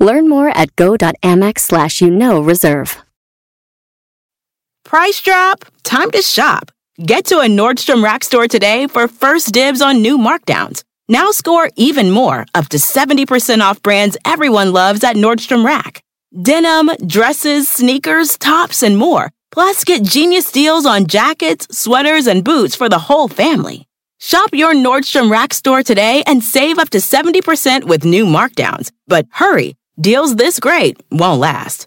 [0.00, 2.96] Learn more at go.amex slash you know reserve.
[4.84, 5.64] Price drop?
[5.84, 6.72] Time to shop.
[7.04, 10.82] Get to a Nordstrom Rack store today for first dibs on new markdowns.
[11.08, 16.02] Now score even more, up to 70% off brands everyone loves at Nordstrom Rack.
[16.42, 19.30] Denim, dresses, sneakers, tops, and more.
[19.50, 23.86] Plus, get genius deals on jackets, sweaters, and boots for the whole family.
[24.18, 28.92] Shop your Nordstrom Rack store today and save up to 70% with new markdowns.
[29.08, 31.86] But hurry, deals this great won't last.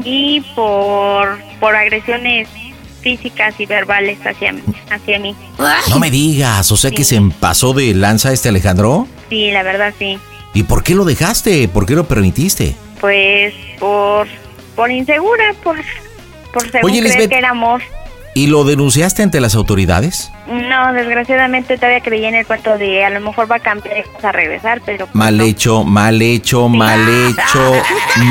[0.04, 2.48] y por, por agresiones
[3.02, 4.56] físicas y verbales hacia,
[4.90, 5.36] hacia mí.
[5.90, 9.08] No me digas, o sea que se pasó de lanza este Alejandro.
[9.30, 10.18] Sí, la verdad sí.
[10.54, 11.68] ¿Y por qué lo dejaste?
[11.68, 12.76] ¿Por qué lo permitiste?
[13.00, 14.28] Pues por,
[14.76, 15.78] por insegura, por,
[16.54, 17.30] por según Oye, creer Lisbeth.
[17.30, 17.82] que era amor.
[18.34, 20.32] ¿Y lo denunciaste ante las autoridades?
[20.48, 24.02] No, desgraciadamente todavía creí en el cuento de a lo mejor va a cambiar y
[24.08, 25.06] vamos a regresar, pero...
[25.06, 25.44] pues, Mal no.
[25.44, 27.00] hecho, mal hecho, mal
[27.30, 27.74] hecho,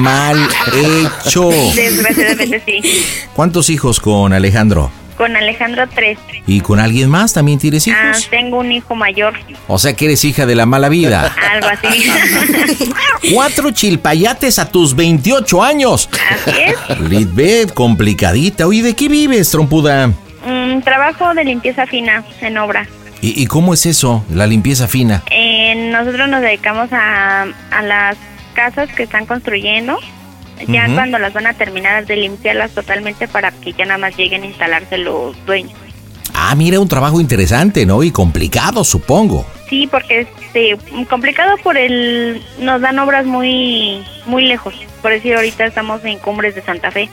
[0.01, 1.51] mal hecho.
[1.75, 3.05] Desgraciadamente sí.
[3.35, 4.91] ¿Cuántos hijos con Alejandro?
[5.21, 6.17] Con Alejandro 3.
[6.47, 8.29] ¿Y con alguien más también tienes Ah, hijos?
[8.31, 9.35] tengo un hijo mayor,
[9.69, 11.31] O sea que eres hija de la mala vida.
[11.53, 12.11] algo así.
[13.35, 16.09] Cuatro chilpayates a tus 28 años.
[16.47, 17.01] así es.
[17.01, 18.67] Lisbeth, complicadita.
[18.67, 20.11] Oye, ¿de qué vives, trompuda?
[20.47, 22.89] Un trabajo de limpieza fina en obra.
[23.21, 25.23] ¿Y, y cómo es eso, la limpieza fina?
[25.31, 28.17] Eh, nosotros nos dedicamos a, a las
[28.55, 29.99] casas que están construyendo.
[30.69, 34.43] Ya cuando las van a terminar de limpiarlas totalmente para que ya nada más lleguen
[34.43, 35.73] a instalarse los dueños.
[36.35, 38.03] Ah, mira, un trabajo interesante, ¿no?
[38.03, 39.45] Y complicado, supongo.
[39.69, 40.77] Sí, porque este
[41.09, 44.75] complicado por el nos dan obras muy muy lejos.
[45.01, 47.09] Por decir ahorita estamos en Cumbres de Santa Fe.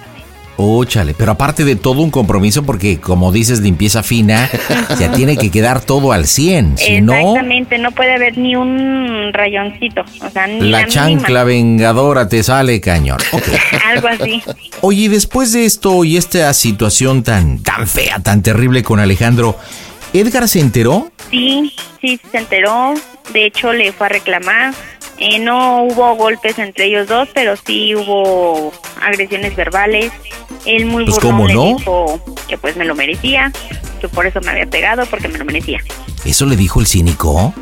[0.57, 4.49] Óchale, pero aparte de todo un compromiso porque como dices limpieza fina,
[4.99, 9.31] ya tiene que quedar todo al 100, si no Exactamente, no puede haber ni un
[9.33, 13.19] rayoncito, o sea, ni la la chancla vengadora te sale cañón.
[13.31, 13.47] Ok.
[13.47, 14.43] mínima, algo así.
[14.81, 19.57] Oye, después de esto y esta situación tan tan fea, tan terrible con Alejandro,
[20.13, 21.11] ¿Edgar se enteró?
[21.29, 22.93] Sí, sí se enteró,
[23.33, 24.73] de hecho le fue a reclamar.
[25.19, 28.71] Eh, no hubo golpes entre ellos dos, pero sí hubo
[29.01, 30.11] agresiones verbales.
[30.67, 31.63] Él muy Pues, burlón ¿cómo le no?
[31.77, 33.51] dijo que pues me lo merecía,
[34.01, 35.79] que por eso me había pegado, porque me lo merecía.
[36.25, 37.53] ¿Eso le dijo el cínico?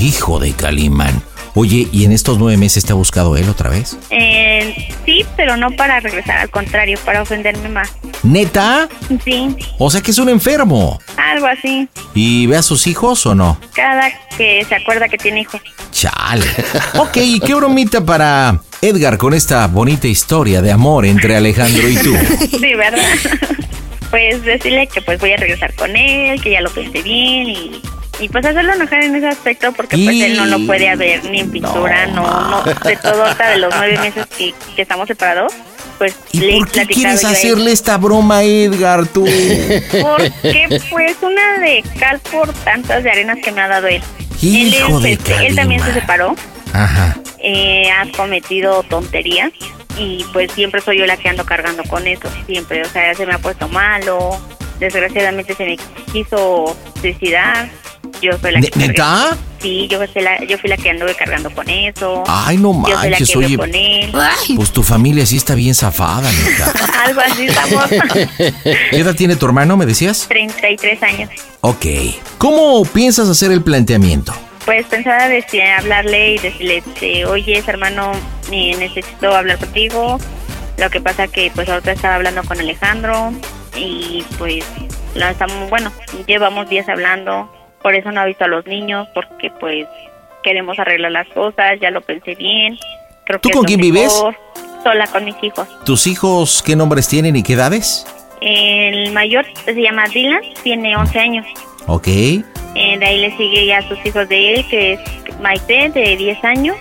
[0.00, 1.22] Hijo de Calimán.
[1.54, 3.98] Oye, ¿y en estos nueve meses te ha buscado él otra vez?
[4.08, 7.90] Eh, sí, pero no para regresar, al contrario, para ofenderme más.
[8.22, 8.88] ¿Neta?
[9.22, 10.98] Sí, O sea que es un enfermo.
[11.18, 11.86] algo así.
[12.14, 13.58] ¿Y ve a sus hijos o no?
[13.74, 15.60] Cada que se acuerda que tiene hijos.
[15.90, 16.46] Chale.
[16.98, 21.94] Ok, ¿y qué bromita para Edgar con esta bonita historia de amor entre Alejandro y
[21.98, 22.16] tú?
[22.50, 22.98] Sí, ¿verdad?
[24.10, 27.80] Pues decirle que pues voy a regresar con él, que ya lo pensé bien y
[28.20, 31.40] Y pues hacerlo enojar en ese aspecto porque pues él no lo puede haber ni
[31.40, 35.52] en pintura, no, no, de todo hasta de los nueve meses que, que estamos separados.
[35.96, 37.30] Pues ¿Y le por qué quieres él.
[37.30, 39.24] hacerle esta broma a Edgar, tú?
[39.24, 44.02] Porque pues una de cal por tantas de arenas que me ha dado él.
[44.42, 46.34] él, Hijo es, de este, él también se separó,
[46.72, 47.16] Ajá.
[47.38, 49.50] eh, ha cometido tonterías
[49.98, 53.26] y pues siempre soy yo la que ando cargando con eso, siempre, o sea, se
[53.26, 54.38] me ha puesto malo,
[54.80, 55.76] desgraciadamente se me
[56.12, 57.68] quiso suicidar,
[58.20, 59.36] yo soy la ¿Ne- que ¿Neta?
[59.60, 62.24] Sí, yo fui, la, yo fui la que anduve cargando con eso.
[62.26, 63.56] Ay, no Yo soy la manches, que oye.
[63.56, 64.12] con él.
[64.56, 66.72] Pues tu familia sí está bien zafada, neta.
[67.04, 67.84] Algo así estamos.
[68.64, 70.26] ¿Qué edad tiene tu hermano, me decías?
[70.28, 71.30] 33 años.
[71.60, 71.86] Ok.
[72.38, 74.34] ¿Cómo piensas hacer el planteamiento?
[74.64, 78.12] Pues pensaba decir, hablarle y decirle, este, oye, hermano,
[78.50, 80.18] necesito hablar contigo.
[80.78, 83.32] Lo que pasa que pues ahorita estaba hablando con Alejandro
[83.76, 84.64] y pues
[85.14, 85.92] lo estamos, bueno,
[86.26, 87.50] llevamos días hablando.
[87.82, 89.86] Por eso no ha visto a los niños porque pues
[90.42, 92.78] queremos arreglar las cosas, ya lo pensé bien.
[93.24, 94.12] Creo ¿Tú que con quién vives?
[94.82, 95.68] Sola con mis hijos.
[95.84, 98.06] ¿Tus hijos qué nombres tienen y qué edades?
[98.40, 101.46] El mayor se llama Dylan, tiene 11 años.
[101.86, 102.08] Ok.
[102.74, 105.00] Eh, de ahí le sigue ya sus hijos de él, que es
[105.40, 106.76] Maite, de 10 años.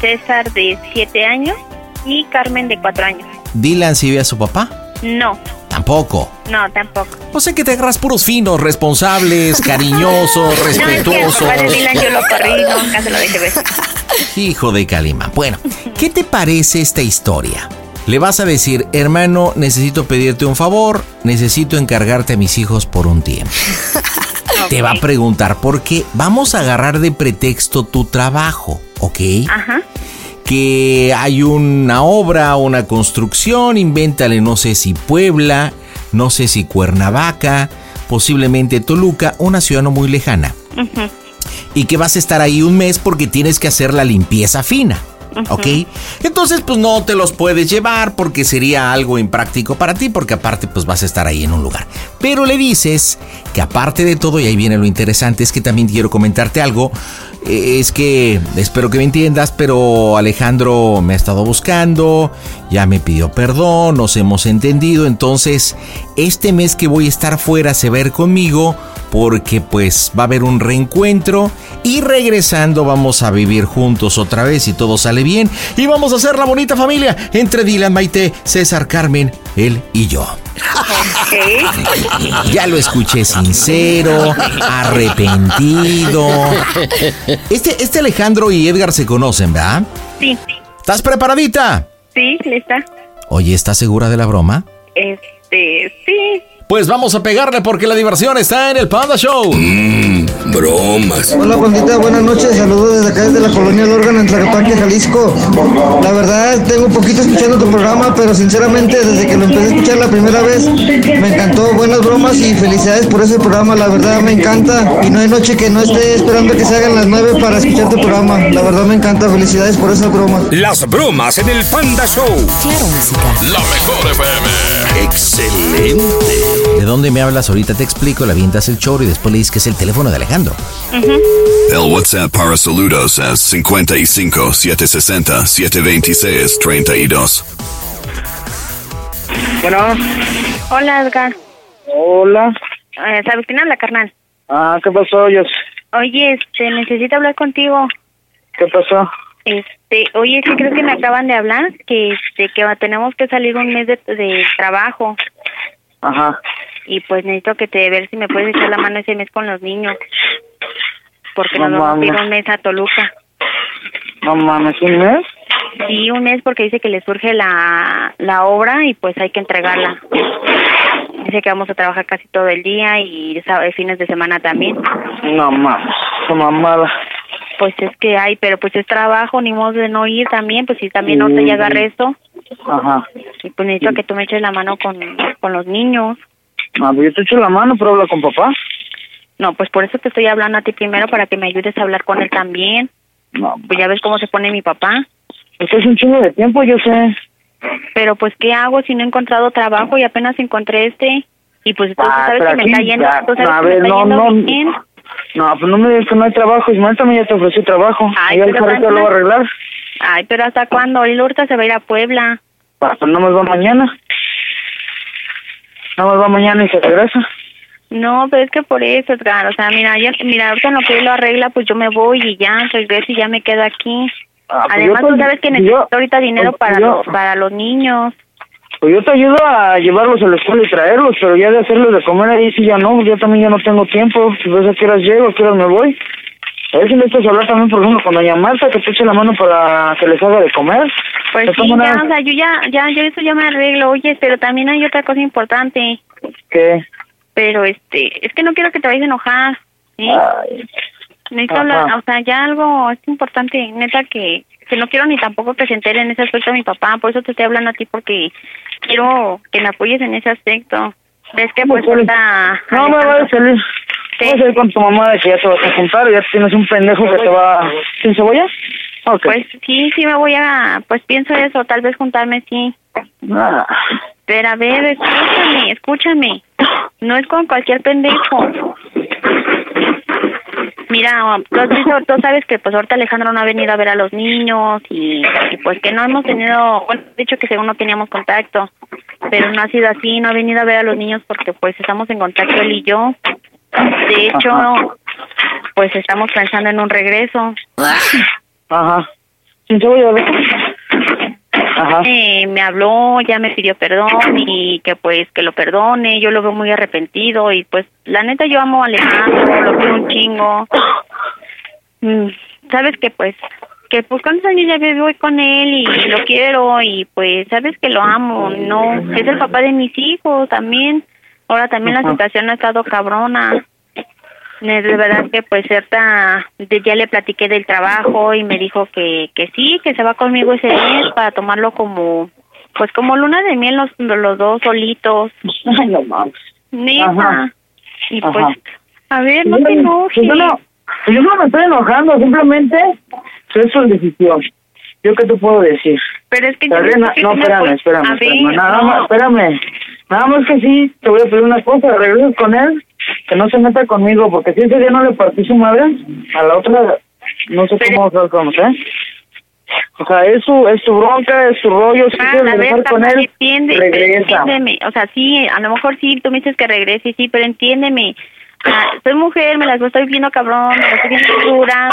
[0.00, 1.56] César, de 7 años,
[2.04, 3.26] y Carmen, de 4 años.
[3.54, 4.68] ¿Dylan sí ve a su papá?
[5.02, 5.38] No,
[5.68, 6.30] Tampoco.
[6.50, 7.16] no, tampoco.
[7.32, 11.40] O sea que te agarras puros finos, responsables, cariñosos, No, es que respetuosos.
[11.94, 13.52] yo lo corrí, nunca se lo dejé ver.
[14.36, 15.30] Hijo de Calima.
[15.34, 15.58] Bueno,
[15.98, 17.68] ¿qué te parece esta historia?
[18.06, 23.06] Le vas a decir, hermano, necesito pedirte un favor, necesito encargarte a mis hijos por
[23.06, 23.52] un tiempo.
[24.68, 26.04] Te va a preguntar por qué.
[26.14, 29.20] Vamos a agarrar de pretexto tu trabajo, ¿ok?
[29.50, 29.82] Ajá,
[30.44, 35.72] que hay una obra, una construcción, invéntale no sé si Puebla,
[36.12, 37.70] no sé si Cuernavaca,
[38.08, 40.54] posiblemente Toluca, una ciudad no muy lejana.
[40.76, 41.08] ujú,
[41.74, 45.00] Y que vas a estar ahí un mes porque tienes que hacer la limpieza fina.
[45.48, 45.66] ¿Ok?
[46.22, 50.66] Entonces, pues no te los puedes llevar porque sería algo impráctico para ti, porque aparte,
[50.66, 51.86] pues vas a estar ahí en un lugar.
[52.20, 53.18] Pero le dices
[53.52, 56.90] que aparte de todo, y ahí viene lo interesante, es que también quiero comentarte algo.
[57.46, 62.30] eh, Es que espero que me entiendas, pero Alejandro me ha estado buscando,
[62.72, 65.06] ya me pidió perdón, nos hemos entendido.
[65.06, 65.76] Entonces,
[66.16, 68.74] este mes que voy a estar fuera se va a ir conmigo
[69.10, 71.50] porque pues va a haber un reencuentro
[71.82, 76.16] y regresando vamos a vivir juntos otra vez y todo sale bien y vamos a
[76.16, 80.26] hacer la bonita familia entre Dylan, Maite, César, Carmen, él y yo.
[82.52, 86.26] Ya lo escuché sincero, arrepentido.
[87.50, 89.82] Este, este Alejandro y Edgar se conocen, ¿verdad?
[90.18, 90.38] Sí,
[90.78, 91.91] ¿Estás preparadita?
[92.14, 92.84] Sí, lista.
[93.28, 94.64] Oye, ¿estás segura de la broma?
[94.94, 96.42] Este, sí.
[96.72, 99.52] Pues vamos a pegarle porque la diversión está en el Panda Show.
[100.54, 101.36] Bromas.
[101.38, 105.36] Hola pandita, buenas noches, saludos desde acá desde la colonia El Órgano en Tlaquepaque, Jalisco.
[106.02, 109.66] La verdad, tengo un poquito escuchando tu programa, pero sinceramente desde que lo empecé a
[109.66, 114.22] escuchar la primera vez, me encantó, buenas bromas y felicidades por ese programa, la verdad
[114.22, 117.38] me encanta y no hay noche que no esté esperando que se hagan las nueve
[117.38, 120.44] para escuchar tu programa, la verdad me encanta, felicidades por esas bromas.
[120.50, 122.24] Las bromas en el Panda Show.
[123.42, 124.81] La mejor FM.
[125.00, 126.02] Excelente.
[126.78, 127.48] ¿De dónde me hablas?
[127.48, 130.10] Ahorita te explico, le avientas el choro y después le dices que es el teléfono
[130.10, 130.54] de Alejandro.
[130.92, 137.44] El WhatsApp para saludos es 55 760 726 32.
[139.62, 139.78] Bueno,
[140.70, 141.34] Hola, Edgar.
[141.86, 142.52] hola.
[142.96, 144.12] Eh, ¿Sabes quién habla, carnal?
[144.48, 145.46] Ah, ¿qué pasó, Yos?
[145.92, 147.86] Oye, este, necesito hablar contigo.
[148.58, 149.10] ¿Qué pasó?
[149.44, 149.70] Este,
[150.14, 153.72] oye, sí creo que me acaban de hablar que, este, que tenemos que salir un
[153.72, 155.16] mes de, de trabajo
[156.00, 156.40] Ajá.
[156.86, 159.46] y pues necesito que te ver si me puedes echar la mano ese mes con
[159.46, 159.96] los niños
[161.34, 163.12] porque No nos vamos a ir un mes a Toluca.
[164.22, 165.26] No mames, ¿un mes?
[165.88, 169.40] Sí, un mes porque dice que le surge la, la obra y pues hay que
[169.40, 170.00] entregarla.
[171.24, 173.42] Dice que vamos a trabajar casi todo el día y
[173.74, 174.76] fines de semana también.
[175.24, 175.94] No mames,
[176.28, 176.90] mamada.
[177.62, 180.80] Pues es que hay, pero pues es trabajo, ni modo de no ir también, pues
[180.80, 182.16] si también ahorita ya agarré esto,
[182.66, 183.06] Ajá.
[183.44, 184.98] y pues necesito que tú me eches la mano con,
[185.38, 186.18] con los niños.
[186.82, 188.52] Ah, pues yo te echo la mano, pero habla con papá.
[189.38, 191.82] No, pues por eso te estoy hablando a ti primero, para que me ayudes a
[191.82, 192.90] hablar con él también.
[193.32, 194.94] No, Pues ya ves cómo se pone mi papá.
[195.60, 197.14] esto es un chingo de tiempo, yo sé.
[197.94, 201.24] Pero pues, ¿qué hago si no he encontrado trabajo y apenas encontré este?
[201.62, 203.98] Y pues tú Ah, sabes que me está yendo, tú sabes que me está no,
[204.00, 204.32] yendo no.
[204.44, 204.68] bien.
[205.34, 206.70] No, pues no me digas que no hay trabajo.
[206.72, 208.10] Ismael también ya te ofreció trabajo.
[208.18, 209.46] Ay, Ahí pero lo va a arreglar.
[210.00, 211.04] Ay, pero ¿hasta cuándo?
[211.04, 212.40] Él ahorita se va a ir a Puebla.
[212.78, 213.96] Pues no más va mañana.
[215.98, 217.20] No más va mañana y se regresa.
[217.90, 220.80] No, pero es que por eso, Edgar, o sea, mira, ya, mira, ahorita en lo
[220.80, 223.62] que él lo arregla, pues yo me voy y ya regreso y ya me quedo
[223.62, 224.06] aquí.
[224.48, 227.06] Ah, pues Además, tú te- sabes que yo- necesito ahorita dinero pues para yo- los,
[227.06, 228.14] para los niños.
[228.82, 231.92] Pues yo te ayudo a llevarlos a la escuela y traerlos, pero ya de hacerles
[231.92, 234.86] de comer ahí sí ya no, yo también ya no tengo tiempo, pues a qué
[234.86, 235.96] horas llego, a qué horas me voy.
[236.72, 239.12] A ver si necesitas hablar también, por ejemplo, con doña Marta, que te eche la
[239.12, 240.92] mano para que les haga de comer.
[241.30, 244.36] Pues sí, ya, o sea, yo ya, ya, yo eso ya me arreglo, oye, pero
[244.38, 246.00] también hay otra cosa importante,
[246.50, 246.84] ¿Qué?
[247.34, 249.58] pero este, es que no quiero que te vayas a enojar,
[249.96, 250.08] ¿sí?
[250.10, 250.64] Ay,
[251.30, 251.60] Necesito Ajá.
[251.62, 255.68] hablar, o sea, ya algo es importante, neta, que, que no quiero ni tampoco que
[255.68, 257.86] se entere en ese aspecto a mi papá, por eso te estoy hablando a ti,
[257.86, 258.32] porque
[258.82, 260.94] quiero que me apoyes en ese aspecto.
[261.34, 262.62] Ves que pues ¿Cómo ahorita...
[262.70, 263.56] No me va a salir.
[264.18, 264.26] Sí.
[264.30, 266.52] Vas a ir con tu mamá de que ya te vas a juntar, ya tienes
[266.52, 267.70] un pendejo que te va...
[268.02, 268.46] ¿Sin cebolla?
[269.06, 269.22] Ok.
[269.24, 272.74] Pues sí, sí me voy a, pues pienso eso, tal vez juntarme, sí.
[273.32, 273.66] Ah,
[274.26, 276.42] Pero a ver, escúchame, escúchame.
[277.00, 278.74] No es con cualquier pendejo.
[280.92, 283.88] Mira, tú, has visto- tú sabes que pues ahorita Alejandro no ha venido a ver
[283.88, 287.66] a los niños y, y, pues que no hemos tenido, bueno, de hecho que según
[287.66, 288.68] no teníamos contacto,
[289.30, 291.74] pero no ha sido así, no ha venido a ver a los niños porque pues
[291.80, 293.14] estamos en contacto él y yo.
[294.08, 294.96] De hecho,
[295.74, 297.54] pues estamos pensando en un regreso.
[298.68, 299.08] Ajá.
[299.66, 300.24] Sin cebolla, ¿ves?
[301.82, 302.02] Ajá.
[302.04, 306.42] Eh, me habló, ya me pidió perdón y que pues que lo perdone, yo lo
[306.42, 310.66] veo muy arrepentido y pues la neta yo amo a Alejandro, lo quiero un chingo.
[312.00, 312.28] Mm,
[312.70, 313.34] Sabes que pues
[313.90, 317.90] que pues cuántos años ya vivo con él y lo quiero y pues sabes que
[317.90, 321.04] lo amo, no, es el papá de mis hijos también.
[321.48, 323.66] Ahora también la situación ha estado cabrona.
[324.62, 326.46] De verdad que pues cierta,
[326.84, 330.52] ya le platiqué del trabajo y me dijo que, que sí, que se va conmigo
[330.52, 332.30] ese mes para tomarlo como,
[332.78, 335.32] pues como luna de miel los, los dos solitos.
[335.80, 336.34] Ay, no mames.
[336.70, 337.52] Neta.
[338.10, 338.32] Y Ajá.
[338.32, 338.46] pues,
[339.10, 340.24] a ver, no Yo te no- enojes.
[340.28, 340.60] Yo no,
[341.08, 342.76] yo no me estoy enojando, simplemente
[343.56, 344.42] es su decisión.
[345.02, 345.98] ¿Yo qué te puedo decir?
[346.28, 348.18] Pero es que yo no, espérame, espérame, espérame.
[348.20, 348.82] ver, Nada no.
[348.84, 349.60] más, espérame.
[350.08, 352.84] Nada más que sí, te voy a pedir una cosa, regreses con él,
[353.28, 355.84] que no se meta conmigo, porque si ese día no le partí su madre,
[356.34, 356.98] a la otra
[357.48, 358.70] no sé cómo vas a conocer.
[359.98, 363.04] O sea, es su, es su bronca, es su rollo, si Ah, quieres regresar con
[363.04, 364.18] él, entiende, regresa.
[364.40, 367.44] entiéndeme, o sea, sí, a lo mejor sí, tú me dices que regrese, sí, pero
[367.44, 368.14] entiéndeme,
[368.64, 371.88] Ah, soy mujer, me las estoy viendo cabrón, me las estoy viendo dura,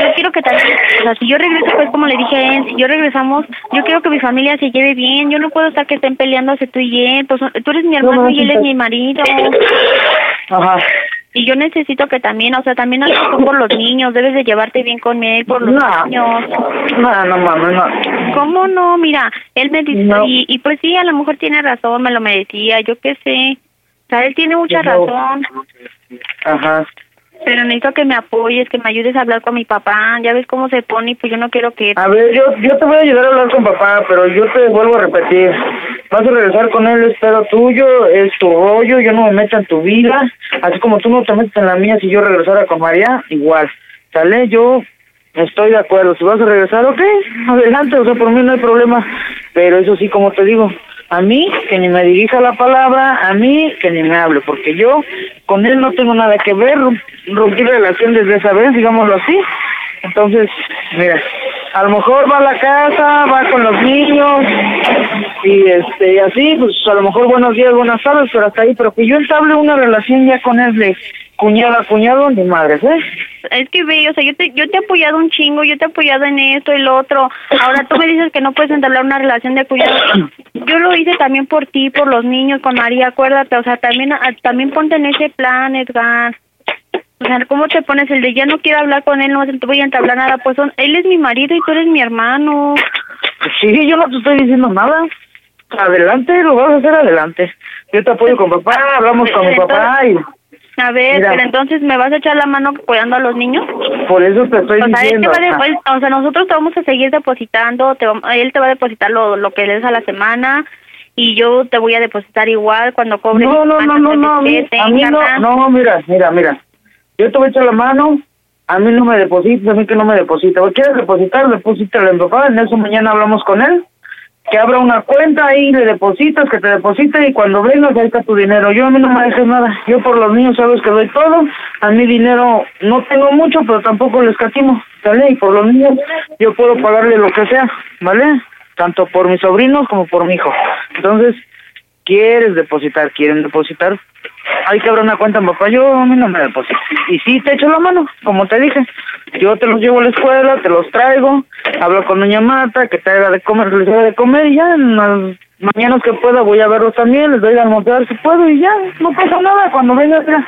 [0.00, 0.68] yo quiero que también,
[1.00, 3.82] o sea, si yo regreso, pues como le dije a él, si yo regresamos, yo
[3.84, 6.78] quiero que mi familia se lleve bien, yo no puedo estar que estén peleándose tú
[6.80, 9.22] y él, pues tú eres mi No, hermano no, y él es mi marido,
[10.50, 10.76] Ajá.
[11.32, 14.82] y yo necesito que también, o sea, también tú por los niños, debes de llevarte
[14.82, 16.04] bien con él por los No.
[16.06, 16.48] niños.
[16.98, 18.34] No, no mames, no.
[18.34, 18.98] ¿Cómo no?
[18.98, 20.24] Mira, él me dice, No.
[20.26, 23.58] y, y pues sí, a lo mejor tiene razón, me lo merecía, yo qué sé.
[24.06, 25.42] O sea, él tiene mucha razón,
[26.44, 26.84] Ajá.
[27.44, 30.18] Pero necesito que me apoyes, que me ayudes a hablar con mi papá.
[30.22, 31.94] Ya ves cómo se pone y pues yo no quiero que...
[31.96, 34.68] A ver, yo, yo te voy a ayudar a hablar con papá, pero yo te
[34.68, 35.50] vuelvo a repetir.
[36.10, 39.56] Vas a regresar con él, es pedo tuyo, es tu rollo, yo no me meto
[39.56, 40.30] en tu vida.
[40.62, 43.70] Así como tú no te metes en la mía si yo regresara con María, igual.
[44.12, 44.48] ¿Sale?
[44.48, 44.82] Yo
[45.34, 46.14] estoy de acuerdo.
[46.16, 47.00] Si vas a regresar, ok,
[47.48, 49.06] adelante, o sea, por mí no hay problema.
[49.54, 50.70] Pero eso sí, como te digo,
[51.10, 54.74] a mí que ni me dirija la palabra, a mí que ni me hable, porque
[54.76, 55.02] yo
[55.46, 57.02] con él no tengo nada que ver, rom-
[57.34, 59.38] rompí relación desde esa vez, digámoslo así.
[60.02, 60.48] Entonces,
[60.96, 61.20] mira,
[61.72, 64.40] a lo mejor va a la casa, va con los niños
[65.44, 68.92] y este así, pues a lo mejor buenos días, buenas tardes, pero hasta ahí, pero
[68.92, 70.96] que yo entable una relación ya con él de
[71.36, 72.98] cuñada a cuñado, ni madres, ¿eh?
[73.50, 75.86] Es que ve, o sea, yo te, yo te he apoyado un chingo, yo te
[75.86, 77.30] he apoyado en esto y lo otro.
[77.62, 80.30] Ahora tú me dices que no puedes entablar una relación de cuidado.
[80.52, 83.56] Yo lo hice también por ti, por los niños, con María, acuérdate.
[83.56, 86.36] O sea, también, ah, también ponte en ese plan, Edgar.
[87.22, 89.66] O sea, ¿cómo te pones el de ya no quiero hablar con él, no te
[89.66, 90.38] voy a entablar nada?
[90.38, 92.74] Pues son, él es mi marido y tú eres mi hermano.
[93.60, 95.02] Sí, yo no te estoy diciendo nada.
[95.70, 97.54] Adelante, lo vas a hacer adelante.
[97.92, 100.16] Yo te apoyo con papá, hablamos con mi papá y
[100.80, 101.30] A ver, Mira.
[101.32, 103.66] pero entonces me vas a echar la mano cuidando a los niños.
[104.08, 105.30] por eso te estoy O sea, él te diciendo.
[105.30, 108.66] va de- o sea, nosotros te vamos a seguir depositando, te, vam- él te va
[108.66, 110.64] a depositar lo, lo que le des a la semana
[111.16, 113.44] y yo te voy a depositar igual cuando cobre.
[113.44, 116.58] No, no, no, no, no, a mí, que a mí no, no, mira, mira, mira.
[117.20, 118.18] Yo te voy a echar la mano,
[118.66, 120.62] a mí no me deposites, a mí que no me deposita.
[120.62, 121.50] ¿O quieres depositar?
[121.50, 123.84] Deposítale en papá, en eso mañana hablamos con él.
[124.50, 128.22] Que abra una cuenta ahí, le depositas, que te deposite y cuando vengas ahí está
[128.22, 128.72] tu dinero.
[128.72, 129.68] Yo a mí no me dejes nada.
[129.86, 131.44] Yo por los niños sabes que doy todo.
[131.82, 135.26] A mí dinero no tengo mucho, pero tampoco les escatimo, ¿vale?
[135.28, 135.98] Y por los niños
[136.38, 138.40] yo puedo pagarle lo que sea, ¿vale?
[138.76, 140.50] Tanto por mis sobrinos como por mi hijo.
[140.96, 141.36] Entonces,
[142.04, 143.98] quieres depositar, quieren depositar,
[144.66, 146.78] hay que abrir una cuenta, papá, yo a mí no me deposito.
[147.08, 148.86] Y sí, te echo la mano, como te dije.
[149.40, 151.44] Yo te los llevo a la escuela, te los traigo,
[151.80, 154.74] hablo con doña Mata, que te haga de comer, les haga de comer, y ya
[154.74, 155.36] en las
[155.74, 158.72] mañanas que pueda voy a verlos también, les doy a almorzar si puedo, y ya,
[158.98, 160.46] no pasa nada, cuando vengas ya,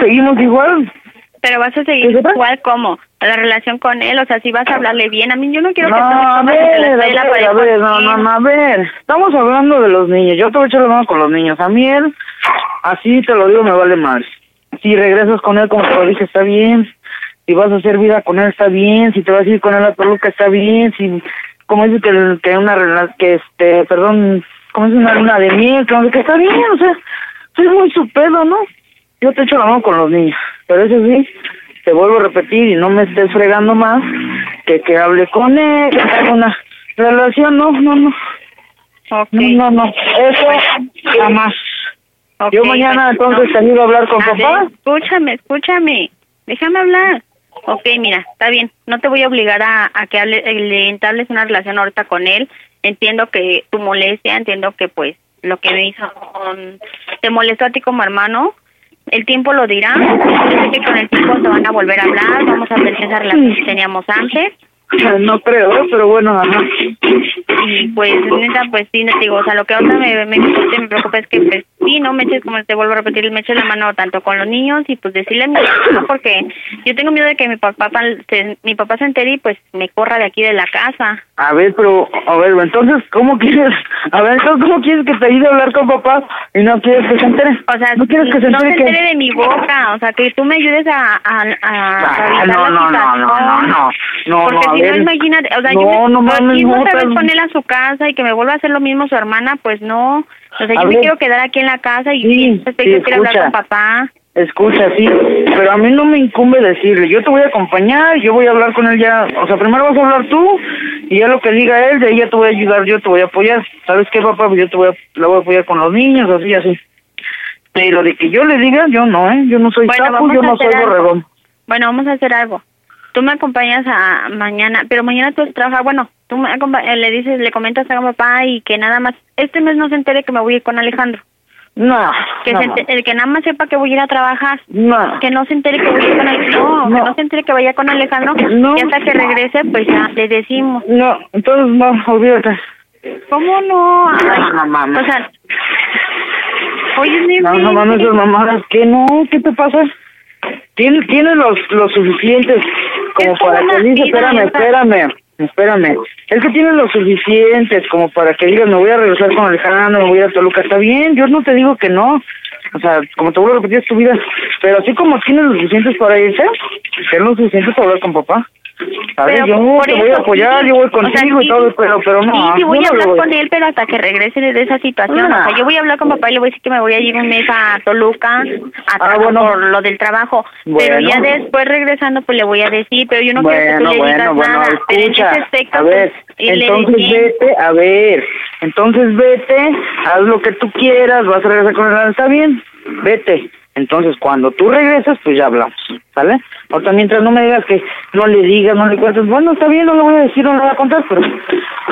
[0.00, 0.92] seguimos igual.
[1.40, 4.76] Pero vas a seguir igual como la relación con él, o sea, si vas a
[4.76, 7.78] hablarle bien, a mí yo no quiero No, que a ver, a ver, a ver,
[7.78, 10.80] no, no, no, a ver, estamos hablando de los niños, yo te voy a echar
[10.82, 12.14] la mano con los niños, a mí él,
[12.82, 14.24] así te lo digo, me vale mal.
[14.82, 16.90] Si regresas con él, como te lo dije, está bien,
[17.46, 19.74] si vas a hacer vida con él, está bien, si te vas a ir con
[19.74, 21.22] él a Toluca, está bien, si,
[21.66, 25.86] como dice que, que una relación, que este, perdón, como dice una luna de miel,
[26.10, 26.92] que está bien, o sea,
[27.58, 28.56] es muy su pedo, ¿no?
[29.20, 31.28] Yo te echo la mano con los niños, pero eso sí,
[31.90, 34.00] te vuelvo a repetir y no me estés fregando más
[34.64, 36.56] que que hable con él, que tenga una
[36.96, 38.14] relación, no, no, no.
[39.10, 40.46] No, no, no, eso
[41.18, 41.52] jamás.
[42.52, 43.74] Yo mañana pues, entonces no.
[43.74, 44.60] te a hablar con A papá.
[44.60, 46.10] ver, escúchame, escúchame.
[46.46, 47.24] Déjame hablar.
[47.64, 48.70] Ok, mira, está bien.
[48.86, 52.04] No te voy a obligar a, a que hable, eh, le entables una relación ahorita
[52.04, 52.48] con él.
[52.84, 56.08] Entiendo que tu molestia, entiendo que pues lo que me hizo
[57.20, 58.54] te molestó a ti como hermano.
[59.10, 59.94] El tiempo lo dirá.
[59.96, 62.44] Yo sé que con el tiempo se van a volver a hablar.
[62.44, 64.52] Vamos a tener esa relación que teníamos antes.
[65.20, 66.60] No creo, pero bueno, ajá.
[67.66, 70.88] Y pues, neta, pues sí, te digo, o sea, lo que ahorita me, me, me
[70.88, 73.56] preocupa es que, pues, sí, no me eches, como te vuelvo a repetir, me eches
[73.56, 76.46] la mano tanto con los niños y pues decirle a mi papá, porque
[76.84, 77.90] yo tengo miedo de que mi papá,
[78.28, 81.22] se, mi papá se entere y pues me corra de aquí de la casa.
[81.36, 83.72] A ver, pero, a ver, entonces, ¿cómo quieres?
[84.12, 86.22] A ver, entonces, ¿cómo quieres que te ayude a hablar con papá
[86.54, 87.58] y no quieres que se entere?
[87.74, 89.98] O sea, ¿no quieres que se no se entere que- entere de mi boca, o
[89.98, 93.40] sea, que tú me ayudes a, a, a, Ah, suavizar no, la no, no, no,
[93.40, 93.90] no, no,
[94.26, 96.80] no, porque no, a si no, imagínate, o sea, No, yo me, no mames, no,
[96.80, 99.14] otra vez él a su casa y que me vuelva a hacer lo mismo su
[99.16, 100.18] hermana, pues no.
[100.18, 101.00] O sea, A yo me ver.
[101.00, 103.42] quiero quedar aquí en la casa y Sí, sí, yo quiero hablar escucha.
[103.42, 104.10] con papá.
[104.34, 105.08] Escucha, sí,
[105.56, 108.50] pero a mí no me incumbe decirle, yo te voy a acompañar, yo voy a
[108.50, 110.56] hablar con él ya, o sea, primero vas a hablar tú
[111.08, 113.08] y ya lo que diga él, de ahí ya te voy a ayudar, yo te
[113.08, 114.46] voy a apoyar, ¿sabes qué, papá?
[114.46, 116.78] Pues yo te voy a, la voy a apoyar con los niños, así, así.
[117.72, 119.44] Pero de que yo le diga, yo no, ¿eh?
[119.48, 121.26] Yo no soy Bueno, sapo, yo no soy borregón.
[121.66, 122.62] Bueno, vamos a hacer algo.
[123.12, 125.82] Tú me acompañas a mañana, pero mañana tú trabajar.
[125.82, 129.60] Bueno, tú me eh, le dices, le comentas a papá y que nada más este
[129.60, 131.22] mes no se entere que me voy a ir con Alejandro.
[131.76, 132.10] No,
[132.44, 134.60] Que, no, se el que nada más sepa que voy a ir a trabajar.
[134.68, 135.18] no.
[135.20, 136.88] Que no se entere que voy a ir con Alejandro.
[136.88, 138.34] No, que no se entere que vaya con Alejandro.
[138.50, 138.76] No.
[138.76, 140.82] Y hasta que regrese, pues ya le decimos.
[140.88, 142.58] No, entonces no, olvídate.
[143.30, 144.10] ¿Cómo no?
[144.10, 145.02] Ay, No, no mames.
[145.02, 145.30] O sea,
[146.98, 149.06] oye, No, no mames, esas mamadas, ¿qué no?
[149.30, 149.82] ¿Qué te pasa?
[150.74, 152.64] Tienes, tienes los, los suficientes
[153.14, 155.96] como Es para que vida, espérame, espérame, espérame.
[156.28, 160.04] Es que tienes los suficientes como para que digas, me voy a regresar con Alejandro,
[160.04, 160.62] me voy a Toluca.
[160.62, 162.22] Está bien, yo no te digo que no.
[162.72, 164.18] O sea, como te vuelvo a repetir, es tu vida.
[164.62, 166.44] Pero así como tienes los suficientes para irse,
[167.10, 168.46] ten los suficientes para hablar con papá.
[169.16, 169.40] ¿Sabes?
[169.40, 172.00] Pero Yo te voy a apoyar, sí, yo voy o sea, contigo y todo, pero,
[172.04, 172.32] pero no.
[172.32, 173.18] Sí, sí voy a hablar voy.
[173.18, 175.32] con él, pero hasta que regrese de esa situación.
[175.32, 175.40] Ah.
[175.40, 176.80] O sea, yo voy a hablar con papá y le voy a decir que me
[176.80, 178.44] voy a ir un mes a Toluca a
[179.00, 179.46] Ah, bueno.
[179.46, 180.44] por lo del trabajo.
[180.78, 183.90] Pero ya después regresando, pues le voy a decir, pero yo no quiero que tú
[183.90, 184.66] le digas nada.
[184.88, 188.24] En escucha, ese aspecto, a ver, pues, él le entonces vete, a ver,
[188.60, 189.70] entonces vete,
[190.06, 192.62] haz lo que tú quieras, vas a regresar con él, está bien,
[193.02, 193.50] vete.
[193.74, 195.74] Entonces, cuando tú regresas, pues ya hablamos,
[196.14, 196.38] ¿sale?
[196.70, 199.86] Ahorita mientras no me digas que no le digas, no le cuentes, bueno, está bien,
[199.86, 201.22] no le voy a decir, no le voy a contar, pero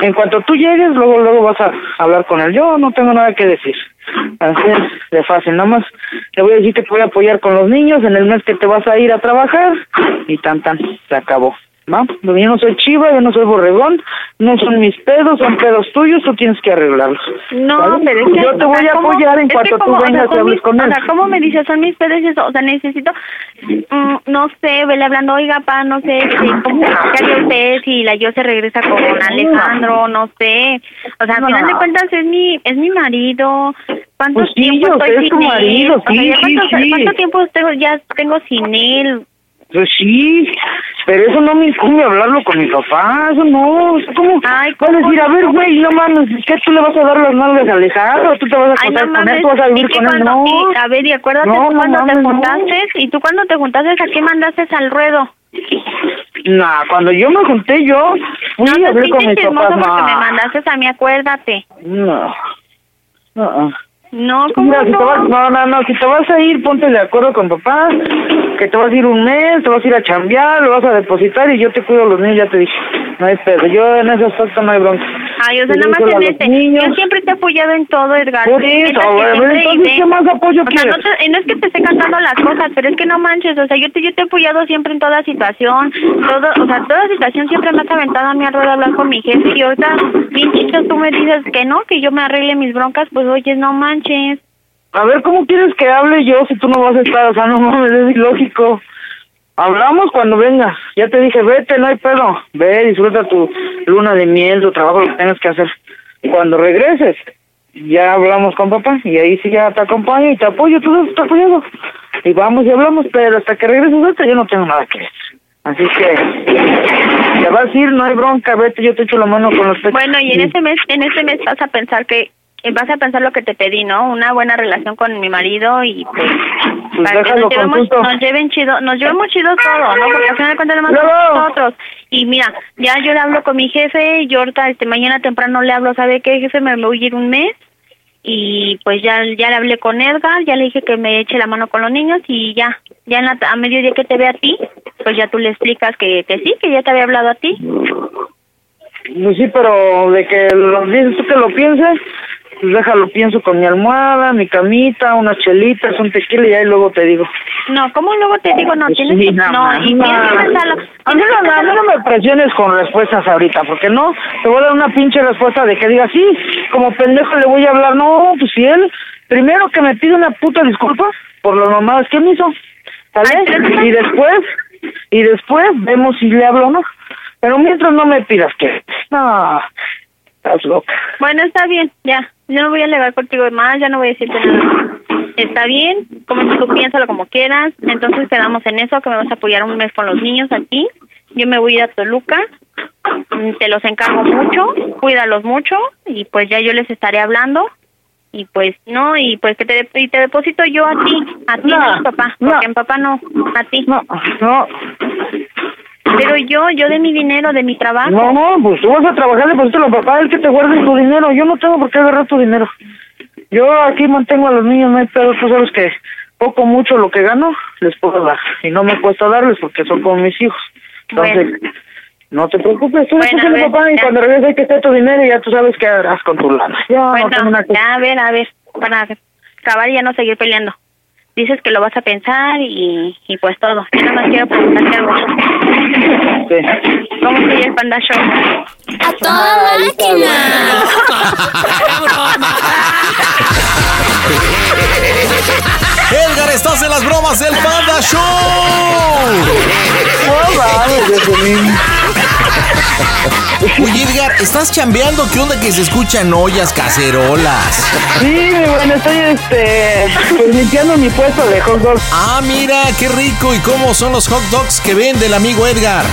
[0.01, 2.53] en cuanto tú llegues, luego, luego vas a hablar con él.
[2.53, 3.75] Yo no tengo nada que decir.
[4.39, 5.85] Así es de fácil, nada más
[6.35, 8.43] le voy a decir que te voy a apoyar con los niños en el mes
[8.43, 9.73] que te vas a ir a trabajar
[10.27, 11.55] y tan tan, se acabó.
[11.91, 12.05] ¿Va?
[12.21, 14.01] Yo no soy chiva, yo no soy borregón,
[14.37, 17.19] no son mis pedos, son pedos tuyos, tú tienes que arreglarlos.
[17.51, 18.05] No, ¿Sale?
[18.05, 18.41] pero es que...
[18.43, 20.39] Yo te voy a ¿cómo- apoyar en cuanto tú cómo- o sea, vengas y son
[20.39, 20.89] hables mis- con él.
[20.89, 21.65] O sea, ¿cómo me dices?
[21.65, 22.45] Son mis pedos y eso.
[22.45, 23.11] O sea, necesito,
[23.89, 28.03] mm, no sé, vele hablando, oiga, pa, no sé, que, ¿cómo, ¿qué haría usted si
[28.03, 28.97] la yo se regresa con
[29.29, 30.07] Alejandro?
[30.07, 30.81] No sé.
[31.19, 31.47] O sea, al No.
[31.47, 33.73] final de cuentas es mi, es mi marido.
[34.17, 35.99] ¿Cuánto Pues sí, tiempo yo estoy es sin tu marido, él?
[35.99, 36.89] O sea, sí, ¿ya sí, cuánto, sí.
[36.89, 39.25] ¿cuánto tiempo tengo, ya tengo sin él?
[39.71, 40.51] Pues sí,
[41.05, 44.41] pero eso no me incumbe hablarlo con mi papá, eso no, ¿cómo?
[44.49, 45.35] Ay, vas a ¿cómo decir, a no?
[45.35, 48.37] ver, güey, no mames, ¿qué tú le vas a dar las nalgas a Alejandro?
[48.39, 49.41] ¿Tú te vas a contar no con él?
[49.41, 50.23] ¿Tú vas a vivir con él?
[50.23, 50.43] No.
[50.47, 52.29] y, a ver, y acuérdate No, tú no cuando te mames, no.
[52.31, 55.29] juntaste, y tú cuando te juntaste, ¿a qué mandaste al ruedo?
[56.45, 58.13] Nah, cuando yo me junté yo,
[58.55, 60.19] fui No, a hablar con chismoso papás, porque me no.
[60.19, 61.65] mandaste a mí, acuérdate.
[61.85, 62.33] No.
[63.35, 63.71] No.
[64.11, 65.27] No, ¿cómo Mira, si te vas, no?
[65.29, 67.89] no, no, no, si te vas a ir, ponte de acuerdo con papá,
[68.59, 70.83] que te vas a ir un mes, te vas a ir a chambear, lo vas
[70.83, 72.73] a depositar y yo te cuido a los niños, ya te dije.
[73.17, 75.03] No hay pedo, yo en ese aspecto no hay bronca.
[75.47, 76.71] Ay, o sea, nada más en este.
[76.71, 78.49] Yo siempre te he apoyado en todo, Edgar.
[78.49, 79.01] Por eso,
[79.33, 82.33] entonces, ¿qué más apoyo o sea, no, te, no, es que te esté cantando las
[82.35, 84.91] cosas, pero es que no manches, o sea, yo te, yo te he apoyado siempre
[84.93, 85.91] en toda situación,
[86.27, 89.21] todo, o sea, toda situación siempre me has aventado a mi rueda hablar con mi
[89.21, 89.95] jefe y ahorita,
[90.31, 93.71] bien tú me dices que no, que yo me arregle mis broncas, pues oye, no
[93.73, 94.39] manches.
[94.91, 97.29] A ver, ¿cómo quieres que hable yo si tú no vas a estar?
[97.29, 98.81] O sea, no mames, es ilógico.
[99.55, 100.75] Hablamos cuando vengas.
[100.95, 102.41] Ya te dije, vete, no hay pedo.
[102.53, 103.49] Ve, disfruta tu
[103.85, 105.69] luna de miel, tu trabajo, lo que tengas que hacer.
[106.31, 107.17] Cuando regreses,
[107.73, 111.25] ya hablamos con papá y ahí sí ya te acompaño y te apoyo, tú estás
[111.25, 111.63] apoyado.
[112.23, 115.09] Y vamos y hablamos, pero hasta que regreses ahorita yo no tengo nada que ver.
[115.65, 119.49] Así que te vas a ir, no hay bronca, vete, yo te echo la mano
[119.49, 119.91] con los pechos.
[119.91, 122.31] Bueno, y en ese mes, en ese mes vas a pensar que
[122.71, 124.11] vas a pensar lo que te pedí, ¿no?
[124.11, 126.31] Una buena relación con mi marido y pues,
[126.95, 130.05] pues para que nos, llevemos, nos lleven chido, nos llevemos chido todo, ¿no?
[130.11, 131.73] Porque al final de cuentas le mandamos nosotros.
[132.09, 135.73] Y mira, ya yo le hablo con mi jefe, yo ahorita este mañana temprano le
[135.73, 136.59] hablo, ¿sabe qué jefe?
[136.59, 137.55] Me voy a ir un mes
[138.21, 141.47] y pues ya ya le hablé con Edgar, ya le dije que me eche la
[141.47, 144.33] mano con los niños y ya, ya en la, a mediodía que te ve a
[144.33, 144.57] ti,
[145.03, 147.57] pues ya tú le explicas que, que sí, que ya te había hablado a ti.
[147.59, 151.99] Pues sí, pero de que lo dices tú que lo pienses,
[152.59, 156.91] pues déjalo, pienso con mi almohada, mi camita, unas chelitas, un tequila y ahí luego
[156.91, 157.27] te digo.
[157.69, 158.75] No, ¿cómo luego te digo?
[158.75, 159.31] No, Pues tienes sí, que...
[159.33, 160.73] No, y tienes que pensarlo.
[161.05, 164.57] A mí, no, a mí no me presiones con respuestas ahorita, porque no, te voy
[164.57, 166.37] a dar una pinche respuesta de que diga, sí,
[166.71, 168.91] como pendejo le voy a hablar, no, pues si él,
[169.27, 171.05] primero que me pide una puta disculpa
[171.41, 172.51] por las mamadas que me hizo,
[173.13, 173.85] ¿sale?
[173.85, 174.39] Y después,
[175.11, 176.81] y después vemos si le hablo o no.
[177.39, 179.61] Pero mientras no me pidas que, no,
[180.35, 180.93] estás loca.
[181.19, 182.29] Bueno, está bien, ya.
[182.49, 184.97] Yo no voy a alegar contigo más, ya no voy a decirte nada.
[185.37, 187.73] Está bien, como tú piénsalo como quieras.
[187.81, 190.87] Entonces quedamos en eso, que me vas a apoyar un mes con los niños aquí.
[191.35, 192.37] Yo me voy a ir a Toluca.
[193.31, 197.69] Mm, Te los encargo mucho, cuídalos mucho y pues ya yo les estaré hablando.
[198.31, 201.15] Y pues no, y pues que te, de- y te deposito yo a ti,
[201.47, 203.19] a ti, no, a mi papá, porque en papá no,
[203.55, 203.85] a ti.
[203.87, 204.03] No,
[204.41, 204.67] no.
[206.17, 208.09] Pero yo, yo de mi dinero, de mi trabajo.
[208.11, 210.95] No, no, pues tú vas a trabajar, deposítalo a papá, el que te guarde tu
[210.95, 211.31] dinero.
[211.31, 212.69] Yo no tengo por qué agarrar tu dinero.
[213.51, 215.33] Yo aquí mantengo a los niños, no hay pedo.
[215.39, 215.91] Tú sabes que
[216.37, 218.37] poco, mucho lo que gano, les puedo dar.
[218.63, 220.61] Y no me cuesta darles porque son como mis hijos.
[221.09, 221.59] Entonces,
[222.31, 224.03] no te preocupes, tú Bueno, a ver, papá y ya.
[224.03, 226.49] cuando regreses hay que estar tu dinero y ya tú sabes qué harás con tu
[226.51, 226.77] lana.
[226.87, 227.29] Ya, no Bueno,
[227.67, 228.47] que- ya, a ver, a ver,
[228.79, 229.07] para
[229.61, 230.73] acabar y ya no seguir peleando.
[231.39, 233.87] Dices que lo vas a pensar y, y pues todo.
[233.93, 235.13] Yo nada más quiero preguntarte algo.
[237.23, 238.21] ¿Cómo sigue el Panda Show?
[238.99, 239.77] ¡A toda
[246.11, 248.19] Edgar, estás en las bromas del Panda Show.
[253.81, 255.27] Oye, Edgar, ¿estás chambeando?
[255.31, 257.85] ¿Qué onda que se escuchan ollas, cacerolas?
[258.19, 260.07] Sí, bueno, estoy este,
[260.37, 262.01] pues, limpiando mi puesto de hot dogs.
[262.11, 263.53] Ah, mira, qué rico.
[263.53, 266.05] ¿Y cómo son los hot dogs que vende el amigo Edgar?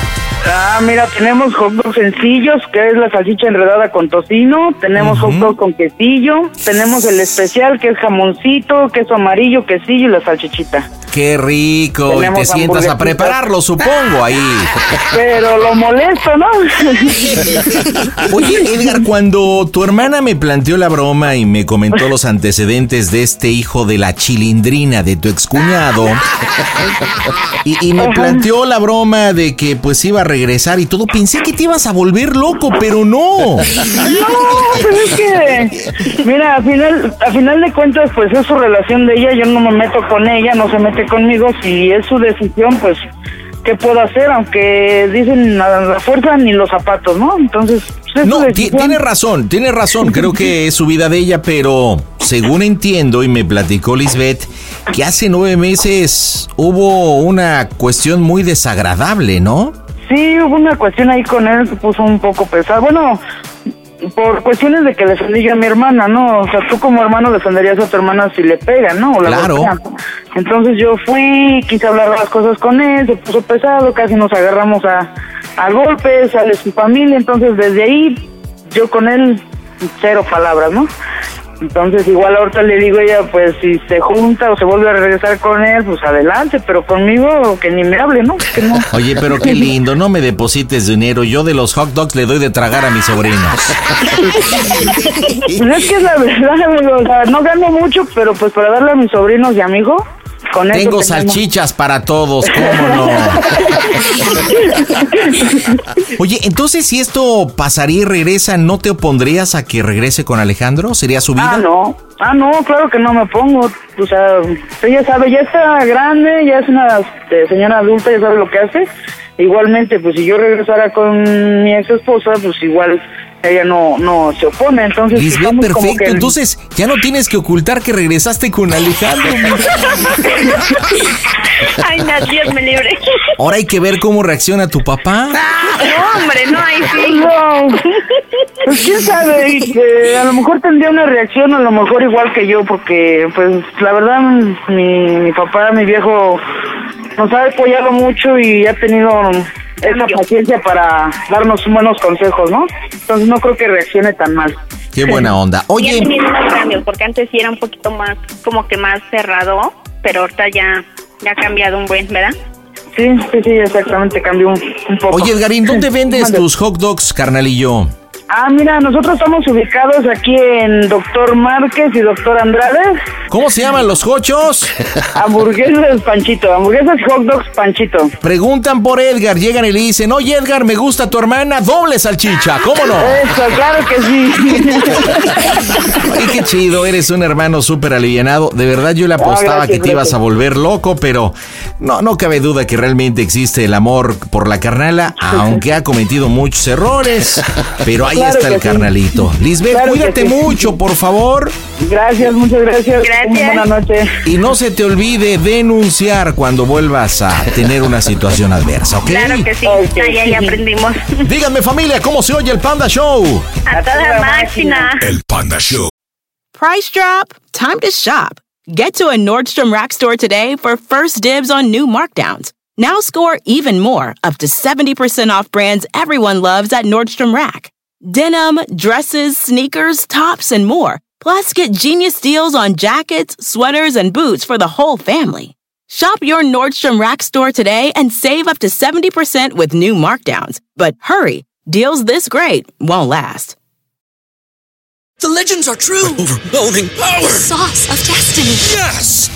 [0.46, 5.32] Ah, mira, tenemos hot dogs sencillos, que es la salchicha enredada con tocino, tenemos hot
[5.34, 10.88] dog con quesillo, tenemos el especial, que es jamoncito, queso amarillo, quesillo y la salchichita.
[11.16, 12.22] Qué rico.
[12.22, 14.36] y te sientas a prepararlo, supongo, ahí.
[15.14, 16.44] Pero lo molesto, ¿no?
[18.32, 23.22] Oye, Edgar, cuando tu hermana me planteó la broma y me comentó los antecedentes de
[23.22, 26.06] este hijo de la chilindrina de tu excuñado,
[27.64, 31.42] y, y me planteó la broma de que pues iba a regresar y todo, pensé
[31.42, 33.56] que te ibas a volver loco, pero no.
[33.56, 33.62] No,
[34.82, 39.14] pero es que, mira, a final, a final de cuentas, pues es su relación de
[39.14, 42.76] ella, yo no me meto con ella, no se mete conmigo, si es su decisión,
[42.80, 42.98] pues,
[43.64, 44.30] ¿qué puedo hacer?
[44.30, 47.36] Aunque dicen a la fuerza ni los zapatos, ¿no?
[47.38, 50.12] Entonces, pues, es No, tiene razón, tiene razón.
[50.12, 54.44] Creo que es su vida de ella, pero según entiendo y me platicó Lisbeth,
[54.92, 59.72] que hace nueve meses hubo una cuestión muy desagradable, ¿no?
[60.08, 62.82] Sí, hubo una cuestión ahí con él que puso un poco pesado.
[62.82, 63.20] Bueno,
[64.14, 66.40] por cuestiones de que defendí yo a mi hermana, ¿no?
[66.40, 69.12] O sea, tú como hermano defenderías a tu hermana si le pegan, ¿no?
[69.12, 69.56] O la Claro.
[69.56, 69.80] golpean.
[70.34, 74.84] Entonces yo fui, quise hablar las cosas con él, se puso pesado, casi nos agarramos
[74.84, 75.14] a,
[75.56, 78.30] a golpes, sale su familia, entonces desde ahí
[78.70, 79.40] yo con él
[80.00, 80.86] cero palabras, ¿no?
[81.60, 84.92] Entonces igual ahorita le digo a ella, pues si se junta o se vuelve a
[84.92, 88.36] regresar con él, pues adelante, pero conmigo que ni me hable, ¿no?
[88.54, 88.78] Que no.
[88.92, 91.24] Oye, pero qué lindo, no me deposites dinero.
[91.24, 93.36] Yo de los hot dogs le doy de tragar a mis sobrinos.
[95.46, 98.92] Pues es que la verdad, amigo, o sea, no gano mucho, pero pues para darle
[98.92, 99.96] a mis sobrinos y a mi hijo,
[100.56, 103.06] con Tengo salchichas para todos, ¿cómo no?
[106.18, 110.94] Oye, entonces si esto pasaría y regresa, ¿no te opondrías a que regrese con Alejandro?
[110.94, 111.50] ¿Sería su vida?
[111.52, 111.96] Ah, no.
[112.18, 113.70] Ah, no, claro que no me pongo.
[113.98, 114.40] O sea,
[114.88, 118.58] ya sabe, ya está grande, ya es una este, señora adulta, ya sabe lo que
[118.58, 118.84] hace.
[119.36, 122.98] Igualmente, pues si yo regresara con mi ex esposa, pues igual
[123.48, 124.84] ella no no se opone.
[124.84, 126.04] Entonces, Lisbeth, estamos como perfecto.
[126.04, 129.30] que- Entonces ya no tienes que ocultar que regresaste con Alejandro.
[131.84, 132.98] Ay, no, Dios me libre.
[133.38, 135.28] Ahora hay que ver cómo reacciona tu papá.
[135.32, 137.12] No, hombre, no, ahí sí.
[137.14, 137.68] No,
[138.64, 142.46] pues quién sabe, que a lo mejor tendría una reacción, a lo mejor igual que
[142.46, 144.20] yo, porque pues la verdad
[144.68, 146.38] mi, mi papá, mi viejo,
[147.16, 149.30] nos ha apoyado mucho y ha tenido
[149.82, 152.66] esa paciencia para darnos buenos consejos, ¿no?
[152.92, 154.54] Entonces no creo que reaccione tan mal.
[154.92, 155.64] Qué buena onda.
[155.66, 159.74] Oye, tenido unos cambios, porque antes sí era un poquito más, como que más cerrado,
[160.02, 160.84] pero ahorita ya,
[161.22, 162.34] ya ha cambiado un buen, ¿verdad?
[162.96, 165.16] Sí, sí, sí, exactamente, cambió un, un poco.
[165.16, 167.86] oye, Edgarín, ¿dónde vendes tus hot dogs, carnalillo?
[168.28, 173.00] Ah, mira, nosotros estamos ubicados aquí en Doctor Márquez y Doctor Andrade.
[173.28, 174.66] ¿Cómo se llaman los hochos?
[175.14, 178.10] Hamburguesas Panchito, hamburguesas hot dogs Panchito.
[178.20, 182.58] Preguntan por Edgar, llegan y le dicen, oye Edgar, me gusta tu hermana, doble salchicha,
[182.64, 182.98] ¿cómo no?
[182.98, 184.32] Eso, claro que sí.
[186.18, 188.50] Ay, qué chido, eres un hermano súper alivianado.
[188.52, 190.14] De verdad yo le apostaba gracias, que te ibas gracias.
[190.14, 191.32] a volver loco, pero
[191.78, 196.28] no, no cabe duda que realmente existe el amor por la carnala, aunque ha cometido
[196.28, 197.40] muchos errores.
[197.84, 198.68] Pero ahí Claro está el sí.
[198.68, 199.32] carnalito.
[199.40, 200.28] Lisbeth, Claro cuídate sí.
[200.28, 201.50] mucho, por favor.
[201.90, 203.02] Gracias, muchas gracias.
[203.02, 203.28] Gracias.
[203.28, 204.08] Muy buena noche.
[204.26, 209.06] Y no se te olvide denunciar cuando vuelvas a tener una situación adversa, ¿ok?
[209.06, 209.98] Claro que sí, Ok.
[209.98, 210.92] ahí, ahí aprendimos.
[211.28, 213.42] Díganme familia, ¿cómo se oye el Panda Show?
[213.66, 214.98] A toda máquina.
[215.02, 215.88] El Panda Show.
[216.58, 217.34] Price drop?
[217.52, 218.40] Time to shop.
[218.74, 222.50] Get to a Nordstrom Rack store today for first dibs on new markdowns.
[222.78, 227.70] Now score even more, up to 70% off brands everyone loves at Nordstrom Rack.
[228.02, 231.00] Denim, dresses, sneakers, tops, and more.
[231.20, 235.56] Plus, get genius deals on jackets, sweaters, and boots for the whole family.
[235.88, 240.60] Shop your Nordstrom Rack store today and save up to 70% with new markdowns.
[240.76, 243.56] But hurry, deals this great won't last.
[245.20, 246.12] The legends are true.
[246.12, 247.28] overwhelming power!
[247.28, 248.50] Sauce of destiny.
[248.76, 249.35] Yes!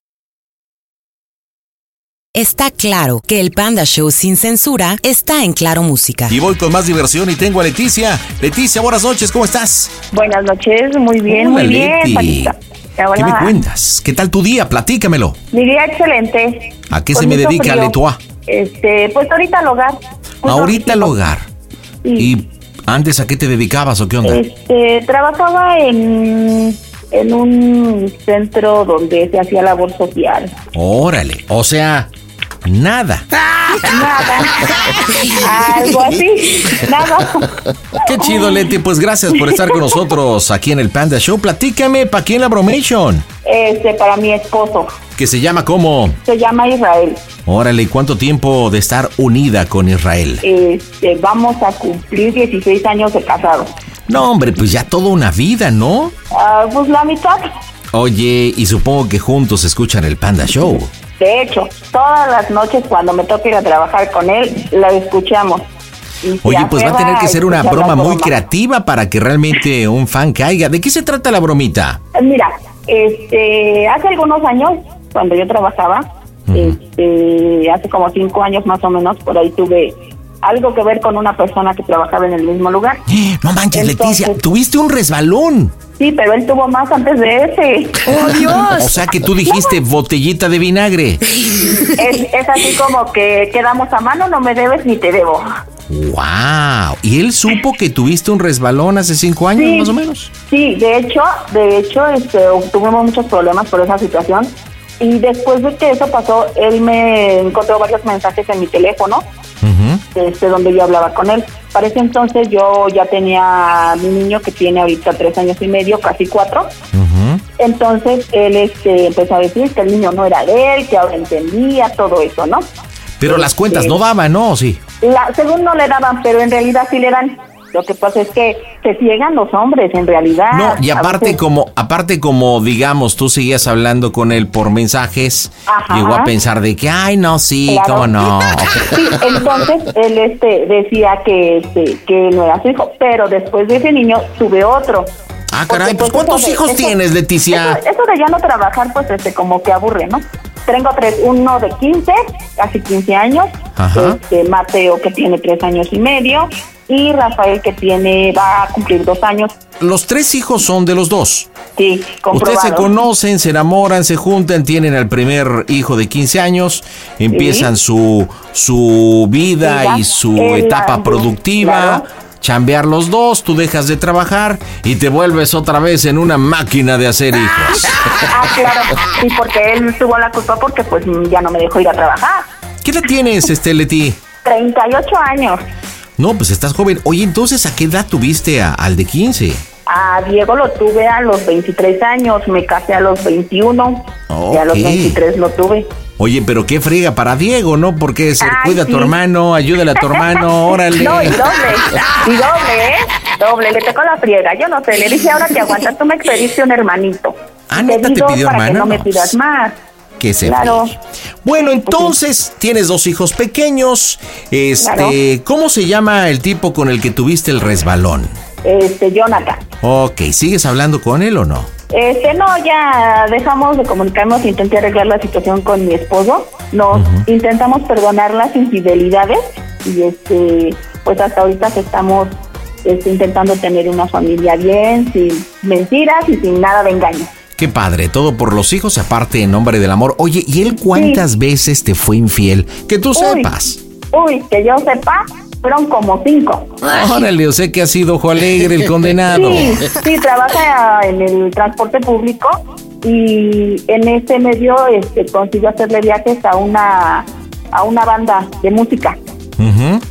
[2.33, 6.29] Está claro que el Panda Show sin censura está en Claro Música.
[6.31, 8.17] Y voy con más diversión y tengo a Leticia.
[8.41, 9.91] Leticia, buenas noches, ¿cómo estás?
[10.13, 11.91] Buenas noches, muy bien, Hola, muy bien.
[11.97, 12.13] Leti.
[12.13, 12.55] Panita.
[13.05, 13.15] Hola.
[13.15, 14.01] ¿Qué me cuentas?
[14.01, 14.69] ¿Qué tal tu día?
[14.69, 15.35] Platícamelo.
[15.51, 16.73] Mi día excelente.
[16.89, 17.83] ¿A qué Con se me dedica frío.
[17.83, 18.17] Letua?
[18.47, 19.91] Este, pues ahorita al hogar.
[20.39, 21.37] Pues Ahorita el hogar.
[22.05, 22.47] ¿Y
[22.85, 24.37] antes a qué te dedicabas o qué onda?
[24.37, 26.73] Este, trabajaba en,
[27.11, 30.49] en un centro donde se hacía labor social.
[30.75, 31.43] Órale.
[31.49, 32.09] O sea,
[32.65, 33.25] nada.
[33.83, 34.37] Nada.
[35.75, 36.63] Algo así.
[36.89, 37.31] Nada.
[38.07, 38.79] Qué chido, Leti.
[38.79, 41.39] Pues gracias por estar con nosotros aquí en el Panda Show.
[41.39, 43.23] Platícame, ¿para quién la bromation?
[43.45, 44.87] Este, para mi esposo.
[45.17, 46.13] Que se llama como.
[46.25, 47.15] Se llama Israel.
[47.45, 50.39] Órale, ¿y ¿cuánto tiempo de estar unida con Israel?
[50.43, 53.65] Este, vamos a cumplir 16 años de casado.
[54.07, 56.11] No, hombre, pues ya toda una vida, ¿no?
[56.31, 57.39] Ah, pues la mitad.
[57.93, 60.79] Oye, y supongo que juntos escuchan el Panda Show.
[61.21, 65.61] De hecho, todas las noches cuando me toca ir a trabajar con él, la escuchamos.
[66.41, 70.07] Oye, pues va a tener que ser una broma muy creativa para que realmente un
[70.07, 70.67] fan caiga.
[70.67, 72.01] ¿De qué se trata la bromita?
[72.23, 72.49] Mira,
[72.87, 74.71] este, hace algunos años,
[75.13, 76.01] cuando yo trabajaba,
[76.55, 79.93] este, hace como cinco años más o menos, por ahí tuve
[80.41, 82.97] algo que ver con una persona que trabajaba en el mismo lugar.
[83.43, 85.71] No manches, Entonces- Leticia, tuviste un resbalón.
[86.01, 87.91] Sí, pero él tuvo más antes de ese.
[88.83, 91.19] O sea que tú dijiste botellita de vinagre.
[91.21, 95.43] Es, es así como que quedamos a mano, no me debes ni te debo.
[95.89, 96.95] ¡Wow!
[97.03, 99.77] ¿Y él supo que tuviste un resbalón hace cinco años, Sí.
[99.77, 100.31] más o menos?
[100.49, 101.21] Sí, de hecho,
[101.53, 102.39] de hecho, este,
[102.71, 104.47] tuvimos muchos problemas por esa situación.
[104.99, 109.23] Y después de que eso pasó, él me encontró varios mensajes en mi teléfono,
[110.15, 111.43] este, donde yo hablaba con él.
[111.71, 115.67] Para ese entonces yo ya tenía a mi niño que tiene ahorita tres años y
[115.67, 116.67] medio, casi cuatro.
[117.57, 121.15] Entonces él este, empezó a decir que el niño no era de él, que ahora
[121.15, 122.59] entendía todo eso, ¿no?
[123.19, 124.55] Pero las cuentas no daban, ¿no?
[124.55, 124.79] Sí.
[125.01, 127.37] La, según no le daban, pero en realidad sí le dan.
[127.73, 130.51] Lo que pasa es que se ciegan los hombres, en realidad.
[130.53, 135.51] No, y aparte veces- como, aparte como, digamos, tú seguías hablando con él por mensajes,
[135.65, 135.95] Ajá.
[135.95, 137.93] llegó a pensar de que, ay, no, sí, Claro.
[137.93, 138.39] cómo no.
[138.95, 143.77] Sí, entonces él este decía que este que no era su hijo, pero después de
[143.77, 145.05] ese niño tuve otro.
[145.51, 147.73] Ah, caray, pues Porque, ¿cuántos de- hijos eso- tienes, Leticia?
[147.73, 150.19] Eso, eso de ya no trabajar, pues este como que aburre, ¿no?
[150.65, 152.13] Tengo tres, uno de 15,
[152.55, 154.17] casi 15 años, Ajá.
[154.21, 156.47] este Mateo que tiene tres años y medio
[156.87, 159.51] y Rafael que tiene va a cumplir dos años.
[159.79, 161.49] Los tres hijos son de los dos.
[161.77, 162.61] Sí, Ustedes comprobado.
[162.61, 166.83] se conocen, se enamoran, se juntan, tienen al primer hijo de 15 años,
[167.17, 171.71] empiezan su, su vida Vida, y su etapa la- productiva.
[172.03, 172.03] claro.
[172.41, 176.97] Chambear los dos, tú dejas de trabajar y te vuelves otra vez en una máquina
[176.97, 177.87] de hacer hijos.
[178.33, 178.81] Ah, claro,
[179.19, 182.43] sí, porque él tuvo la culpa porque pues ya no me dejó ir a trabajar.
[182.83, 184.13] ¿Qué edad tienes, este Leti?
[184.43, 185.59] 38 años.
[186.17, 186.99] No, pues estás joven.
[187.03, 189.53] Oye, entonces, ¿a qué edad tuviste a- al de 15?
[189.85, 194.03] A Diego lo tuve a los 23 años, me casé a los 21
[194.53, 194.83] y a los Ok.
[194.83, 195.87] 23 lo tuve.
[196.23, 197.95] Oye, pero qué friega para Diego, ¿no?
[197.95, 201.03] Porque Ay, cuida a tu hermano, ayúdale a tu hermano, órale.
[201.03, 201.41] No, y doble,
[202.27, 202.95] y doble, ¿eh?
[203.39, 204.51] Doble, le tocó la friega.
[204.53, 207.35] Yo no sé, le dije, ahora te aguantas, tú me expediste un hermanito.
[207.69, 208.79] Ah, ¿neta te pidió para que hermano?
[208.81, 209.73] no me pidas más.
[210.19, 210.87] Que se Claro.
[211.43, 214.19] Bueno, entonces tienes dos hijos pequeños.
[214.51, 215.09] Este, Claro.
[215.43, 218.29] ¿cómo se llama el tipo con el que tuviste el resbalón?
[218.63, 219.57] Este, Jonathan.
[219.81, 221.65] Ok, ¿sigues hablando con él o no?
[221.93, 227.81] Este, no, ya dejamos de comunicarnos, intenté arreglar la situación con mi esposo, nos intentamos
[227.81, 229.39] perdonar las infidelidades
[229.85, 230.69] y este,
[231.03, 232.29] pues hasta ahorita estamos
[232.85, 237.27] este, intentando tener una familia bien, sin mentiras y sin nada de engaño.
[237.57, 240.15] Qué padre, todo por los hijos, aparte en nombre del amor.
[240.17, 242.65] Oye, ¿y él cuántas veces te fue infiel?
[242.87, 243.15] Que tú Uy.
[243.15, 243.79] sepas.
[244.11, 245.25] Uy, que yo sepa,
[245.61, 246.67] fueron como cinco.
[247.15, 249.51] Órale, yo sé que ha sido ojo alegre el condenado.
[249.51, 252.49] Sí, sí, trabaja en el transporte público
[253.03, 257.25] y en ese medio este, consiguió hacerle viajes a una
[257.71, 259.17] a una banda de música.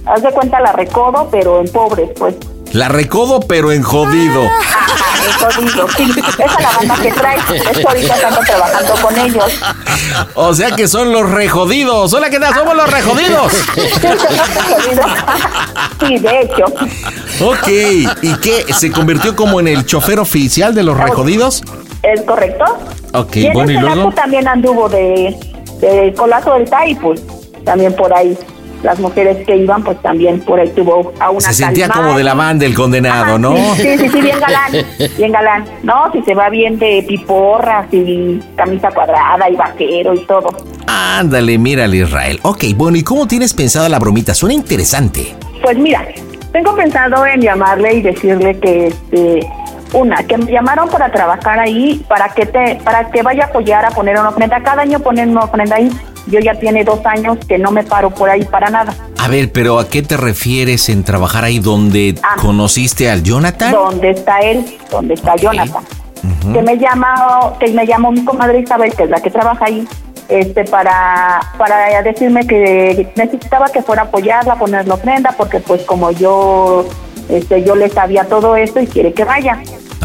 [0.06, 2.36] Haz de cuenta la recodo, pero en pobres, pues.
[2.72, 4.42] La recodo, pero en jodido.
[5.38, 6.10] Jodido, sí.
[6.18, 7.38] Esa es la banda que trae.
[7.38, 9.60] Hecho, ahorita estamos trabajando con ellos.
[10.34, 12.12] O sea que son los rejodidos.
[12.12, 12.54] Hola, ¿qué tal?
[12.54, 13.52] Somos los rejodidos.
[13.52, 15.10] Sí, somos jodidos.
[16.00, 16.64] Sí, de hecho.
[17.44, 17.68] Ok,
[18.22, 18.72] ¿y qué?
[18.72, 21.62] ¿Se convirtió como en el chofer oficial de los rejodidos?
[22.02, 22.64] ¿Es correcto?
[23.12, 24.12] Ok, y en bueno, ¿y luego?
[24.12, 25.36] también anduvo de,
[25.80, 27.20] de colazo del TAI, pues
[27.64, 28.36] también por ahí.
[28.82, 32.08] Las mujeres que iban, pues también por ahí tuvo a una Se sentía calmada.
[32.08, 33.54] como de la banda el condenado, ¿no?
[33.74, 34.72] Sí, sí, sí, bien galán,
[35.18, 35.64] bien galán.
[35.82, 40.48] No, si se va bien de piporras y camisa cuadrada y vaquero y todo.
[40.86, 42.40] Ándale, mírale, Israel.
[42.42, 44.32] Ok, bueno, ¿y cómo tienes pensada la bromita?
[44.34, 45.34] Suena interesante.
[45.62, 46.06] Pues mira,
[46.52, 49.46] tengo pensado en llamarle y decirle que este
[49.92, 53.84] una, que me llamaron para trabajar ahí, para que te, para que vaya a apoyar
[53.84, 54.62] a poner una ofrenda.
[54.62, 55.90] Cada año ponen una ofrenda ahí.
[56.26, 58.94] Yo ya tiene dos años que no me paro por ahí para nada.
[59.18, 62.36] A ver, pero ¿a qué te refieres en trabajar ahí donde Ah.
[62.40, 63.72] conociste al Jonathan?
[63.72, 64.64] ¿Dónde está él?
[64.90, 65.82] ¿Dónde está Jonathan?
[66.52, 69.88] Que me llama, que me llamó mi comadre Isabel, que es la que trabaja ahí,
[70.28, 76.10] este, para, para decirme que necesitaba que fuera apoyarla, poner la ofrenda, porque pues como
[76.10, 76.86] yo,
[77.30, 79.58] este, yo le sabía todo esto y quiere que vaya.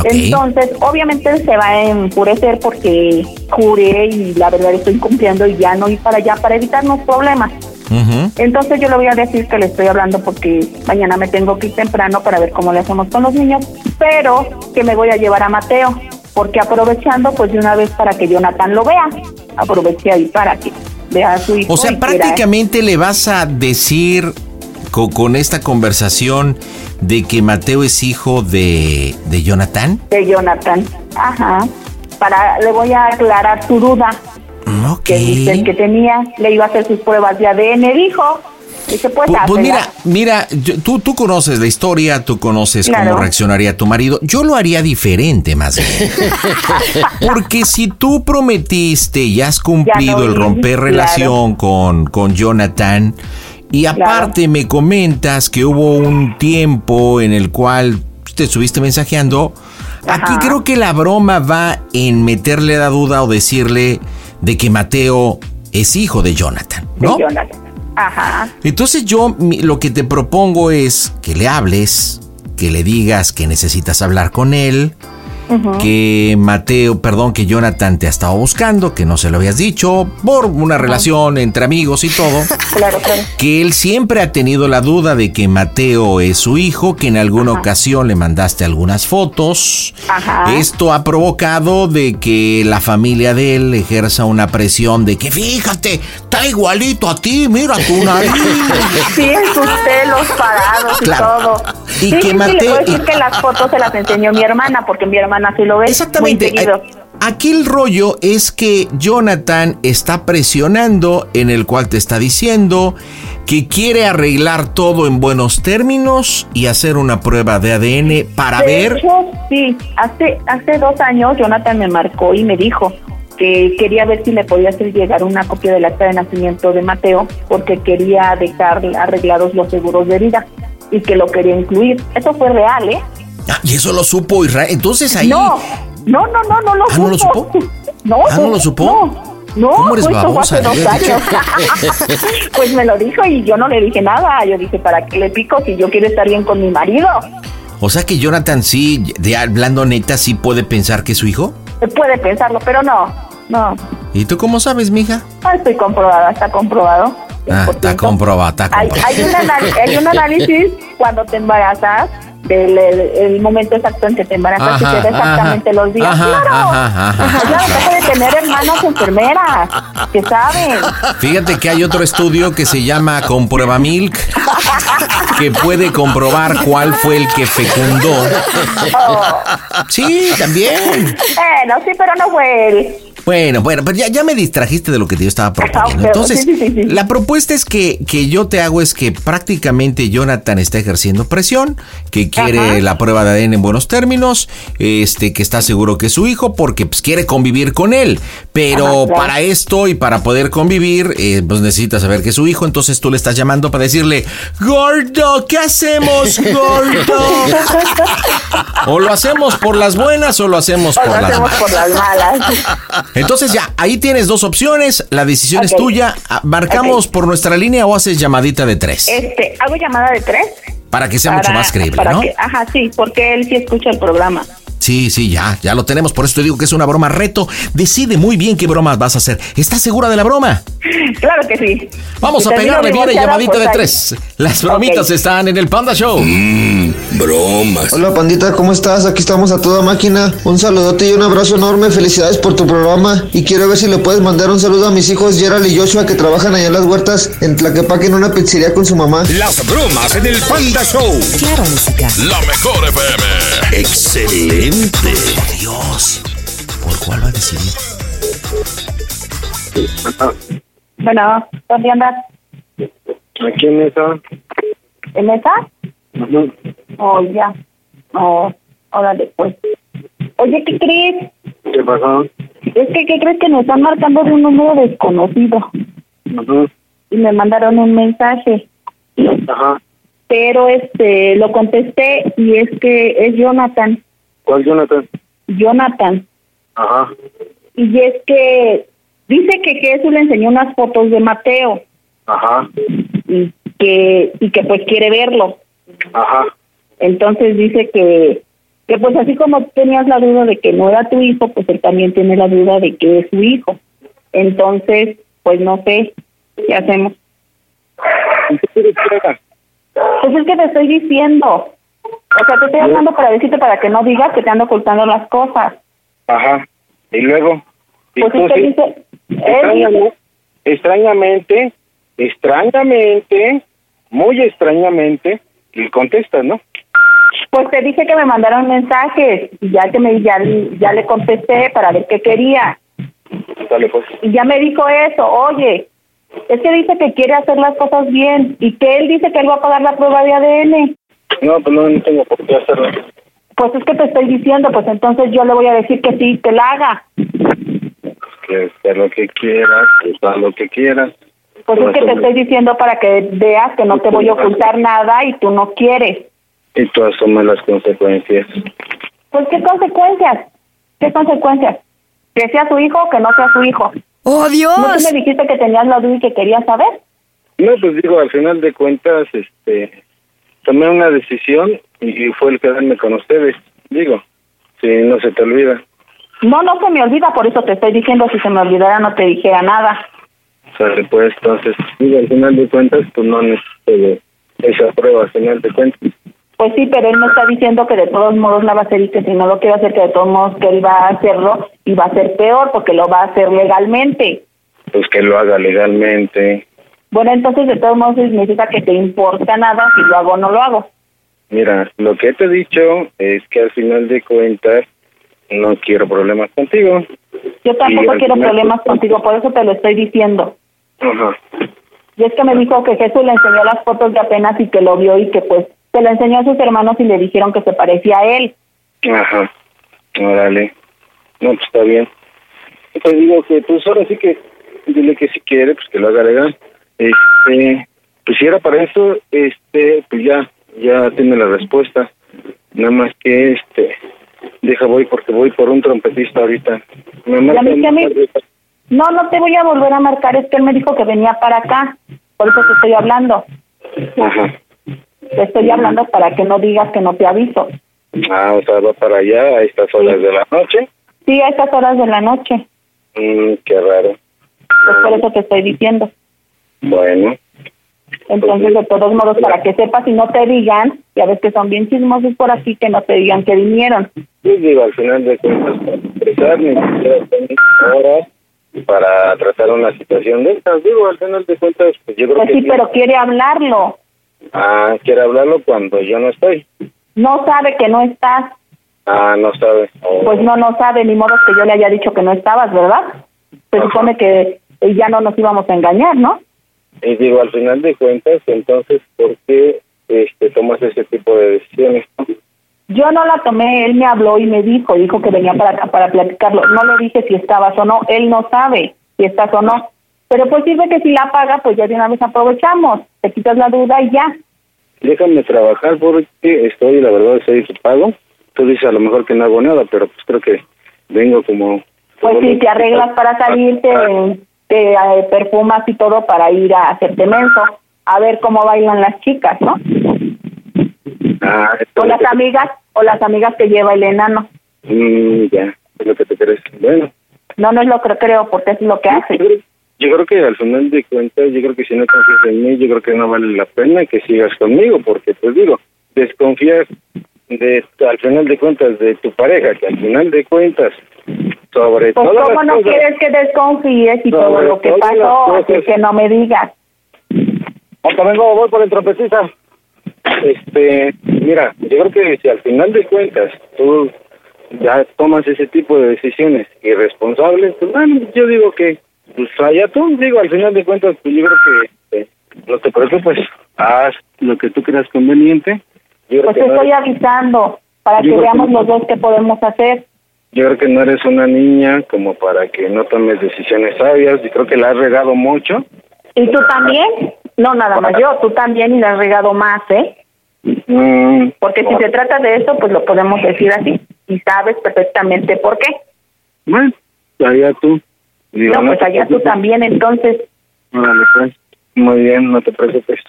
[0.03, 5.75] Entonces, obviamente se va a enfurecer porque juré y la verdad estoy cumpliendo y ya
[5.75, 7.51] no ir para allá para evitarnos problemas.
[8.37, 11.67] Entonces yo le voy a decir que le estoy hablando porque mañana me tengo que
[11.67, 13.65] ir temprano para ver cómo le hacemos con los niños,
[13.97, 15.97] pero que me voy a llevar a Mateo,
[16.33, 19.07] porque aprovechando pues de una vez para que Jonathan lo vea,
[19.55, 20.71] aproveché ahí para que
[21.11, 21.71] vea a su hijo.
[21.73, 24.33] O sea, quiera- prácticamente le vas a decir
[24.95, 26.57] co- con, esta conversación
[27.01, 29.99] de que Mateo es hijo de, de Jonathan.
[30.09, 30.85] de Jonathan,
[31.17, 31.67] ajá,
[32.17, 34.09] para le voy a aclarar su duda
[34.67, 38.23] Mm, que dice que tenía, le iba a hacer sus pruebas de ADN, dijo,
[38.89, 39.61] dice pues, Pu- Pues, hazla.
[39.61, 43.11] mira, mira, yo- tú, tú conoces la historia, tú conoces Claro.
[43.11, 44.17] cómo reaccionaría tu marido.
[44.23, 46.09] Yo lo haría diferente más bien.
[47.21, 53.13] Porque si tú prometiste y has cumplido el romper relación con, con Jonathan,
[53.71, 58.01] y aparte me comentas que hubo un tiempo en el cual
[58.35, 59.53] te estuviste mensajeando,
[60.07, 60.39] aquí Ajá.
[60.39, 63.99] creo que la broma va en meterle la duda o decirle
[64.41, 65.39] de que Mateo
[65.71, 67.17] es hijo de Jonathan, de ¿no?
[67.17, 67.59] Jonathan,
[67.95, 72.21] ajá, Entonces yo lo que te propongo es que le hables,
[72.57, 74.93] que le digas que necesitas hablar con él
[75.79, 80.07] que Mateo, perdón, que Jonathan te ha estado buscando, que no se lo habías dicho,
[80.23, 82.43] por una relación entre amigos y todo.
[82.75, 83.21] Claro, claro.
[83.37, 87.15] Que él siempre ha tenido la duda de que Mateo es su hijo, que en
[87.15, 89.93] alguna ocasión le mandaste algunas fotos.
[90.09, 90.53] Ajá.
[90.57, 96.01] Esto ha provocado de que la familia de él ejerza una presión de que fíjate,
[96.17, 98.31] está igualito a ti, mira tu nariz.
[99.15, 101.63] Sí, en sus pelos parados y todo.
[101.87, 103.95] Y sí, que sí, sí, Mateo- le puedo decir y- que las fotos se las
[103.95, 105.85] enseñó mi hermana, porque mi hermana sí lo ve.
[105.85, 106.53] Exactamente.
[107.21, 112.95] Aquí el rollo es que Jonathan está presionando en el cual te está diciendo
[113.45, 118.65] que quiere arreglar todo en buenos términos y hacer una prueba de ADN para de
[118.65, 118.97] ver.
[118.97, 122.91] hecho, sí, hace, hace dos años Jonathan me marcó y me dijo
[123.37, 126.81] que quería ver si le podía hacer llegar una copia del acta de nacimiento de
[126.81, 130.45] Mateo, porque quería dejar arreglados los seguros de vida
[130.91, 132.01] y que lo quería incluir.
[132.13, 132.99] Eso fue real, ¿eh?
[133.49, 134.67] Ah, y eso lo supo Israel.
[134.71, 135.27] Entonces ahí.
[135.27, 135.59] No,
[136.05, 137.49] no, no, no, no lo ¿Ah, no lo supo?
[138.03, 138.85] No, Ah, ¿no lo supo?
[138.85, 139.35] No.
[139.55, 140.55] No, ¿Cómo eres pues, babosa?
[140.57, 141.21] hace dos años.
[142.55, 144.43] pues me lo dijo y yo no le dije nada.
[144.45, 147.07] Yo dije, ¿para qué le pico si yo quiero estar bien con mi marido?
[147.79, 151.53] O sea que Jonathan sí, de hablando neta, sí puede pensar que es su hijo.
[151.95, 153.13] Puede pensarlo, pero no,
[153.49, 153.75] no.
[154.13, 155.21] ¿Y tú cómo sabes, mija?
[155.43, 157.15] Ah, estoy comprobada, está comprobado.
[157.49, 159.15] Ah, está comprobado, está Hay, comprobado.
[159.17, 162.09] hay, un anal- hay un análisis cuando te embarazas
[162.45, 165.81] del el, el momento exacto en que te embarazas y Ajá, te da exactamente ajá,
[165.83, 166.07] los días.
[166.13, 166.53] ajá, ¡Claro!
[166.53, 169.69] ajá, ajá, Ajá, claro, deja de tener hermanas enfermeras
[170.11, 170.79] que saben.
[171.19, 174.17] Fíjate que hay otro estudio que se llama Comprueba Milk,
[175.39, 178.13] que puede comprobar cuál fue el que fecundó.
[178.97, 179.39] Oh.
[179.89, 181.15] Sí, también.
[181.35, 182.95] Bueno, sí, pero no fue él.
[183.25, 185.95] Bueno, bueno, pero ya, ya me distrajiste de lo que yo estaba proponiendo.
[185.97, 186.83] pero Entonces, sí, sí, sí, sí.
[186.83, 191.77] la propuesta es que, que yo te hago es que prácticamente Jonathan está ejerciendo presión,
[192.11, 192.79] que quiere Ajá.
[192.81, 194.47] la prueba de ADN en buenos términos,
[194.77, 198.19] este, que está seguro que es su hijo, porque pues, quiere convivir con él.
[198.53, 199.13] Pero Ajá, claro.
[199.15, 202.65] para esto y para poder convivir, eh, pues necesita saber que es su hijo.
[202.65, 204.23] Entonces tú le estás llamando para decirle,
[204.59, 207.23] gordo, ¿qué hacemos, gordo?
[208.87, 211.71] o lo hacemos por las buenas o lo hacemos O por lo las hacemos por
[211.71, 212.39] las malas.
[213.15, 216.13] Entonces ya, ahí tienes dos opciones, la decisión es tuya.
[216.29, 219.07] Ah, ¿Marcamos por nuestra línea o haces llamadita de tres?
[219.07, 220.47] Este, hago llamada de tres.
[220.89, 222.21] Para que sea mucho más creíble, ¿no?
[222.21, 224.45] que- ajá, sí, porque él sí escucha el programa.
[224.79, 226.13] Sí, sí, ya, ya lo tenemos.
[226.13, 227.47] Por eso te digo que es una broma reto.
[227.73, 229.39] Decide muy bien qué bromas vas a hacer.
[229.55, 230.61] ¿Estás segura de la broma?
[231.19, 231.89] Claro que sí.
[232.19, 234.15] Vamos Si a pegarle, viene divorciada, llamadita de tres.
[234.37, 236.19] Las bromitas están en el Panda Show.
[236.21, 237.93] Mmm, bromas.
[237.93, 239.05] Hola pandita, ¿cómo estás?
[239.05, 240.33] Aquí estamos a toda máquina.
[240.43, 241.89] Un saludote y un abrazo enorme.
[241.89, 243.25] Felicidades por tu programa.
[243.33, 246.05] Y quiero ver si le puedes mandar un saludo a mis hijos Gerald y Joshua
[246.05, 249.23] que trabajan allá en las huertas en Tlaquepaque en una pizzería con su mamá.
[249.37, 251.19] Las bromas en el Panda Show.
[251.39, 252.07] Claro, música.
[252.19, 253.54] La mejor FM.
[253.71, 255.09] Excelente.
[255.59, 256.21] Dios,
[256.83, 257.73] ¿por cuál va a decidir?
[260.97, 262.15] Bueno, ¿dónde andas?
[262.77, 264.19] Aquí en esa.
[265.13, 265.51] ¿En esa?
[266.97, 267.53] Oh, ya.
[268.13, 268.51] Oh,
[268.91, 269.55] órale, pues.
[270.37, 271.31] Oye, ¿qué crees?
[271.63, 272.23] ¿Qué pasó?
[272.23, 275.57] Es que, ¿qué crees que me están marcando de un número desconocido?
[275.57, 276.71] Ajá.
[277.09, 278.67] Y me mandaron un mensaje.
[279.47, 279.81] Ajá.
[280.27, 284.03] Pero, este, lo contesté y es que es Jonathan.
[284.43, 285.07] ¿Cuál Jonathan?
[285.47, 286.25] Jonathan.
[286.75, 287.09] Ajá.
[287.75, 288.87] Y es que
[289.27, 291.81] dice que Jesús le enseñó unas fotos de Mateo
[292.25, 292.69] Ajá.
[293.27, 295.57] y que, y que pues quiere verlo.
[296.13, 296.45] Ajá.
[296.99, 298.43] Entonces dice que,
[298.87, 301.79] que pues así como tenías la duda de que no era tu hijo, pues él
[301.81, 303.77] también tiene la duda de que es su hijo.
[304.31, 306.13] Entonces, pues no sé,
[306.67, 307.13] ¿qué hacemos?
[308.49, 309.39] ¿Y qué quieres que haga?
[310.21, 311.69] Pues es que te estoy diciendo.
[312.03, 315.05] O sea, te estoy hablando para decirte para que no digas que te ando ocultando
[315.05, 315.73] las cosas.
[316.27, 316.65] Ajá.
[317.11, 317.61] Y luego.
[318.15, 318.61] ¿Y Pues tú sí?
[318.61, 320.13] dice, Extrañamente,
[320.65, 321.73] extrañamente,
[322.17, 323.61] extrañamente,
[324.09, 325.39] muy extrañamente,
[325.73, 326.59] le contestas, ¿no?
[327.49, 330.37] pues te dije que me mandaron mensajes y ya que me ya,
[330.79, 332.79] ya le contesté para ver qué quería.
[333.69, 334.05] Dale, pues.
[334.21, 335.87] Y ya me dijo eso, oye,
[336.49, 339.49] es que dice que quiere hacer las cosas bien y que él dice que él
[339.49, 340.95] va a pagar la prueba de ADN.
[341.41, 342.89] No, pues no, no tengo por qué hacerlo.
[343.55, 346.37] Pues es que te estoy diciendo, pues entonces yo le voy a decir que sí,
[346.43, 347.03] que la haga.
[348.47, 351.11] Que hacer lo que quieras, que haz lo que quieras.
[351.65, 354.77] Pues es que te estoy diciendo para que veas que no te voy a ocultar
[354.77, 356.25] nada y tú no quieres.
[356.75, 358.45] Y tú asumes las consecuencias.
[359.31, 360.47] Pues qué consecuencias,
[360.99, 361.77] qué consecuencias.
[362.35, 363.91] Que sea su hijo o que no sea su hijo.
[364.27, 364.75] ¡Oh, Dios!
[364.77, 366.87] ¿No tú me dijiste que tenías la duda y que querías saber?
[367.59, 370.03] No, pues digo, al final de cuentas, este,
[370.63, 373.55] tomé una decisión y, y fue el quedarme con ustedes.
[373.91, 374.23] Digo,
[374.81, 375.79] si no se te olvida.
[376.41, 379.13] No, no se me olvida, por eso te estoy diciendo, si se me olvidara no
[379.13, 380.07] te dijera nada.
[380.75, 384.21] Sale pues, entonces, digo, al final de cuentas, pues no necesito
[384.63, 386.11] esa prueba, al final de cuentas.
[386.57, 389.01] Pues sí, pero él me está diciendo que de todos modos la va a hacer
[389.01, 391.07] y que si no lo quiere hacer, que de todos modos que él va a
[391.09, 394.43] hacerlo y va a ser peor porque lo va a hacer legalmente.
[394.91, 396.65] Pues que lo haga legalmente.
[397.11, 400.51] Bueno, entonces de todos modos significa que te importa nada si lo hago o no
[400.51, 400.89] lo hago.
[401.49, 404.85] Mira, lo que te he dicho es que al final de cuentas
[405.49, 407.05] no quiero problemas contigo.
[407.63, 410.55] Yo tampoco quiero final- problemas contigo, por eso te lo estoy diciendo.
[410.99, 411.37] Ajá.
[412.17, 414.81] Y es que me dijo que Jesús le enseñó las fotos de apenas y que
[414.81, 417.61] lo vio y que pues se lo enseñó a sus hermanos y le dijeron que
[417.61, 418.53] se parecía a él.
[419.09, 419.49] Ajá.
[420.19, 420.73] Órale.
[421.39, 422.07] No, pues está bien.
[423.01, 424.37] Te digo que, pues ahora sí que,
[424.87, 426.57] dile que si quiere, pues que lo haga legal.
[426.97, 427.87] Este,
[428.25, 432.11] pues si era para eso, este, pues ya, ya tiene la respuesta.
[432.73, 433.95] Nada más que, este,
[434.61, 436.81] deja voy porque voy por un trompetista ahorita.
[437.25, 437.41] Me.
[438.89, 441.37] No, no te voy a volver a marcar, es que él me dijo que venía
[441.39, 441.97] para acá.
[442.37, 443.45] Por eso te estoy hablando.
[444.21, 444.53] Ajá.
[445.29, 447.67] Te estoy hablando para que no digas que no te aviso.
[448.29, 450.87] Ah, o sea, va para allá a estas horas de la noche.
[451.25, 452.67] Sí, a estas horas de la noche.
[453.15, 454.15] Mm, qué raro.
[454.85, 456.09] Pues por eso te estoy diciendo.
[456.81, 457.35] Bueno,
[458.29, 461.69] Entonces, de todos modos, para que sepas y no te digan, ya ves que son
[461.69, 464.09] bien chismosos por aquí, que no te digan que vinieron.
[464.43, 465.75] pues digo, al final de cuentas,
[466.37, 467.17] para ni siquiera
[467.95, 468.27] horas
[468.85, 470.83] para tratar una situación de estas.
[470.83, 472.55] Digo, al final de cuentas, pues yo creo Pues que...
[472.55, 473.97] sí, pero quiere hablarlo.
[474.53, 476.65] Ah, quiere hablarlo cuando yo no estoy.
[477.15, 478.51] No sabe que no estás.
[479.05, 479.89] Ah, no sabe.
[480.01, 482.73] Oh, Pues no, no sabe, ni modo que yo le haya dicho que no estabas,
[482.73, 483.25] ¿verdad?
[483.71, 486.39] Se supone que eh, ya no nos íbamos a engañar, ¿no?
[487.01, 492.05] Y digo, al final de cuentas, entonces, ¿por qué este, tomas ese tipo de decisiones?
[492.87, 495.87] Yo no la tomé, él me habló y me dijo, dijo que venía para acá
[495.87, 496.61] para platicarlo.
[496.67, 499.89] No le dije si estabas o no, él no sabe si estás o no.
[500.27, 503.57] Pero pues sirve que si la paga, pues ya de una vez aprovechamos, te quitas
[503.57, 504.35] la duda y ya.
[505.01, 508.13] Déjame trabajar porque estoy, la verdad, estoy ocupado.
[508.53, 510.63] Tú dices a lo mejor que no hago nada, pero pues creo que
[511.09, 511.83] vengo como...
[512.21, 516.89] Pues si te arreglas para salir, te, te eh, perfumas y todo para ir a
[516.91, 517.61] hacerte menso,
[518.05, 519.75] a ver cómo bailan las chicas, ¿no?
[521.41, 524.47] Ah, O las que- amigas, o las amigas que lleva el enano.
[524.83, 526.61] Mm, ya, es lo que te crees.
[526.79, 527.11] Bueno,
[527.57, 529.37] No, no es lo que creo, porque es lo que hace.
[529.99, 532.77] Yo creo que al final de cuentas, yo creo que si no confías en mí,
[532.77, 535.79] yo creo que no vale la pena que sigas conmigo, porque pues digo,
[536.15, 536.87] desconfías
[537.49, 540.93] de, al final de cuentas de tu pareja, que al final de cuentas,
[541.73, 545.81] sobre Pues todas cómo no cosas, quieres que desconfíes y todo lo que pasó, así
[545.81, 546.71] que no me digas.
[548.03, 549.51] Ahorita vengo, voy por el trompetista.
[550.43, 554.11] Este, mira, yo creo que si al final de cuentas tú
[554.79, 558.99] ya tomas ese tipo de decisiones irresponsables, pues bueno, yo digo que,
[559.35, 561.57] pues allá tú, digo, al final de cuentas, pues yo creo
[562.11, 562.27] que eh,
[562.67, 563.39] no te preocupes,
[563.77, 565.81] haz lo que tú creas conveniente.
[566.29, 569.61] Yo Pues te no estoy eres, avisando para Yo que veamos los dos qué podemos
[569.63, 570.05] hacer.
[570.51, 574.49] yo creo que no eres una niña como para que no tomes decisiones sabias, y
[574.49, 575.83] creo que la has regado mucho.
[576.35, 577.33] ¿Y tú también?
[577.57, 580.17] No, nada más yo, tú también y la has regado más, ¿eh?
[580.87, 583.99] Mm, Porque si se trata de eso, pues lo podemos decir así.
[584.27, 585.87] Y sabes perfectamente por qué.
[586.65, 586.91] Bueno,
[587.45, 587.99] allá tú.
[588.55, 590.41] Digo, No, pues allá tú también, entonces.
[590.93, 591.53] Órale, pues.
[591.95, 593.19] Muy bien, no te preocupes.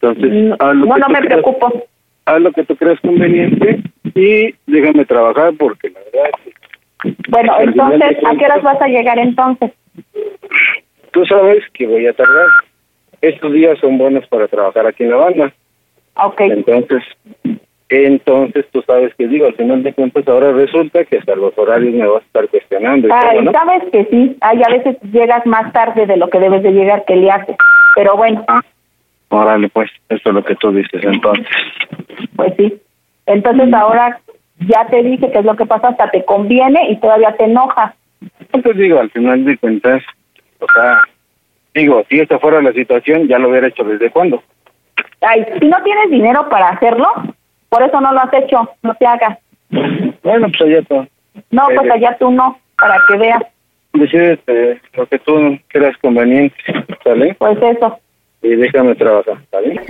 [0.00, 1.86] Entonces, No, haz lo no, que no me creas- preocupo.
[2.26, 3.80] Haz lo que tú creas conveniente
[4.14, 6.30] y déjame trabajar porque la verdad,
[7.28, 9.72] Bueno, entonces, ¿a qué horas vas a llegar entonces?
[11.10, 12.46] tú sabes que voy a tardar.
[13.20, 15.52] Estos días son buenos para trabajar aquí en la banda.
[16.16, 16.40] Ok.
[16.40, 17.02] Entonces,
[17.94, 21.94] entonces tú sabes que digo, al final de cuentas ahora resulta que hasta los horarios
[21.94, 23.52] me vas a estar cuestionando y Ay, todo, ¿no?
[23.52, 24.36] sabes que sí.
[24.40, 27.56] Ay, a veces llegas más tarde de lo que debes de llegar, que le haces.
[27.94, 28.44] Pero bueno,
[29.28, 31.46] Órale, pues, eso es lo que tú dices entonces.
[32.36, 32.80] pues sí.
[33.26, 34.20] Entonces ahora
[34.60, 37.94] ya te dije qué es lo que pasa, hasta te conviene y todavía te enoja.
[38.52, 40.02] Entonces digo, al final de cuentas,
[40.60, 41.00] o sea,
[41.74, 44.42] digo, si esta fuera la situación, ya lo hubiera hecho desde cuándo.
[45.20, 47.08] Ay, si no tienes dinero para hacerlo,
[47.74, 49.36] por eso no lo has hecho, no te hagas.
[50.22, 51.06] Bueno, pues allá tú.
[51.50, 53.42] No, pues Eh, allá tú no, para que veas.
[53.94, 56.54] Decides eh, lo que tú creas conveniente,
[57.02, 57.34] ¿sale?
[57.34, 57.98] Pues eso.
[58.42, 59.80] Y déjame trabajar, ¿sale?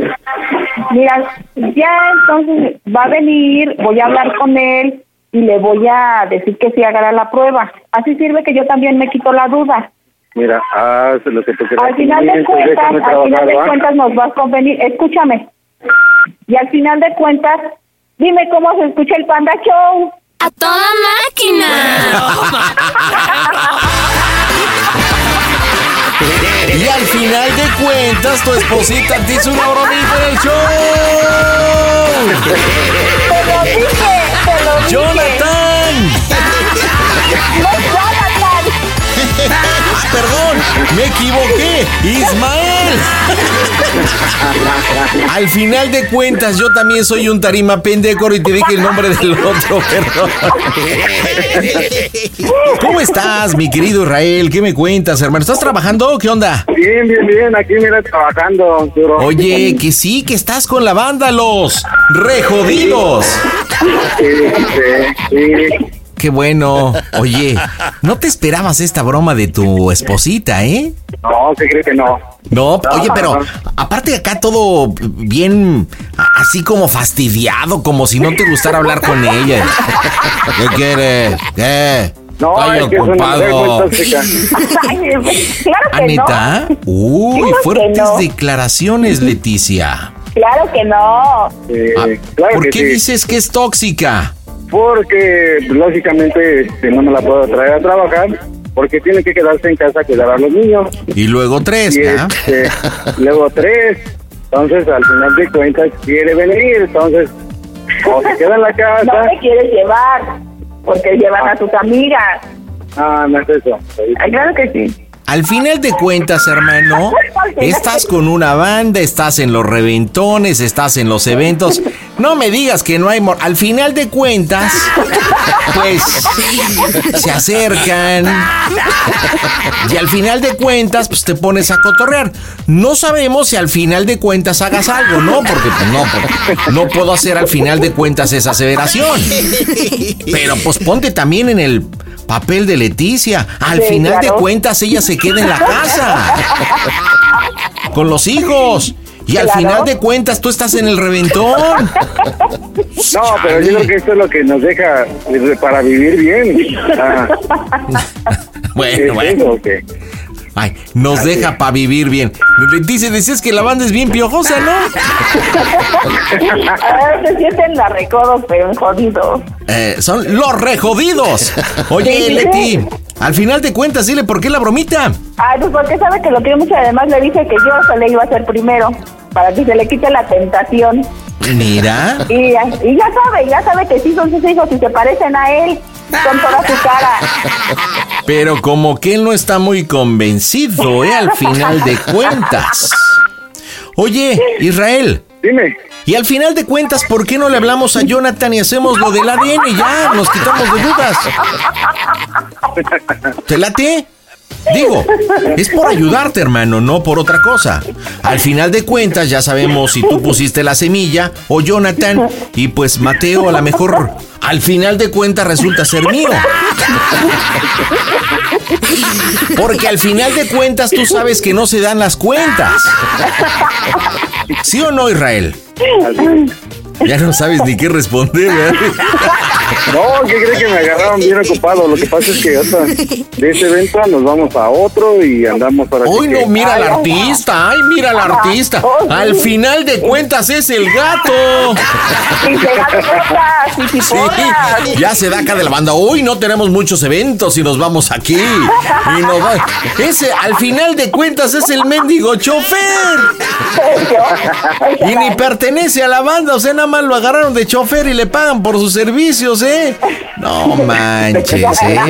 [0.92, 1.22] Mira,
[1.56, 6.56] ya entonces va a venir, voy a hablar con él y le voy a decir
[6.56, 7.70] que sí haga la prueba.
[7.92, 9.90] Así sirve que yo también me quito la duda.
[10.36, 14.18] Mira, haz lo que tú creas Al final de cuentas, al final de cuentas nos
[14.18, 14.80] va a convenir.
[14.80, 15.48] Escúchame.
[16.46, 17.60] Y al final de cuentas,
[18.18, 20.12] dime cómo se escucha el Panda Show.
[20.40, 20.86] ¡A toda
[21.26, 21.66] máquina!
[26.68, 30.52] Y al final de cuentas, tu esposita te hizo una bromita en el show.
[33.28, 33.86] Te lo dije,
[34.44, 34.88] te lo dije.
[34.88, 35.94] ¡Jonathan!
[37.60, 37.70] No,
[39.38, 39.83] Jonathan.
[39.96, 40.56] Ah, perdón,
[40.96, 41.86] me equivoqué.
[42.02, 42.98] Ismael.
[45.30, 49.08] Al final de cuentas, yo también soy un tarima pendécoro y te dije el nombre
[49.10, 50.30] del otro, perdón.
[52.80, 54.50] ¿Cómo estás, mi querido Israel?
[54.50, 55.42] ¿Qué me cuentas, hermano?
[55.42, 56.18] ¿Estás trabajando?
[56.18, 56.64] ¿Qué onda?
[56.74, 59.18] Bien, bien, bien, aquí mira trabajando, duro.
[59.18, 63.26] Oye, que sí, que estás con la banda, los rejodidos.
[64.18, 64.26] Sí,
[64.68, 64.84] sí,
[65.30, 66.03] sí.
[66.16, 66.92] Qué bueno.
[67.18, 67.56] Oye,
[68.02, 70.92] no te esperabas esta broma de tu esposita, ¿eh?
[71.22, 72.18] No, se cree que no.
[72.50, 73.38] No, oye, pero
[73.76, 75.88] aparte acá todo bien,
[76.40, 79.64] así como fastidiado, como si no te gustara hablar con ella.
[80.58, 81.36] ¿Qué quiere?
[81.56, 82.12] ¿Qué?
[82.38, 83.82] No, Ay, es que es una mujer muy ocupado.
[83.84, 84.20] tóxica.
[84.88, 84.98] Ay,
[85.62, 86.66] claro ¿Ah, que neta?
[86.68, 86.76] no.
[86.86, 88.16] Uy, Claro fuertes no.
[88.18, 90.12] declaraciones, Leticia.
[90.34, 91.48] Claro que no.
[91.68, 92.84] Eh, Ah, claro ¿Por que qué sí.
[92.86, 94.34] dices que es tóxica?
[94.74, 98.26] Porque, pues, lógicamente, este, no me la puedo traer a trabajar
[98.74, 100.90] porque tiene que quedarse en casa a cuidar a los niños.
[101.14, 102.68] Y luego tres, Y este,
[103.18, 103.98] luego tres.
[104.50, 106.78] Entonces, al final de cuentas, quiere venir.
[106.78, 107.30] Entonces,
[108.04, 109.04] o se queda en la casa.
[109.04, 110.22] No te quieres llevar.
[110.84, 112.40] Porque llevan a tus amigas.
[112.96, 113.78] Ah, no es eso.
[114.18, 115.03] Ay, claro que sí.
[115.26, 117.10] Al final de cuentas, hermano,
[117.56, 121.80] estás con una banda, estás en los reventones, estás en los eventos.
[122.18, 123.20] No me digas que no hay...
[123.20, 124.72] mor- Al final de cuentas,
[125.74, 126.02] pues
[127.22, 128.26] se acercan.
[129.92, 132.30] Y al final de cuentas, pues te pones a cotorrear.
[132.66, 135.38] No sabemos si al final de cuentas hagas algo, ¿no?
[135.42, 139.20] Porque pues, no, porque no puedo hacer al final de cuentas esa aseveración.
[140.30, 141.84] Pero pues ponte también en el
[142.26, 143.46] papel de Leticia.
[143.60, 146.34] Al Sí, final de cuentas ella se queda en la casa.
[147.94, 148.94] Con los hijos.
[149.26, 151.54] Y al final de cuentas tú estás en el reventón.
[153.14, 156.76] No, pero yo creo que esto es lo que nos deja eh, para vivir bien.
[157.00, 157.28] Ah,
[158.74, 159.54] Bueno, ¿es bueno.
[159.54, 159.60] eso?
[160.56, 162.32] Ay, nos deja para vivir bien.
[162.86, 164.70] Dice, decías que la banda es bien piojosa, ¿no?
[166.70, 169.40] A ver, se sienten la recodos, pero en jodidos.
[169.66, 171.52] Eh, son los rejodidos.
[171.90, 172.32] Oye, Sí.
[172.34, 172.86] Leti,
[173.20, 175.12] al final de cuentas, dile por qué la bromita.
[175.36, 176.74] Ay, pues porque sabe que lo quiere mucho.
[176.76, 178.90] Además, le dije que yo se le iba a hacer primero.
[179.32, 181.04] Para que se le quite la tentación.
[181.54, 182.18] Mira.
[182.28, 185.50] Y, y ya sabe, ya sabe que sí son sus hijos y se parecen a
[185.52, 185.78] él
[186.10, 187.18] con toda su cara.
[188.26, 191.14] Pero como que él no está muy convencido, ¿eh?
[191.14, 192.90] Al final de cuentas.
[193.96, 195.22] Oye, Israel.
[195.42, 195.76] Dime.
[196.06, 199.10] Y al final de cuentas, ¿por qué no le hablamos a Jonathan y hacemos lo
[199.10, 200.12] del ADN y ya?
[200.14, 201.18] Nos quitamos de dudas.
[203.46, 204.06] ¿Te late?
[204.72, 205.04] Digo,
[205.56, 207.82] es por ayudarte, hermano, no por otra cosa.
[208.22, 212.98] Al final de cuentas, ya sabemos si tú pusiste la semilla o Jonathan, y pues
[212.98, 216.28] Mateo a lo mejor al final de cuentas resulta ser mío.
[219.56, 222.82] Porque al final de cuentas tú sabes que no se dan las cuentas.
[224.62, 225.54] ¿Sí o no, Israel?
[227.06, 228.72] Ya no sabes ni qué responder, ¿verdad?
[229.92, 231.88] No, ¿qué cree que me agarraron bien ocupado?
[231.88, 235.88] Lo que pasa es que hasta de ese evento nos vamos a otro y andamos
[235.88, 238.82] para Hoy no, mira al artista, ay, mira al artista.
[239.10, 241.32] Al final de cuentas es el gato.
[244.00, 245.92] Sí, ya se da acá de la banda.
[245.94, 248.36] Hoy no tenemos muchos eventos y nos vamos aquí.
[248.36, 249.64] Y nos va-
[249.98, 253.18] Ese, al final de cuentas, es el mendigo chofer.
[255.00, 258.14] Y ni pertenece a la banda, o sea, nada más lo agarraron de chofer y
[258.14, 259.96] le pagan por sus servicios, ¿eh?
[260.36, 262.00] No manches, ¿eh?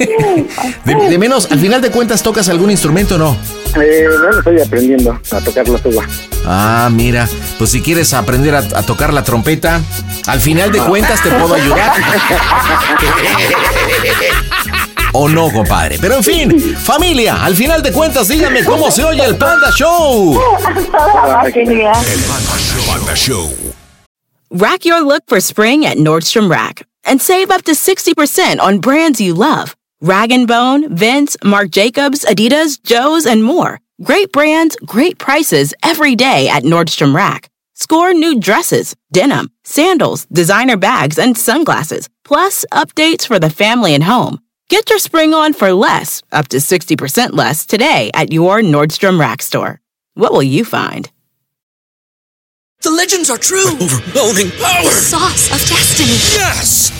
[0.86, 3.36] De, de menos, al final de cuentas, ¿tocas algún instrumento o no?
[3.78, 6.04] Eh, bueno, estoy aprendiendo a tocar la tuba.
[6.46, 9.78] Ah, mira, pues si quieres aprender a, a tocar la trompeta,
[10.26, 11.92] al final de cuentas te puedo ayudar.
[15.12, 15.98] O no, compadre.
[16.00, 20.40] Pero en fin, familia, al final de cuentas, díganme cómo se oye el Panda Show.
[22.86, 23.50] Panda Show.
[24.52, 29.20] Rack your look for spring at Nordstrom Rack and save up to 60% on brands
[29.20, 29.74] you love.
[30.00, 33.80] Rag & Bone, Vince, Marc Jacobs, Adidas, Joe's, and more.
[34.02, 37.50] Great brands, great prices every day at Nordstrom Rack.
[37.74, 44.04] Score new dresses, denim, sandals, designer bags, and sunglasses, plus updates for the family and
[44.04, 44.38] home.
[44.70, 49.42] Get your spring on for less, up to 60% less, today at your Nordstrom Rack
[49.42, 49.80] store.
[50.14, 51.10] What will you find?
[52.82, 53.66] The legends are true.
[53.66, 54.84] overwhelming power!
[54.84, 56.10] The Sauce of destiny.
[56.38, 56.99] Yes!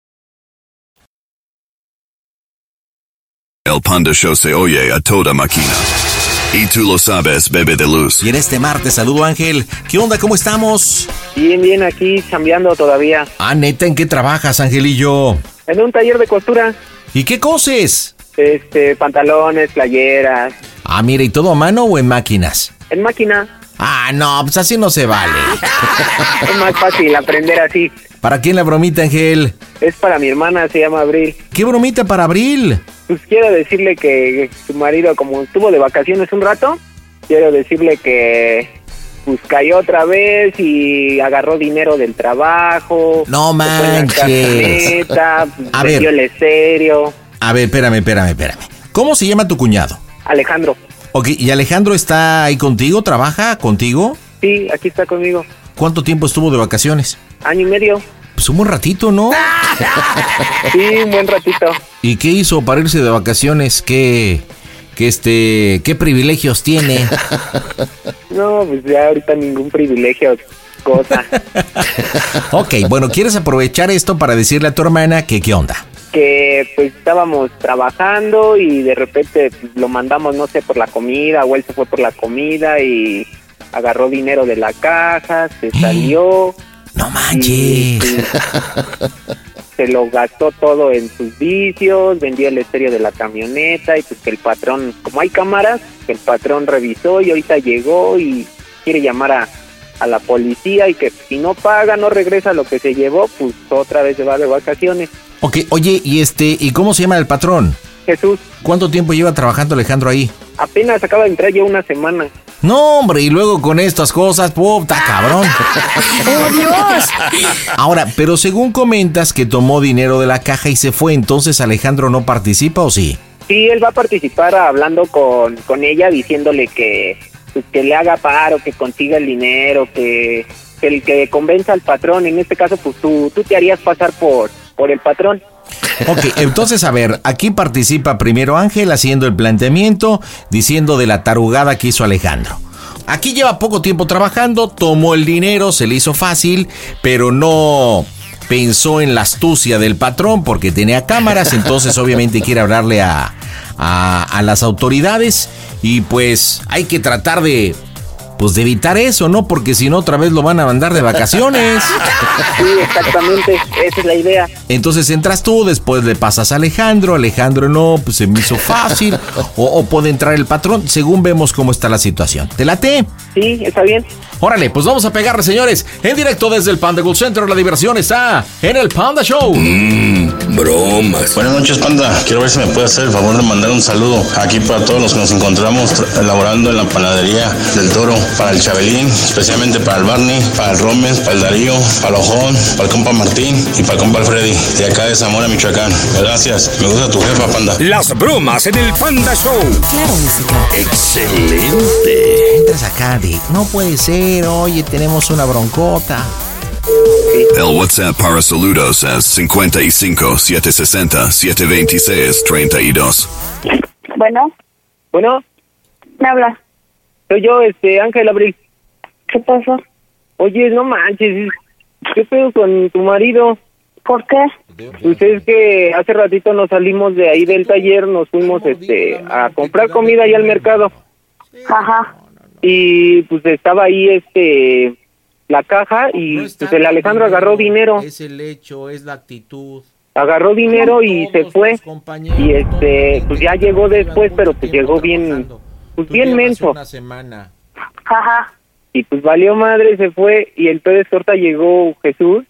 [3.73, 5.63] El Panda Show se oye a toda máquina.
[6.51, 8.21] Y tú lo sabes, bebé de luz.
[8.21, 9.65] Y en este martes, saludo Ángel.
[9.89, 10.17] ¿Qué onda?
[10.17, 11.07] ¿Cómo estamos?
[11.37, 13.25] Bien, bien, aquí cambiando todavía.
[13.37, 15.37] Ah, neta, ¿en qué trabajas, Angelillo?
[15.67, 16.73] En un taller de costura.
[17.13, 18.13] ¿Y qué coses?
[18.35, 20.53] Este, pantalones, playeras.
[20.83, 22.73] Ah, mira, ¿y todo a mano o en máquinas?
[22.89, 23.61] En máquina.
[23.77, 25.39] Ah, no, pues así no se vale.
[26.41, 27.89] es más fácil aprender así.
[28.21, 29.53] ¿Para quién la bromita, Ángel?
[29.81, 31.35] Es para mi hermana, se llama Abril.
[31.51, 32.79] ¿Qué bromita para Abril?
[33.07, 36.77] Pues quiero decirle que su marido, como estuvo de vacaciones un rato,
[37.27, 38.69] quiero decirle que
[39.25, 43.23] pues cayó otra vez y agarró dinero del trabajo.
[43.27, 45.07] No manches.
[45.09, 46.05] a ver.
[46.05, 47.11] el estéreo.
[47.39, 48.59] A ver, espérame, espérame, espérame.
[48.91, 49.97] ¿Cómo se llama tu cuñado?
[50.25, 50.77] Alejandro.
[51.11, 53.01] Ok, ¿y Alejandro está ahí contigo?
[53.01, 54.15] ¿Trabaja contigo?
[54.41, 55.43] Sí, aquí está conmigo.
[55.75, 57.17] ¿Cuánto tiempo estuvo de vacaciones?
[57.43, 58.01] Año y medio.
[58.35, 59.31] Pues un buen ratito, ¿no?
[60.71, 61.67] sí, un buen ratito.
[62.01, 63.81] ¿Y qué hizo para irse de vacaciones?
[63.81, 64.41] ¿Qué,
[64.95, 67.07] qué, este, qué privilegios tiene?
[68.29, 70.37] no, pues ya ahorita ningún privilegio,
[70.83, 71.23] cosa.
[72.51, 75.85] ok, bueno, ¿quieres aprovechar esto para decirle a tu hermana que qué onda?
[76.11, 81.45] que pues estábamos trabajando y de repente pues, lo mandamos no sé por la comida
[81.45, 83.25] o él se fue por la comida y
[83.71, 86.53] agarró dinero de la caja, se salió.
[86.93, 88.03] No manches.
[89.77, 94.19] se lo gastó todo en sus vicios, vendió el estéreo de la camioneta y pues
[94.19, 98.45] que el patrón, como hay cámaras, el patrón revisó y ahorita llegó y
[98.83, 99.49] quiere llamar a,
[99.99, 103.53] a la policía y que si no paga, no regresa lo que se llevó, pues
[103.69, 105.09] otra vez se va de vacaciones.
[105.39, 107.75] Ok, oye, y este, ¿y cómo se llama el patrón?
[108.05, 108.39] Jesús.
[108.63, 110.29] ¿Cuánto tiempo lleva trabajando Alejandro ahí?
[110.57, 112.27] Apenas acaba de entrar ya una semana.
[112.61, 115.47] No, hombre, y luego con estas cosas, puta cabrón.
[116.27, 117.09] ¡Oh, Dios!
[117.75, 122.11] Ahora, pero según comentas que tomó dinero de la caja y se fue, entonces Alejandro
[122.11, 123.17] no participa o sí?
[123.47, 127.17] Sí, él va a participar hablando con, con ella, diciéndole que,
[127.51, 130.45] pues, que le haga paro, que consiga el dinero, que,
[130.79, 134.11] que el que convenza al patrón, en este caso, pues tú, tú te harías pasar
[134.13, 135.41] por, por el patrón.
[136.07, 141.77] Ok, entonces a ver, aquí participa primero Ángel haciendo el planteamiento, diciendo de la tarugada
[141.77, 142.59] que hizo Alejandro.
[143.07, 146.69] Aquí lleva poco tiempo trabajando, tomó el dinero, se le hizo fácil,
[147.01, 148.05] pero no
[148.47, 153.33] pensó en la astucia del patrón porque tenía cámaras, entonces obviamente quiere hablarle a,
[153.77, 155.49] a, a las autoridades
[155.81, 157.75] y pues hay que tratar de
[158.41, 159.47] pues de evitar eso, ¿no?
[159.47, 161.83] Porque si no, otra vez lo van a mandar de vacaciones.
[162.57, 164.49] Sí, exactamente, esa es la idea.
[164.67, 169.15] Entonces entras tú, después le pasas a Alejandro, Alejandro no, pues se me hizo fácil,
[169.55, 172.49] o, puede entrar el patrón, según vemos cómo está la situación.
[172.55, 173.05] ¿Te late?
[173.35, 174.03] Sí, está bien.
[174.39, 175.85] Órale, pues vamos a pegarle, señores.
[176.01, 179.53] En directo desde el Panda Gold Center, la diversión está en el Panda Show.
[179.53, 181.35] Mmm, bromas.
[181.35, 182.11] Buenas noches, Panda.
[182.25, 184.99] Quiero ver si me puede hacer el favor de mandar un saludo aquí para todos
[184.99, 189.97] los que nos encontramos elaborando en la panadería del Toro para el Chabelín, especialmente para
[189.97, 193.55] el Barney, para el Romes, para el Darío, para el Ojón, para el compa Martín
[193.77, 195.91] y para el compa Freddy, de acá de Zamora, Michoacán.
[196.19, 197.75] Gracias, me gusta tu jefa, Panda.
[197.79, 199.59] Las bromas en el Panda Show.
[199.89, 200.67] Claro, música.
[200.75, 202.57] Excelente.
[202.57, 206.25] Entras acá de, no puede ser, oye, tenemos una broncota.
[207.55, 213.29] El WhatsApp para saludos es 55 760 726 32.
[214.17, 214.51] Bueno.
[215.11, 215.43] Bueno.
[216.19, 216.59] ¿Me habla?
[217.31, 218.53] Soy yo, este, Ángel Abril.
[219.29, 219.77] ¿Qué pasó?
[220.35, 221.49] Oye, no manches,
[222.13, 223.57] ¿qué pedo con tu marido?
[224.03, 224.43] ¿Por qué?
[225.01, 229.49] Pues es que hace ratito nos salimos de ahí del taller, nos fuimos este a
[229.51, 230.91] comprar comida ahí al mercado.
[231.69, 232.17] Ajá.
[232.61, 234.95] Y pues estaba ahí este
[235.47, 238.01] la caja y pues el Alejandro agarró dinero.
[238.01, 239.83] Es el hecho, es la actitud.
[240.15, 241.75] Agarró dinero y se fue.
[242.37, 245.47] Y este pues ya llegó después, pero pues llegó bien
[246.07, 246.71] pues bien menso.
[246.71, 247.51] Una semana.
[248.05, 248.53] Ajá.
[248.93, 252.43] Y pues valió madre, se fue y entonces corta llegó Jesús,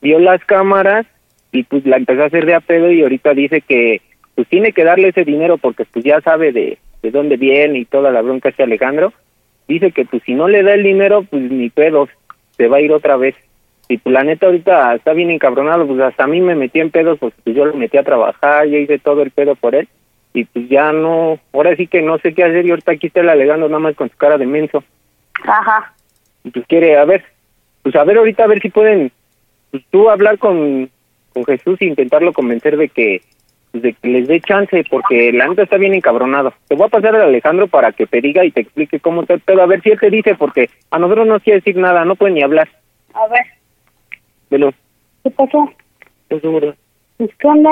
[0.00, 1.06] vio las cámaras
[1.52, 4.02] y pues la empezó a hacer de a pedo y ahorita dice que
[4.34, 7.84] pues tiene que darle ese dinero porque pues ya sabe de, de dónde viene y
[7.84, 9.12] toda la bronca este Alejandro.
[9.68, 12.08] Dice que pues si no le da el dinero pues ni pedo,
[12.56, 13.36] se va a ir otra vez.
[13.88, 16.90] Y pues la neta ahorita está bien encabronado, pues hasta a mí me metí en
[16.90, 19.88] pedos, pues, pues yo lo metí a trabajar, yo hice todo el pedo por él.
[20.34, 23.20] Y pues ya no, ahora sí que no sé qué hacer y ahorita aquí está
[23.20, 24.82] él alegando nada más con su cara de menso.
[25.44, 25.94] Ajá.
[26.42, 27.24] Y pues quiere, a ver,
[27.82, 29.12] pues a ver ahorita a ver si pueden,
[29.70, 30.90] pues tú hablar con,
[31.32, 33.22] con Jesús e intentarlo convencer de que,
[33.70, 36.52] pues, de que les dé chance, porque la neta está bien encabronado.
[36.66, 39.34] Te voy a pasar a Alejandro para que te diga y te explique cómo está
[39.34, 42.04] el pedo, a ver si él te dice, porque a nosotros no quiere decir nada,
[42.04, 42.68] no puede ni hablar.
[43.14, 43.46] A ver,
[44.50, 44.72] Velo.
[45.22, 45.72] ¿qué pasó?
[46.28, 46.74] ¿Qué pasó?
[47.16, 47.70] Pues, ¿Qué onda?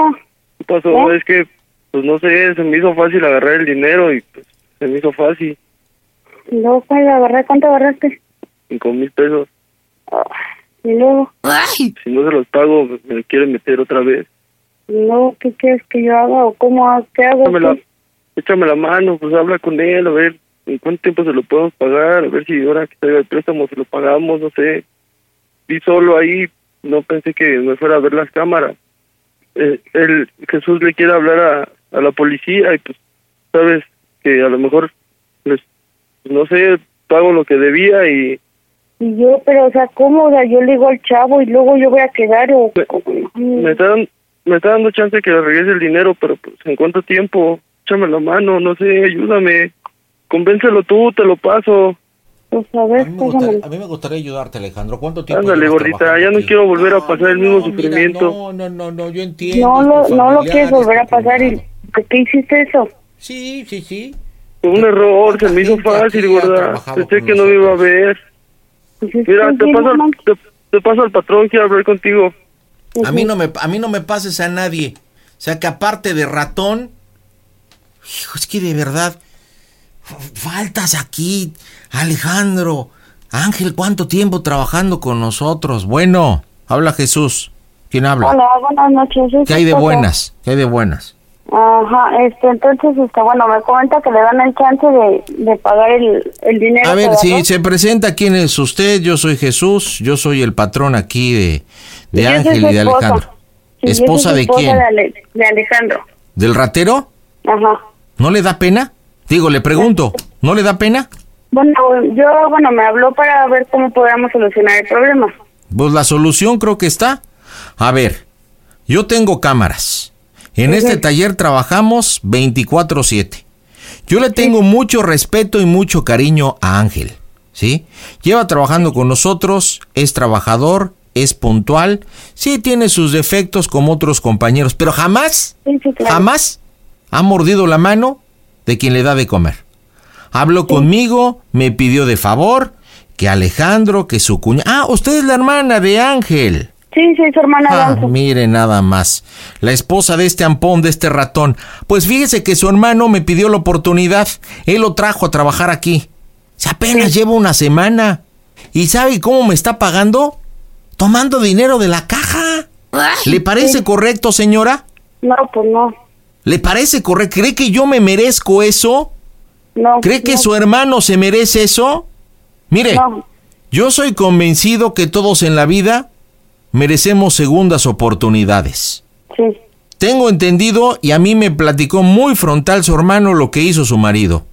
[0.58, 1.12] ¿Qué pasó?
[1.12, 1.44] Es que,
[1.92, 4.46] pues no sé, se me hizo fácil agarrar el dinero y pues
[4.78, 5.56] se me hizo fácil.
[6.50, 7.44] Y luego, ¿cuál agarré?
[7.44, 8.20] ¿Cuánto agarraste?
[8.68, 9.48] Cinco mil pesos.
[10.84, 11.30] Y luego,
[11.76, 14.26] Si no se los pago, me lo quieren meter otra vez.
[14.88, 17.42] luego, ¿qué quieres que yo haga o cómo qué hago?
[17.42, 17.76] Échame la,
[18.34, 20.36] échame la mano, pues habla con él, a ver
[20.66, 23.68] en cuánto tiempo se lo podemos pagar, a ver si ahora que traiga el préstamo
[23.68, 24.84] se lo pagamos, no sé.
[25.68, 26.48] Vi solo ahí,
[26.82, 28.76] no pensé que me fuera a ver las cámaras.
[29.54, 32.96] Eh, el Jesús le quiere hablar a, a la policía y pues
[33.52, 33.84] sabes
[34.22, 34.90] que a lo mejor,
[35.44, 35.60] pues,
[36.24, 36.78] no sé,
[37.08, 38.38] pago lo que debía y
[39.00, 40.24] Y yo, pero, o sea, ¿cómo?
[40.24, 42.72] O sea, yo le digo al chavo y luego yo voy a quedar o...
[43.34, 44.08] me está, dan-
[44.44, 48.06] me está dando chance que le regrese el dinero, pero pues en cuánto tiempo, échame
[48.08, 49.72] la mano, no sé, ayúdame,
[50.28, 51.96] convéncelo tú, te lo paso.
[52.52, 55.00] Pues a ver, A mí, me gustaría, a mí me gustaría ayudarte, Alejandro.
[55.00, 56.48] ¿Cuánto tiempo Ándale, gordita, ya no aquí?
[56.48, 58.20] quiero volver a pasar el mismo sufrimiento.
[58.30, 59.66] No, no, no, no, yo entiendo.
[59.66, 61.62] No lo, no lo familiar, quieres es volver a pasar y...
[61.94, 62.90] ¿Por qué hiciste eso?
[63.16, 64.14] Sí, sí, sí.
[64.60, 66.78] Fue un error, se me hizo fácil, gorda.
[66.94, 68.18] Pensé que no me iba a ver.
[69.00, 70.32] Pues es Mira, te paso, al, te,
[70.72, 72.34] te paso al patrón, quiero hablar contigo.
[73.02, 74.92] A mí no me, a mí no me pases a nadie.
[74.98, 75.00] O
[75.38, 76.90] sea que aparte de ratón,
[78.04, 79.16] hijo, es que de verdad
[80.02, 81.52] faltas aquí,
[81.90, 82.88] Alejandro,
[83.30, 85.86] Ángel, ¿cuánto tiempo trabajando con nosotros?
[85.86, 87.50] Bueno, habla Jesús.
[87.90, 88.28] ¿Quién habla?
[88.28, 89.32] Hola, buenas noches.
[89.46, 90.34] ¿Qué hay de buenas?
[90.44, 91.14] ¿Qué hay de buenas?
[91.50, 95.90] Ajá, este, entonces, este, bueno, me comenta que le dan el chance de, de pagar
[95.90, 96.88] el, el dinero.
[96.88, 100.94] A ver, si se presenta quién es usted, yo soy Jesús, yo soy el patrón
[100.94, 101.62] aquí
[102.10, 102.80] de, Ángel y de.
[102.80, 103.34] Alejandro.
[103.82, 104.76] Sí, ¿Esposa de esposa quién?
[104.78, 106.00] De, Ale- de Alejandro.
[106.34, 107.10] ¿Del ratero?
[107.46, 107.80] Ajá.
[108.16, 108.92] ¿No le da pena?
[109.32, 110.12] Digo, le pregunto,
[110.42, 111.08] ¿no le da pena?
[111.52, 111.72] Bueno,
[112.14, 115.26] yo, bueno, me habló para ver cómo podíamos solucionar el problema.
[115.74, 117.22] Pues la solución creo que está.
[117.78, 118.26] A ver,
[118.86, 120.12] yo tengo cámaras.
[120.54, 123.46] En este taller trabajamos 24/7.
[124.06, 127.12] Yo le tengo mucho respeto y mucho cariño a Ángel,
[127.54, 127.86] ¿sí?
[128.22, 132.04] Lleva trabajando con nosotros, es trabajador, es puntual,
[132.34, 136.12] sí tiene sus defectos como otros compañeros, pero jamás, Sí, sí, claro.
[136.16, 136.60] jamás
[137.10, 138.21] ha mordido la mano
[138.66, 139.56] de quien le da de comer.
[140.30, 142.74] Habló conmigo, me pidió de favor
[143.16, 144.62] que Alejandro, que su cuña...
[144.66, 146.70] Ah, usted es la hermana de Ángel.
[146.94, 148.08] Sí, sí, su hermana Ah, Alonso.
[148.08, 149.24] mire nada más.
[149.60, 151.56] La esposa de este ampón, de este ratón.
[151.86, 154.28] Pues fíjese que su hermano me pidió la oportunidad.
[154.66, 156.08] Él lo trajo a trabajar aquí.
[156.56, 158.22] Se apenas lleva una semana.
[158.72, 160.38] ¿Y sabe cómo me está pagando?
[160.96, 162.68] Tomando dinero de la caja.
[163.24, 164.84] ¿Le parece correcto, señora?
[165.22, 165.94] No, pues no.
[166.44, 167.40] ¿Le parece correcto?
[167.40, 169.12] ¿Cree que yo me merezco eso?
[169.74, 170.00] No.
[170.00, 170.38] ¿Cree que no.
[170.38, 172.06] su hermano se merece eso?
[172.68, 173.24] Mire, No.
[173.70, 176.10] yo soy convencido que todos en la vida
[176.72, 179.04] merecemos segundas oportunidades.
[179.36, 179.44] Sí.
[179.98, 183.98] Tengo entendido y a mí me platicó muy frontal su hermano lo que hizo su
[183.98, 184.44] marido.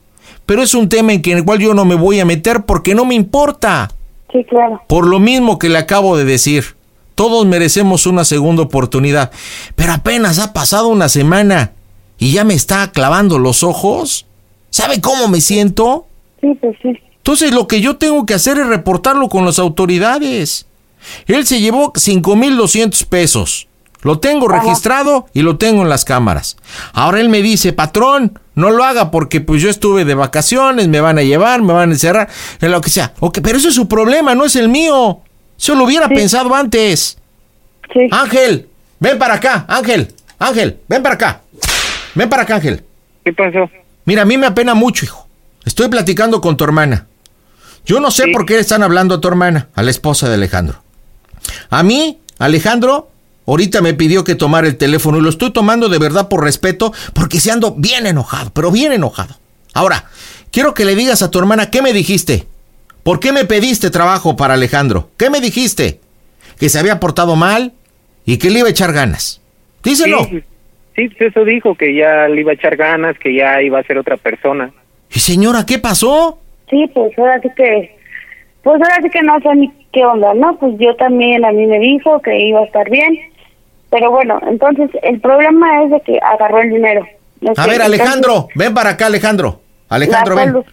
[0.45, 2.65] Pero es un tema en que- en el cual yo no me voy a meter
[2.65, 3.91] porque no me importa.
[4.31, 4.81] Sí, claro.
[4.87, 6.75] Por lo mismo que le acabo de decir.
[7.15, 9.31] Todos merecemos una segunda oportunidad.
[9.75, 11.71] Pero apenas ha pasado una semana
[12.19, 14.25] y ya me está clavando los ojos.
[14.69, 16.05] ¿Sabe cómo me siento?
[16.41, 16.89] Sí, pues sí.
[17.17, 20.67] Entonces lo que yo tengo que hacer es reportarlo con las autoridades.
[21.27, 23.67] Él se llevó 5.200 pesos.
[24.01, 26.57] Lo tengo registrado y lo tengo en las cámaras.
[26.93, 31.01] Ahora él me dice, patrón, no lo haga porque pues yo estuve de vacaciones, me
[31.01, 32.29] van a llevar, me van a encerrar,
[32.61, 33.13] en lo que sea.
[33.19, 35.19] Ok, pero eso es su problema, no es el mío.
[35.57, 37.17] Yo lo hubiera pensado antes.
[38.11, 41.41] Ángel, ven para acá, Ángel, Ángel, ven para acá.
[42.19, 42.83] Ven para acá, Ángel.
[43.23, 43.69] ¿Qué pasó?
[44.03, 45.29] Mira, a mí me apena mucho, hijo.
[45.63, 47.07] Estoy platicando con tu hermana.
[47.85, 50.83] Yo no sé por qué están hablando a tu hermana, a la esposa de Alejandro.
[51.69, 53.09] A mí, Alejandro,
[53.47, 56.91] ahorita me pidió que tomara el teléfono y lo estoy tomando de verdad por respeto
[57.13, 59.37] porque se ando bien enojado, pero bien enojado.
[59.73, 60.09] Ahora,
[60.51, 62.49] quiero que le digas a tu hermana qué me dijiste.
[63.03, 65.09] ¿Por qué me pediste trabajo para Alejandro?
[65.15, 66.01] ¿Qué me dijiste?
[66.57, 67.71] Que se había portado mal
[68.25, 69.39] y que le iba a echar ganas.
[69.83, 70.25] Díselo.
[70.25, 70.43] Sí,
[70.99, 73.83] sí, pues eso dijo, que ya le iba a echar ganas, que ya iba a
[73.83, 74.71] ser otra persona.
[75.11, 76.39] Y señora, ¿qué pasó?
[76.69, 77.97] Sí, pues ahora sí que...
[78.63, 80.33] Pues ahora sí que no sé ni ¿qué onda?
[80.33, 83.17] No, pues yo también, a mí me dijo que iba a estar bien.
[83.89, 87.07] Pero bueno, entonces el problema es de que agarró el dinero.
[87.55, 89.61] A ver, Alejandro, ven para acá, Alejandro.
[89.87, 90.63] Alejandro, ven.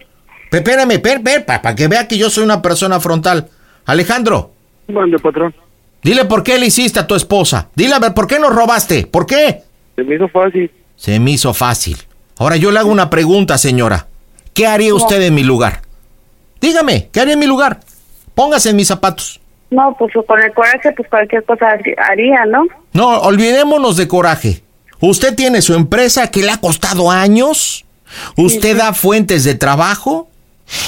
[0.51, 1.01] Espérame,
[1.47, 3.49] para que vea que yo soy una persona frontal.
[3.87, 4.51] Alejandro.
[4.89, 5.55] Mande, patrón.
[6.03, 7.71] Dile por qué le hiciste a tu esposa.
[7.75, 9.07] Dile a ver, ¿por qué nos robaste?
[9.07, 9.63] ¿Por qué?
[9.97, 10.71] Se me hizo fácil.
[10.97, 11.97] Se me hizo fácil.
[12.39, 14.07] Ahora yo le hago una pregunta, señora.
[14.53, 15.83] ¿Qué haría usted en mi lugar?
[16.61, 17.81] Dígame, ¿qué haría en mi lugar?
[18.35, 19.41] Póngase en mis zapatos.
[19.71, 21.67] No, pues con el coraje, pues cualquier cosa
[21.99, 22.67] haría, ¿no?
[22.93, 24.63] No, olvidémonos de coraje.
[25.01, 27.85] Usted tiene su empresa que le ha costado años.
[28.37, 30.31] Usted da fuentes de trabajo.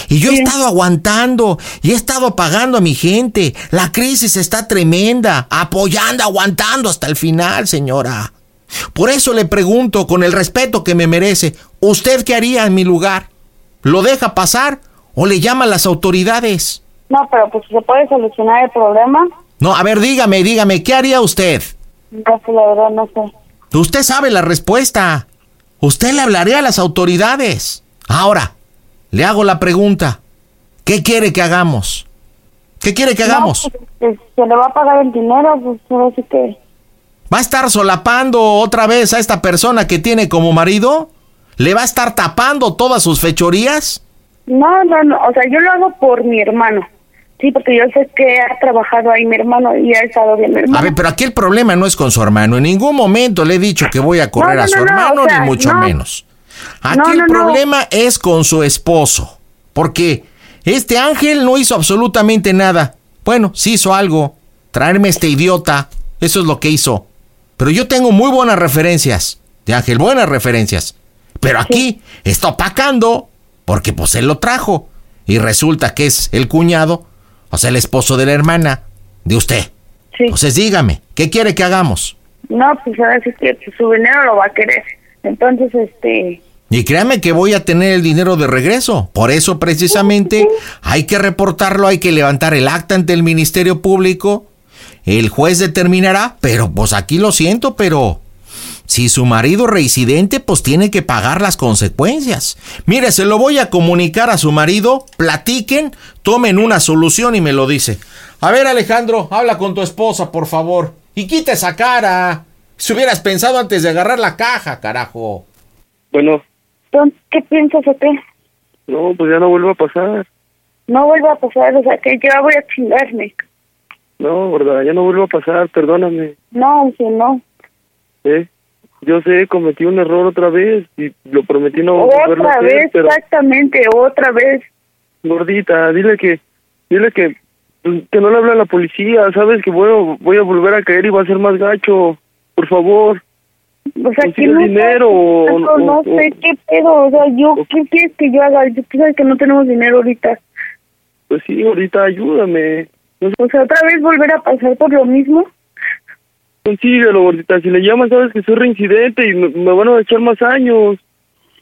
[0.08, 3.54] Y yo he estado aguantando y he estado pagando a mi gente.
[3.70, 8.32] La crisis está tremenda, apoyando, aguantando hasta el final, señora.
[8.92, 12.84] Por eso le pregunto, con el respeto que me merece, ¿usted qué haría en mi
[12.84, 13.28] lugar?
[13.82, 14.80] ¿Lo deja pasar
[15.14, 16.82] o le llama a las autoridades?
[17.08, 19.26] No, pero pues se puede solucionar el problema.
[19.60, 21.62] No, a ver, dígame, dígame, ¿qué haría usted?
[22.10, 23.76] No, la verdad no sé.
[23.76, 25.26] Usted sabe la respuesta.
[25.80, 27.84] Usted le hablaría a las autoridades.
[28.08, 28.54] Ahora,
[29.10, 30.20] le hago la pregunta.
[30.84, 32.06] ¿Qué quiere que hagamos?
[32.80, 33.70] ¿Qué quiere que hagamos?
[33.98, 36.58] Pues, se le va a pagar el dinero, pues no sé qué.
[37.32, 41.10] ¿Va a estar solapando otra vez a esta persona que tiene como marido?
[41.56, 44.02] ¿Le va a estar tapando todas sus fechorías?
[44.46, 45.16] No, no, no.
[45.28, 46.86] O sea, yo lo hago por mi hermano.
[47.40, 50.60] Sí, porque yo sé que ha trabajado ahí mi hermano y ha estado bien mi
[50.60, 50.78] hermano.
[50.78, 52.56] A ver, pero aquí el problema no es con su hermano.
[52.56, 55.74] En ningún momento le he dicho que voy a correr a su hermano, ni mucho
[55.74, 56.24] menos.
[56.80, 59.38] Aquí el problema es con su esposo.
[59.72, 60.24] Porque
[60.64, 62.96] este ángel no hizo absolutamente nada.
[63.24, 64.34] Bueno, sí hizo algo.
[64.70, 65.88] Traerme este idiota.
[66.20, 67.07] Eso es lo que hizo.
[67.58, 69.42] Pero yo tengo muy buenas referencias.
[69.66, 70.96] De Ángel, buenas referencias.
[71.40, 73.28] Pero aquí está opacando.
[73.66, 74.88] Porque pues él lo trajo.
[75.26, 77.04] Y resulta que es el cuñado
[77.50, 78.82] o sea, el esposo de la hermana
[79.24, 79.62] de usted.
[80.16, 80.24] Sí.
[80.24, 82.16] Entonces dígame, ¿qué quiere que hagamos?
[82.48, 84.82] No, pues ahora sí que su dinero lo va a querer.
[85.22, 86.42] Entonces, este...
[86.70, 89.10] Y créame que voy a tener el dinero de regreso.
[89.14, 90.46] Por eso precisamente
[90.82, 94.46] hay que reportarlo, hay que levantar el acta ante el Ministerio Público.
[95.08, 98.20] El juez determinará, pero pues aquí lo siento, pero
[98.84, 102.58] si su marido reincidente, pues tiene que pagar las consecuencias.
[102.84, 105.92] Mire, se lo voy a comunicar a su marido, platiquen,
[106.22, 107.96] tomen una solución y me lo dice.
[108.42, 110.92] A ver, Alejandro, habla con tu esposa, por favor.
[111.14, 112.44] Y quita esa cara.
[112.76, 115.46] Si hubieras pensado antes de agarrar la caja, carajo.
[116.12, 116.42] Bueno.
[117.30, 118.10] ¿Qué piensas o qué?
[118.86, 120.26] No, pues ya no vuelve a pasar.
[120.86, 123.34] No vuelve a pasar, o sea, que ya voy a chingarme.
[124.18, 126.34] No, verdad, ya no vuelve a pasar, perdóname.
[126.50, 127.40] No, si no.
[128.24, 128.46] ¿Eh?
[129.02, 132.94] Yo sé, cometí un error otra vez y lo prometí no volverlo a hacer, vez,
[132.94, 134.62] exactamente, otra vez.
[135.22, 136.40] Gordita, dile que,
[136.90, 137.36] dile que,
[137.82, 140.74] pues, que no le hable a la policía, sabes que voy a, voy a volver
[140.74, 142.18] a caer y va a ser más gacho,
[142.56, 143.22] por favor.
[144.04, 145.46] O sea, que no, dinero,
[145.78, 148.66] no, sé qué pedo, o sea, yo, ¿qué quieres que yo haga?
[148.68, 150.38] Yo sabes que no tenemos dinero ahorita.
[151.28, 152.88] Pues sí, ahorita ayúdame.
[153.20, 155.46] O sea, otra vez volver a pasar por lo mismo.
[156.64, 157.60] Consíguelo, gordita.
[157.60, 160.98] Si le llamas, sabes que soy reincidente y me, van a echar más años.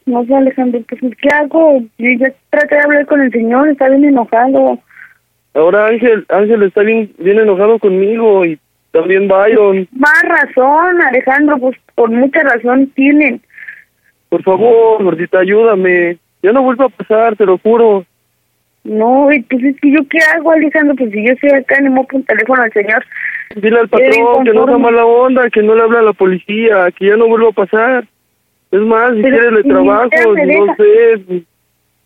[0.05, 1.81] No sé, Alejandro, pues, ¿qué hago?
[1.99, 4.79] Yo ya traté de hablar con el señor, está bien enojado.
[5.55, 8.59] Ahora Ángel, Ángel está bien, bien enojado conmigo y
[8.91, 9.89] también Byron.
[9.93, 13.41] Más razón, Alejandro, pues por mucha razón tienen.
[14.29, 16.19] Por favor, gordita, ayúdame.
[16.43, 18.05] Ya no vuelvo a pasar, te lo juro.
[18.87, 20.95] No, pues, ¿yo qué hago, Alejandro?
[20.97, 23.05] Pues si yo estoy acá, le moco un teléfono al señor.
[23.57, 26.89] Dile al patrón que no sea mala onda, que no le habla a la policía,
[26.93, 28.07] que ya no vuelva a pasar.
[28.71, 31.45] Es más, si quiere le trabajo, no sé,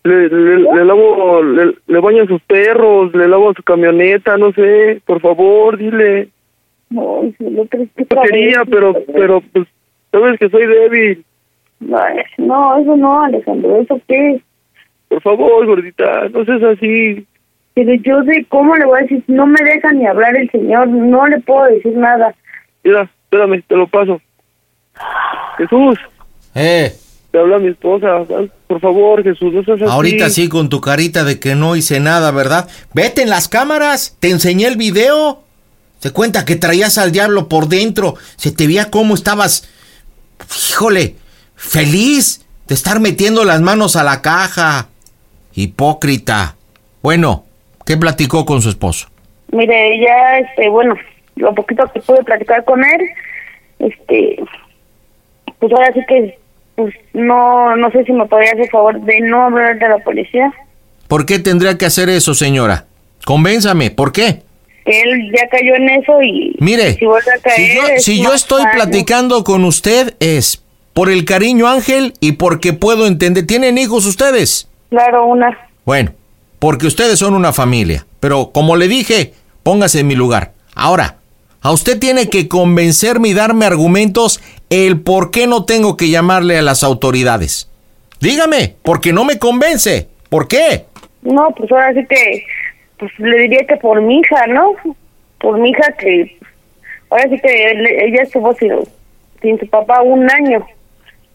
[0.04, 4.52] le, le, lavo, le, le baño a sus perros, le lavo a su camioneta, no
[4.52, 6.28] sé, por favor, dile.
[6.88, 9.68] No, no quería, pero, pero, pues,
[10.10, 11.24] sabes que soy débil.
[11.80, 14.40] No, eso no, Alejandro, ¿eso qué?
[15.10, 17.26] Por favor, gordita, no seas así.
[17.74, 20.86] Pero yo sé cómo le voy a decir, no me deja ni hablar el señor,
[20.86, 22.32] no le puedo decir nada.
[22.84, 24.20] Mira, espérame, te lo paso.
[25.58, 25.98] Jesús.
[26.54, 26.94] Eh.
[27.32, 28.24] Te habla mi esposa.
[28.68, 29.90] Por favor, Jesús, no seas así.
[29.90, 32.68] Ahorita sí, con tu carita de que no hice nada, ¿verdad?
[32.94, 35.42] Vete en las cámaras, te enseñé el video.
[35.98, 38.14] Se cuenta que traías al diablo por dentro.
[38.36, 39.68] Se te veía cómo estabas,
[40.70, 41.16] híjole,
[41.56, 44.86] feliz de estar metiendo las manos a la caja.
[45.54, 46.56] Hipócrita.
[47.02, 47.44] Bueno,
[47.86, 49.08] ¿qué platicó con su esposo?
[49.52, 50.94] Mire, ya, este, bueno,
[51.36, 53.10] lo poquito que pude platicar con él,
[53.78, 54.42] este,
[55.58, 56.38] pues ahora sí que,
[56.76, 60.52] pues no, no sé si me podría hacer favor de no hablar de la policía.
[61.08, 62.86] ¿Por qué tendría que hacer eso, señora?
[63.24, 64.42] Convénzame, ¿por qué?
[64.84, 67.56] que él ya cayó en eso y Mire, si vuelve a caer...
[67.56, 70.62] si yo, es si yo más estoy platicando con usted es
[70.94, 73.46] por el cariño Ángel y porque puedo entender.
[73.46, 74.69] ¿Tienen hijos ustedes?
[74.90, 75.56] Claro, una.
[75.84, 76.12] Bueno,
[76.58, 78.06] porque ustedes son una familia.
[78.20, 79.32] Pero como le dije,
[79.62, 80.52] póngase en mi lugar.
[80.74, 81.16] Ahora,
[81.62, 86.58] a usted tiene que convencerme y darme argumentos el por qué no tengo que llamarle
[86.58, 87.68] a las autoridades.
[88.20, 90.08] Dígame, porque no me convence.
[90.28, 90.84] ¿Por qué?
[91.22, 92.44] No, pues ahora sí que,
[92.98, 94.72] pues le diría que por mi hija, ¿no?
[95.38, 96.38] Por mi hija que,
[97.10, 98.72] ahora sí que él- ella estuvo sin,
[99.42, 100.66] sin su papá un año.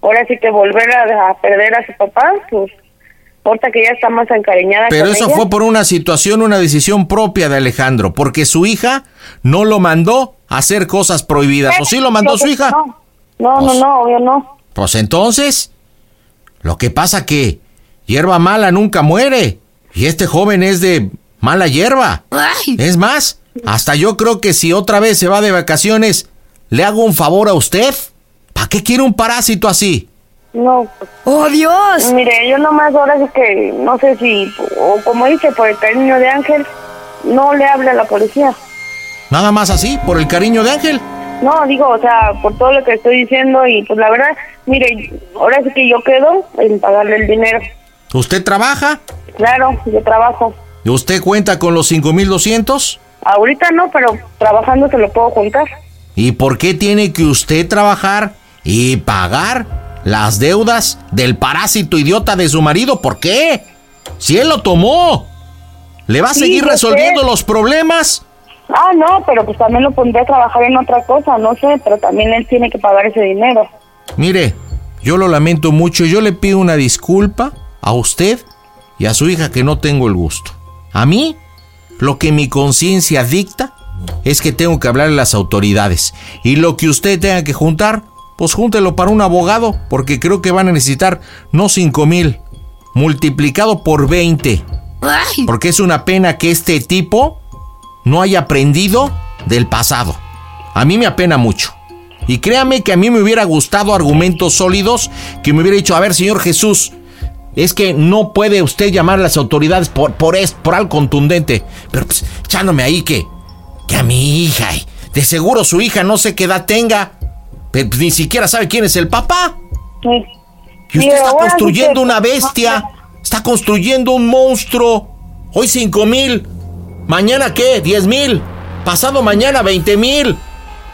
[0.01, 2.71] Ahora sí que volver a, a perder a su papá, pues,
[3.45, 5.35] ahorita que ya está más encariñada Pero con eso ella.
[5.35, 9.03] fue por una situación, una decisión propia de Alejandro, porque su hija
[9.43, 11.75] no lo mandó a hacer cosas prohibidas.
[11.79, 12.71] ¿O sí lo mandó su hija?
[12.71, 12.95] No,
[13.39, 14.57] no, no, no, obvio no.
[14.73, 15.71] Pues entonces,
[16.61, 17.59] lo que pasa que
[18.05, 19.59] hierba mala nunca muere.
[19.93, 22.23] Y este joven es de mala hierba.
[22.77, 26.29] Es más, hasta yo creo que si otra vez se va de vacaciones,
[26.69, 27.93] le hago un favor a usted.
[28.53, 30.09] ¿Para qué quiere un parásito así?
[30.55, 30.87] No.
[31.25, 32.13] ¡Oh, Dios!
[32.13, 34.49] Mire, yo nomás ahora sí que, no sé si,
[34.79, 36.65] o como dice, por el cariño de Ángel,
[37.25, 38.53] no le hable a la policía.
[39.29, 41.01] Nada más así, por el cariño de Ángel.
[41.41, 44.29] No, digo, o sea, por todo lo que estoy diciendo y pues la verdad,
[44.65, 47.59] mire, ahora sí que yo quedo en pagarle el dinero.
[48.13, 49.01] ¿Usted trabaja?
[49.35, 50.53] Claro, yo trabajo.
[50.85, 53.01] ¿Y usted cuenta con los 5200?
[53.25, 55.65] Ahorita no, pero trabajando se lo puedo juntar.
[56.15, 58.31] ¿Y por qué tiene que usted trabajar
[58.63, 63.01] y pagar las deudas del parásito idiota de su marido?
[63.01, 63.65] ¿Por qué?
[64.17, 65.27] Si él lo tomó,
[66.07, 67.27] ¿le va a Sí, seguir resolviendo sé.
[67.27, 68.25] los problemas?
[68.69, 71.97] Ah, no, pero pues también lo pondré a trabajar en otra cosa, no sé, pero
[71.97, 73.67] también él tiene que pagar ese dinero.
[74.15, 74.55] Mire,
[75.03, 77.51] yo lo lamento mucho, yo le pido una disculpa
[77.81, 78.39] a usted
[78.97, 80.51] y a su hija que no tengo el gusto.
[80.93, 81.35] A mí,
[81.99, 83.73] lo que mi conciencia dicta
[84.23, 86.13] es que tengo que hablar a las autoridades.
[86.43, 88.03] Y lo que usted tenga que juntar,
[88.37, 91.21] pues júntelo para un abogado, porque creo que van a necesitar
[91.51, 92.39] no 5 mil,
[92.93, 94.63] multiplicado por 20.
[95.45, 97.39] Porque es una pena que este tipo
[98.03, 99.11] no haya aprendido
[99.45, 100.15] del pasado.
[100.73, 101.73] A mí me apena mucho.
[102.27, 105.11] Y créame que a mí me hubiera gustado argumentos sólidos
[105.43, 106.91] que me hubiera dicho, a ver, señor Jesús,
[107.55, 111.63] es que no puede usted llamar a las autoridades por, por, es- por algo contundente.
[111.91, 113.25] Pero pues, echándome ahí que,
[113.87, 114.69] que a mi hija,
[115.13, 117.13] de seguro su hija no sé qué edad tenga,
[117.75, 119.57] pero pues, ni siquiera sabe quién es el papá.
[120.01, 120.25] Sí.
[120.93, 122.85] Y usted está construyendo una bestia,
[123.21, 125.09] está construyendo un monstruo.
[125.53, 126.47] Hoy cinco mil,
[127.05, 128.41] mañana qué, diez mil,
[128.85, 130.37] pasado mañana veinte mil.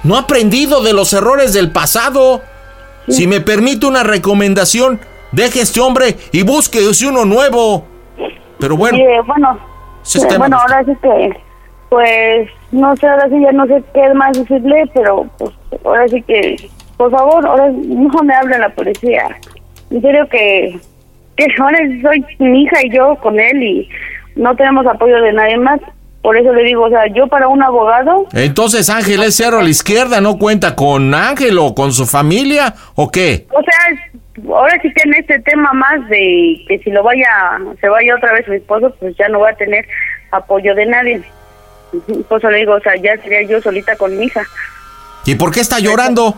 [0.03, 2.41] No ha aprendido de los errores del pasado.
[3.07, 4.99] Si me permite una recomendación,
[5.31, 7.85] deje a este hombre y busque uno nuevo.
[8.57, 9.59] Pero bueno, Sí, bueno,
[10.33, 11.41] eh, bueno, ahora sí que,
[11.89, 15.51] pues, no sé, ahora sí ya no sé qué más decirle, pero pues,
[15.83, 16.55] ahora sí que,
[16.97, 19.27] por favor, ahora no me hable la policía.
[19.89, 20.79] En serio que,
[21.35, 23.89] que ahora soy mi hija y yo con él y
[24.35, 25.79] no tenemos apoyo de nadie más.
[26.21, 29.63] Por eso le digo, o sea, yo para un abogado, entonces Ángel es cero a
[29.63, 33.47] la izquierda, ¿no cuenta con Ángel o con su familia o qué?
[33.49, 37.27] o sea, ahora sí que en este tema más de que si lo vaya,
[37.79, 39.83] se vaya otra vez mi esposo, pues ya no voy a tener
[40.29, 41.21] apoyo de nadie.
[42.29, 44.41] Por eso le digo, o sea, ya sería yo solita con mi hija.
[45.25, 46.35] ¿Y por qué está llorando?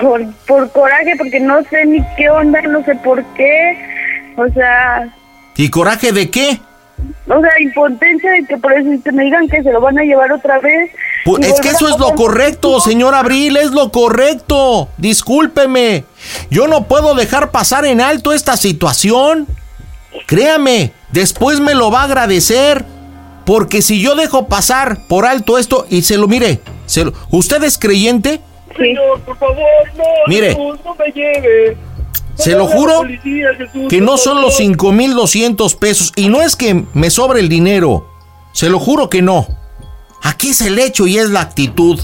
[0.00, 4.32] Por, por coraje, porque no sé ni qué onda, no sé por qué.
[4.36, 5.08] O sea,
[5.56, 6.58] ¿Y coraje de qué?
[7.28, 10.30] o sea, impotencia de que por eso me digan que se lo van a llevar
[10.32, 10.90] otra vez.
[11.24, 14.88] Pu- y es que eso es lo correcto, señor Abril, es lo correcto.
[14.98, 16.04] Discúlpeme.
[16.50, 19.46] Yo no puedo dejar pasar en alto esta situación.
[20.26, 22.84] Créame, después me lo va a agradecer.
[23.44, 27.62] Porque si yo dejo pasar por alto esto y se lo mire, se lo- ¿usted
[27.64, 28.40] es creyente?
[28.76, 29.58] Señor, por favor,
[29.96, 30.50] no, Mire.
[30.50, 31.76] Jesús, no me lleve.
[32.34, 36.12] Se lo juro policía, Jesús, que no son los 5200 pesos.
[36.16, 38.08] Y no es que me sobre el dinero.
[38.52, 39.46] Se lo juro que no.
[40.22, 42.00] Aquí es el hecho y es la actitud.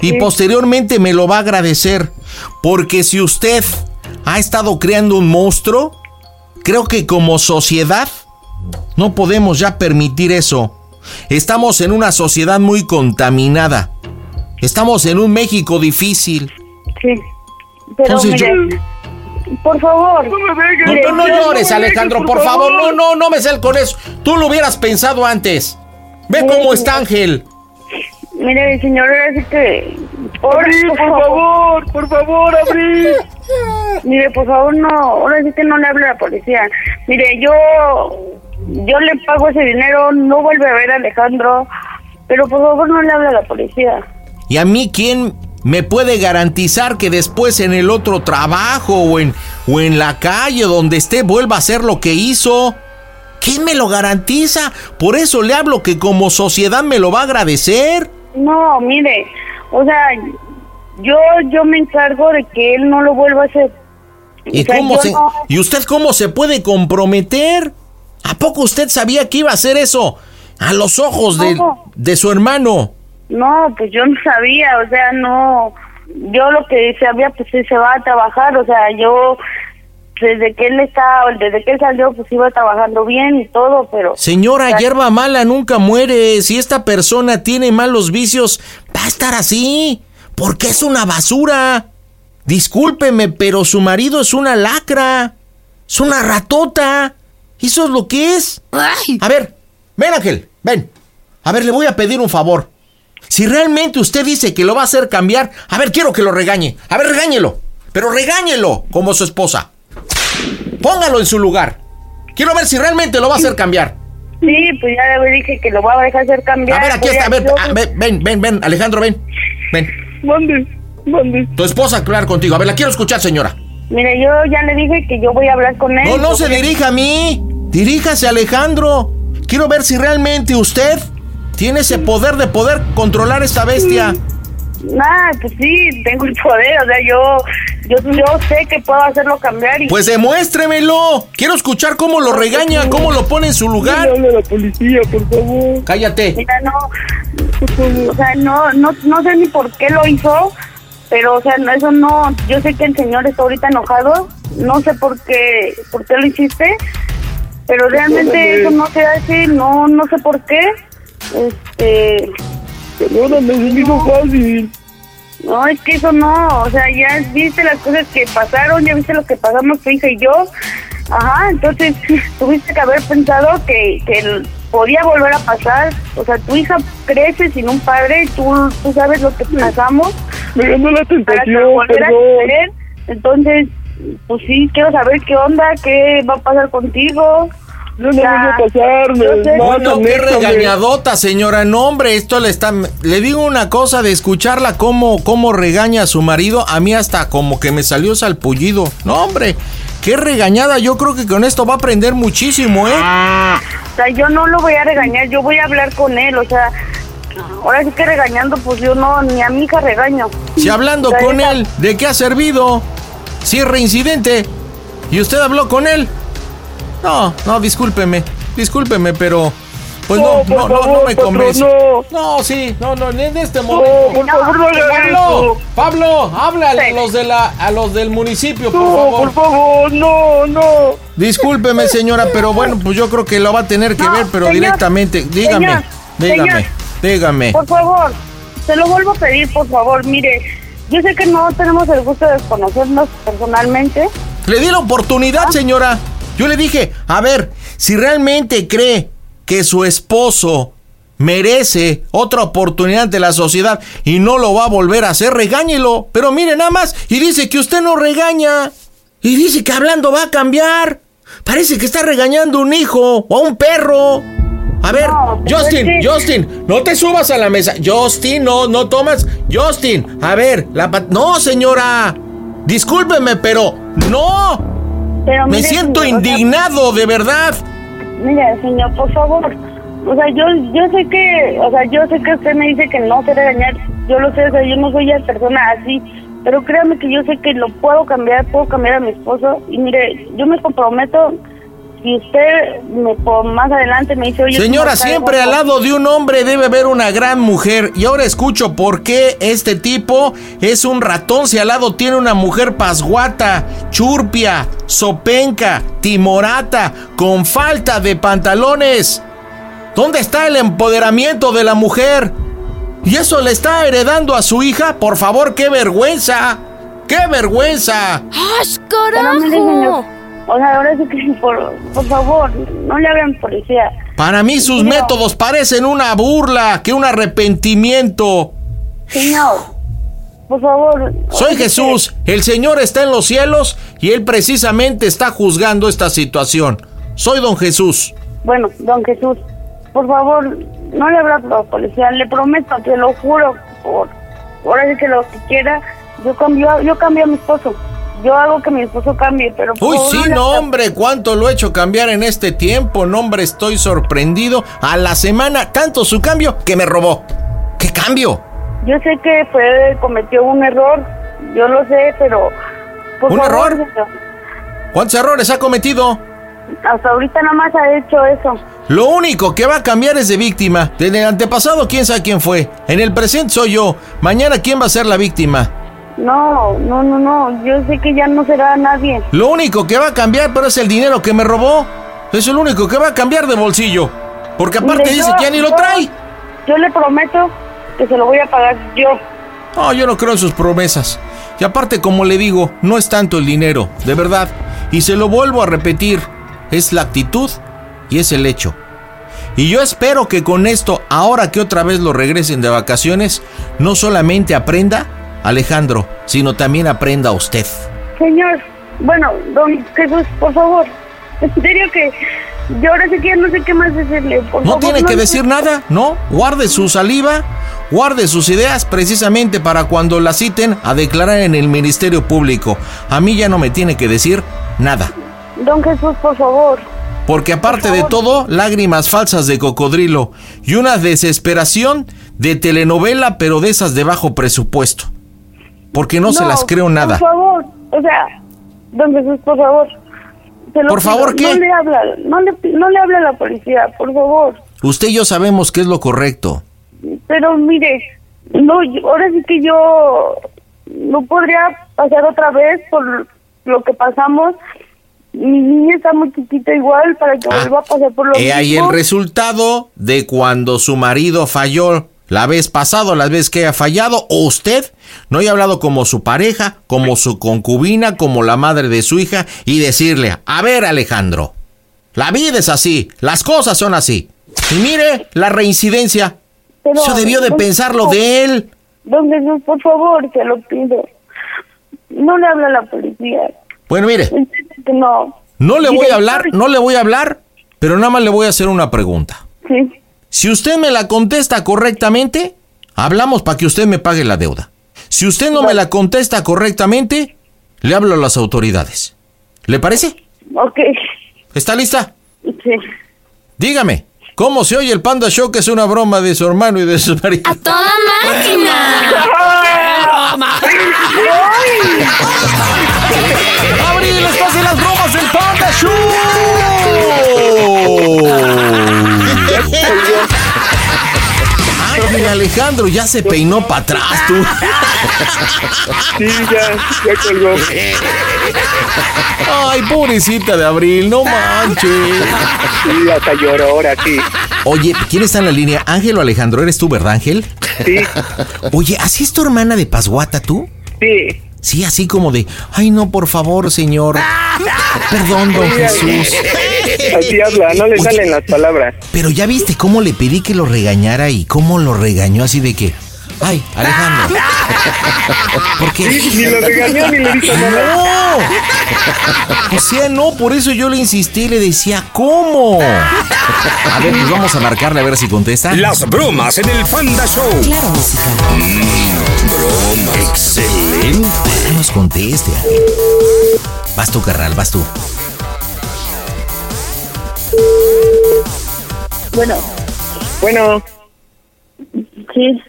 [0.00, 2.10] Y posteriormente me lo va a agradecer.
[2.62, 3.64] Porque si usted
[4.24, 6.00] ha estado creando un monstruo,
[6.64, 8.08] creo que como sociedad
[8.96, 10.74] no podemos ya permitir eso.
[11.28, 13.90] Estamos en una sociedad muy contaminada.
[14.60, 16.52] Estamos en un México difícil.
[17.00, 17.14] Sí.
[17.96, 18.46] Pero Entonces yo-
[19.62, 20.24] por favor.
[20.26, 20.54] No,
[20.86, 22.70] mire, no, no yo- llores, Alejandro, por favor.
[22.72, 23.96] No, no, no me sal con eso.
[24.22, 25.78] Tú lo hubieras pensado antes.
[26.28, 27.44] Ve cómo está Ángel.
[28.34, 29.96] Mire, señor, ahora sí que...
[30.42, 33.08] Abril, por favor, por favor, Abril.
[34.04, 36.62] Mire, por favor, no, ahora sí que no le hable a la policía.
[37.06, 37.50] Mire, yo,
[38.72, 41.66] yo le pago ese dinero, no vuelve a ver a Alejandro,
[42.28, 44.00] Pero por favor no le hable a la policía.
[44.48, 45.34] ¿Y a mí quién
[45.64, 49.34] me puede garantizar que después en el otro trabajo o en,
[49.66, 52.74] o en la calle donde esté vuelva a hacer lo que hizo?
[53.40, 54.72] ¿Quién me lo garantiza?
[54.98, 58.10] Por eso le hablo que como sociedad me lo va a agradecer.
[58.36, 59.26] No, mire,
[59.72, 60.08] o sea,
[61.02, 61.16] yo
[61.50, 63.72] yo me encargo de que él no lo vuelva a hacer.
[64.44, 67.72] ¿Y, O sea, cómo se, no- ¿Y usted cómo se puede comprometer?
[68.24, 70.18] ¿A poco usted sabía que iba a hacer eso?
[70.58, 71.58] A los ojos de,
[71.94, 72.92] de su hermano.
[73.28, 75.72] No, pues yo no sabía, o sea, no.
[76.32, 79.38] Yo lo que sabía, pues sí se va a trabajar, o sea, yo
[80.20, 84.16] desde que él está, desde que él salió, pues iba trabajando bien y todo, pero.
[84.16, 86.40] Señora, o sea, hierba mala nunca muere.
[86.42, 88.60] Si esta persona tiene malos vicios,
[88.94, 90.02] va a estar así.
[90.34, 91.86] Porque es una basura.
[92.44, 95.34] Discúlpeme, pero su marido es una lacra.
[95.88, 97.14] Es una ratota.
[97.62, 98.62] Eso es lo que es.
[99.20, 99.54] A ver,
[99.96, 100.90] ven Ángel, ven.
[101.44, 102.70] A ver, le voy a pedir un favor.
[103.28, 106.32] Si realmente usted dice que lo va a hacer cambiar, a ver, quiero que lo
[106.32, 106.76] regañe.
[106.88, 107.60] A ver, regáñelo.
[107.92, 109.70] Pero regáñelo como su esposa.
[110.82, 111.78] Póngalo en su lugar.
[112.34, 113.96] Quiero ver si realmente lo va a hacer cambiar.
[114.40, 116.80] Sí, pues ya le dije que lo va a dejar hacer cambiar.
[116.80, 119.20] A ver, aquí está, a ver, ven, ven, ven, ven, Alejandro, ven,
[119.72, 119.90] ven.
[120.22, 120.66] ¿Dónde?
[121.04, 121.46] ¿Dónde?
[121.56, 122.54] Tu esposa hablar contigo.
[122.54, 123.54] A ver, la quiero escuchar, señora.
[123.90, 126.08] Mire, yo ya le dije que yo voy a hablar con él.
[126.08, 127.42] No, no se dirija a mí.
[127.70, 129.12] Diríjase a Alejandro.
[129.46, 130.98] Quiero ver si realmente usted
[131.56, 134.12] tiene ese poder de poder controlar esta bestia.
[134.82, 137.36] Nah, pues sí, tengo el poder, o sea, yo,
[137.86, 139.88] yo, yo sé que puedo hacerlo cambiar y...
[139.88, 141.28] Pues demuéstremelo.
[141.36, 144.08] Quiero escuchar cómo lo regaña, cómo lo pone en su lugar.
[144.08, 145.84] a la policía, por favor.
[145.84, 146.34] Cállate.
[146.36, 146.72] Mira, no,
[148.08, 150.52] o sea, no, no, no sé ni por qué lo hizo,
[151.08, 154.80] pero, o sea, no, eso no, yo sé que el señor está ahorita enojado, no
[154.80, 156.76] sé por qué, por qué lo hiciste,
[157.70, 160.60] pero realmente eso no se hace, no, no sé por qué,
[161.36, 162.28] este...
[162.98, 164.70] Perdóname, se me hizo fácil.
[165.44, 169.14] No, es que eso no, o sea, ya viste las cosas que pasaron, ya viste
[169.14, 170.32] lo que pasamos tu hija y yo.
[171.10, 171.94] Ajá, entonces
[172.38, 174.42] tuviste que haber pensado que, que
[174.72, 175.92] podía volver a pasar.
[176.16, 176.76] O sea, tu hija
[177.06, 178.52] crece sin un padre, tú,
[178.82, 180.12] tú sabes lo que pasamos.
[180.56, 181.86] Me ganó la tentación,
[183.06, 183.68] Entonces,
[184.26, 187.48] pues sí, quiero saber qué onda, qué va a pasar contigo.
[188.00, 188.56] No, no a
[189.58, 191.66] Bueno, qué regañadota, señora.
[191.66, 192.72] No, hombre, esto le está.
[193.02, 196.66] Le digo una cosa de escucharla cómo, cómo regaña a su marido.
[196.66, 198.90] A mí hasta como que me salió salpullido.
[199.04, 199.54] No, hombre,
[200.02, 200.78] qué regañada.
[200.78, 202.92] Yo creo que con esto va a aprender muchísimo, ¿eh?
[202.94, 206.44] O sea, yo no lo voy a regañar, yo voy a hablar con él, o
[206.44, 206.70] sea,
[207.62, 210.30] ahora sí que regañando, pues yo no, ni a mi hija regaño.
[210.56, 212.80] Si hablando O sea, con esa- él, ¿de qué ha servido?
[213.42, 214.46] Si es reincidente.
[215.10, 216.08] ¿Y usted habló con él?
[217.02, 218.22] No, no, discúlpeme.
[218.56, 219.52] Discúlpeme, pero.
[220.08, 221.64] Pues no, no, no, no me convence.
[222.10, 224.12] No, sí, no, no, en este momento.
[224.12, 225.56] por favor, no Pablo.
[225.76, 229.20] Pablo, háblale a los de la, a los del municipio, por No, favor.
[229.20, 230.62] por favor, no, no.
[231.14, 234.26] Discúlpeme, señora, pero bueno, pues yo creo que lo va a tener que No, ver,
[234.32, 235.22] pero señor, directamente.
[235.30, 235.84] Dígame, señor,
[236.18, 236.64] dígame, señor.
[237.02, 237.52] dígame.
[237.52, 238.12] Por favor,
[238.66, 240.42] se lo vuelvo a pedir, por favor, mire,
[240.90, 244.08] yo sé que no tenemos el gusto de conocernos personalmente.
[244.46, 245.96] Le di la oportunidad, señora.
[246.40, 249.10] Yo le dije, a ver, si realmente cree
[249.44, 250.72] que su esposo
[251.18, 256.08] merece otra oportunidad de la sociedad y no lo va a volver a hacer, regáñelo.
[256.12, 258.72] Pero mire nada más, y dice que usted no regaña.
[259.20, 261.02] Y dice que hablando va a cambiar.
[261.44, 264.22] Parece que está regañando a un hijo o a un perro.
[264.82, 265.10] A ver,
[265.44, 267.74] pues Justin, Justin, no te subas a la mesa.
[267.84, 269.26] Justin, no, no tomas.
[269.52, 272.14] Justin, a ver, la pat- No, señora.
[272.64, 273.74] Discúlpeme, pero
[274.08, 274.79] no.
[275.24, 277.54] Pero Me mire, siento señor, o sea, indignado, de verdad.
[278.24, 279.54] Mira, señor, por favor.
[280.06, 283.00] O sea, yo, yo sé que, o sea, yo sé que usted me dice que
[283.00, 283.74] no se regañar.
[284.08, 286.00] Yo lo sé, o sea, yo no soy esa persona así.
[286.42, 289.62] Pero créame que yo sé que lo puedo cambiar, puedo cambiar a mi esposo.
[289.68, 291.34] Y mire, yo me comprometo.
[292.02, 295.80] Si usted me, por más adelante me dice, oye, Señora, ¿cómo está siempre al lado
[295.80, 297.92] de un hombre debe haber una gran mujer.
[297.94, 300.32] Y ahora escucho por qué este tipo
[300.62, 308.00] es un ratón si al lado tiene una mujer pasguata, churpia, sopenca, timorata, con falta
[308.00, 309.22] de pantalones.
[309.94, 312.32] ¿Dónde está el empoderamiento de la mujer?
[313.04, 314.96] ¿Y eso le está heredando a su hija?
[314.96, 316.58] Por favor, qué vergüenza.
[317.06, 318.22] ¡Qué vergüenza!
[319.12, 323.90] Pero mire, señor, o sea, ahora sí que, por, por favor, no le hablen policía.
[324.16, 324.94] Para mí sus Señor.
[324.94, 328.52] métodos parecen una burla, que un arrepentimiento.
[329.06, 329.56] Señor,
[330.48, 331.12] por favor.
[331.30, 336.78] Soy Jesús, el Señor está en los cielos y Él precisamente está juzgando esta situación.
[337.14, 338.14] Soy don Jesús.
[338.44, 339.36] Bueno, don Jesús,
[339.92, 340.58] por favor,
[340.92, 344.08] no le hablo a la policía, le prometo, te lo juro, por,
[344.64, 345.80] por así que lo que quiera,
[346.24, 347.74] yo cambio, yo cambio a mi esposo.
[348.22, 349.72] Yo hago que mi esposo cambie, pero...
[349.80, 353.06] Uy, sí, no, hombre, cuánto lo he hecho cambiar en este tiempo.
[353.06, 354.62] No, hombre, estoy sorprendido.
[354.80, 357.24] A la semana, tanto su cambio que me robó.
[357.78, 358.40] ¿Qué cambio?
[358.86, 361.04] Yo sé que fue, cometió un error,
[361.54, 362.50] yo lo sé, pero...
[363.20, 363.86] Por ¿Un favor, error?
[363.88, 364.08] señor,
[364.92, 366.18] ¿Cuántos errores ha cometido?
[366.84, 368.54] Hasta ahorita nada más ha hecho eso.
[368.88, 370.92] Lo único que va a cambiar es de víctima.
[370.98, 372.68] En el antepasado, quién sabe quién fue.
[372.88, 373.96] En el presente soy yo.
[374.20, 375.70] Mañana, ¿quién va a ser la víctima?
[376.20, 379.22] No, no, no, no, yo sé que ya no será nadie.
[379.32, 381.86] Lo único que va a cambiar, pero es el dinero que me robó.
[382.32, 384.10] Es el único que va a cambiar de bolsillo.
[384.58, 386.08] Porque aparte Mire, dice yo- que ya ni lo yo- trae.
[386.66, 387.48] Yo le prometo
[387.98, 389.08] que se lo voy a pagar yo.
[389.76, 391.18] No, yo no creo en sus promesas.
[391.58, 394.48] Y aparte, como le digo, no es tanto el dinero, de verdad.
[394.92, 396.20] Y se lo vuelvo a repetir,
[396.70, 397.50] es la actitud
[398.10, 398.74] y es el hecho.
[399.56, 403.42] Y yo espero que con esto, ahora que otra vez lo regresen de vacaciones,
[403.78, 405.06] no solamente aprenda
[405.42, 407.66] Alejandro, sino también aprenda usted.
[408.18, 408.60] Señor,
[409.00, 410.86] bueno, don Jesús, por favor.
[411.40, 412.10] En serio que
[412.82, 414.42] yo ahora sí que no sé qué más decirle.
[414.52, 416.16] Por No favor, tiene que decir nada, ¿no?
[416.30, 417.42] Guarde su saliva,
[417.90, 422.76] guarde sus ideas precisamente para cuando la citen a declarar en el Ministerio Público.
[423.08, 424.42] A mí ya no me tiene que decir
[424.78, 425.10] nada.
[425.64, 426.78] Don Jesús, por favor.
[427.26, 432.06] Porque aparte de todo, lágrimas falsas de cocodrilo y una desesperación
[432.38, 435.04] de telenovela, pero de esas de bajo presupuesto.
[435.92, 437.18] Porque no, se las creo nada.
[437.18, 438.26] Por favor, o sea,
[438.92, 439.88] don Jesús, por favor.
[440.72, 441.52] Se lo ¿Por pido, favor, qué?
[441.54, 444.54] No le habla, no le, no le habla a la policía, por favor.
[444.82, 446.62] Usted y yo sabemos que es lo correcto.
[447.26, 448.00] Pero mire,
[448.52, 448.74] no,
[449.08, 450.36] ahora sí que yo
[450.86, 451.58] no podría
[451.96, 453.26] pasar otra vez por
[453.64, 454.54] lo que pasamos.
[455.32, 458.74] Mi niña está muy chiquita igual para que vuelva a pasar por lo He ahí
[458.74, 458.92] el mismo.
[458.92, 464.46] resultado de cuando su marido falló la vez pasado, las veces que haya fallado, o
[464.46, 464.90] usted
[465.28, 469.46] no haya hablado como su pareja, como su concubina, como la madre de su hija,
[469.66, 471.52] y decirle, a ver Alejandro,
[472.14, 474.28] la vida es así, las cosas son así.
[474.70, 476.36] Y mire la reincidencia.
[476.82, 478.70] Pero- Eso debió de pensarlo de él.
[479.04, 481.06] Don Jesús, por favor, se lo pido.
[482.08, 483.40] No le habla a la policía.
[483.88, 484.28] Bueno, mire,
[484.92, 485.36] no.
[485.58, 487.40] no le voy a hablar, no le voy a hablar,
[487.78, 489.46] pero nada más le voy a hacer una pregunta.
[489.68, 489.90] Sí.
[490.30, 492.54] Si usted me la contesta correctamente,
[492.94, 494.70] hablamos para que usted me pague la deuda.
[495.08, 497.36] Si usted no me la contesta correctamente,
[497.80, 499.16] le hablo a las autoridades.
[499.66, 500.24] ¿Le parece?
[500.54, 500.78] Ok.
[501.54, 502.14] ¿Está lista?
[502.42, 502.70] Sí.
[503.58, 506.84] Dígame, ¿cómo se oye el Panda Show que es una broma de su hermano y
[506.86, 507.42] de su marido?
[507.62, 507.82] ¡Toda
[508.24, 508.72] máquina!
[513.88, 515.90] ¡Abril, estás en las bromas del Panda Show!
[521.92, 524.34] Ángel Alejandro ya se peinó para atrás, tú.
[526.18, 527.54] Sí, ya, ya colgó.
[529.70, 531.90] Ay, pobrecita de Abril, no manches.
[532.82, 534.18] Sí, hasta lloró ahora, sí.
[534.64, 535.82] Oye, ¿quién está en la línea?
[535.86, 537.44] Ángel o Alejandro, ¿eres tú, verdad, Ángel?
[537.84, 537.96] Sí.
[538.72, 540.68] Oye, ¿así es tu hermana de Pasguata tú?
[541.00, 541.42] Sí.
[541.60, 544.18] Sí, así como de, ay no, por favor, señor.
[545.10, 546.32] Perdón, don Jesús.
[547.18, 548.02] Así habla, no le Oye.
[548.02, 548.94] salen las palabras.
[549.12, 552.74] Pero ya viste cómo le pedí que lo regañara y cómo lo regañó así de
[552.74, 552.94] que,
[553.40, 554.36] ay, Alejandro.
[555.78, 556.10] ¿Por qué?
[556.10, 557.94] Sí, ni lo regañó ni le dijo nada.
[557.96, 559.76] No.
[559.76, 562.80] O sea, no, por eso yo le insistí y le decía, ¿cómo?
[562.80, 565.72] A ver, pues vamos a marcarle a ver si contesta.
[565.74, 567.48] Las bromas en el Panda Show.
[567.62, 568.22] Claro, música.
[569.48, 570.12] broma.
[570.30, 571.50] Excelente.
[571.70, 572.50] No nos conteste.
[573.96, 574.84] Vas tú, carnal, vas tú.
[579.34, 579.56] Bueno,
[580.40, 580.82] Bueno,
[582.34, 582.60] sí.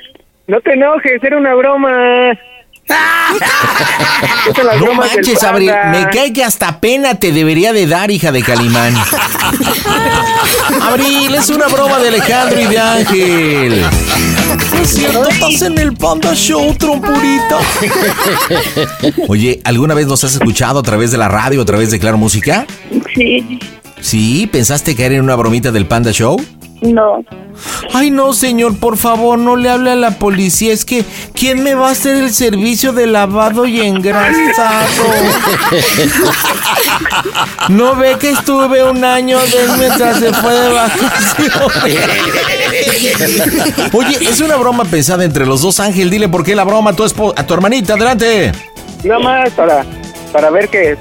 [0.52, 1.90] No te enojes, era una broma.
[4.80, 8.94] No manches, Abril, me cae que hasta pena te debería de dar, hija de Calimán.
[10.82, 13.86] Abril, es una broma de Alejandro y de Ángel.
[14.82, 17.60] Es cierto, estás en el Panda Show, trompurita.
[19.30, 22.18] Oye, ¿alguna vez nos has escuchado a través de la radio, a través de Claro
[22.18, 22.66] Música?
[23.16, 23.60] Sí.
[24.02, 24.50] ¿Sí?
[24.52, 26.44] ¿Pensaste caer en una bromita del Panda Show?
[26.82, 27.24] No.
[27.94, 30.74] Ay, no, señor, por favor, no le hable a la policía.
[30.74, 31.06] Es que,
[31.36, 34.88] ¿quién me va a hacer el servicio de lavado y engrasado?
[37.70, 41.52] ¿No ve que estuve un año de mientras se fue de vacaciones?
[43.94, 46.10] Oye, es una broma pensada entre los dos, Ángel.
[46.10, 47.94] Dile por qué la broma a tu, a tu hermanita.
[47.94, 48.54] Adelante.
[49.04, 49.86] Nada más para,
[50.32, 50.98] para ver que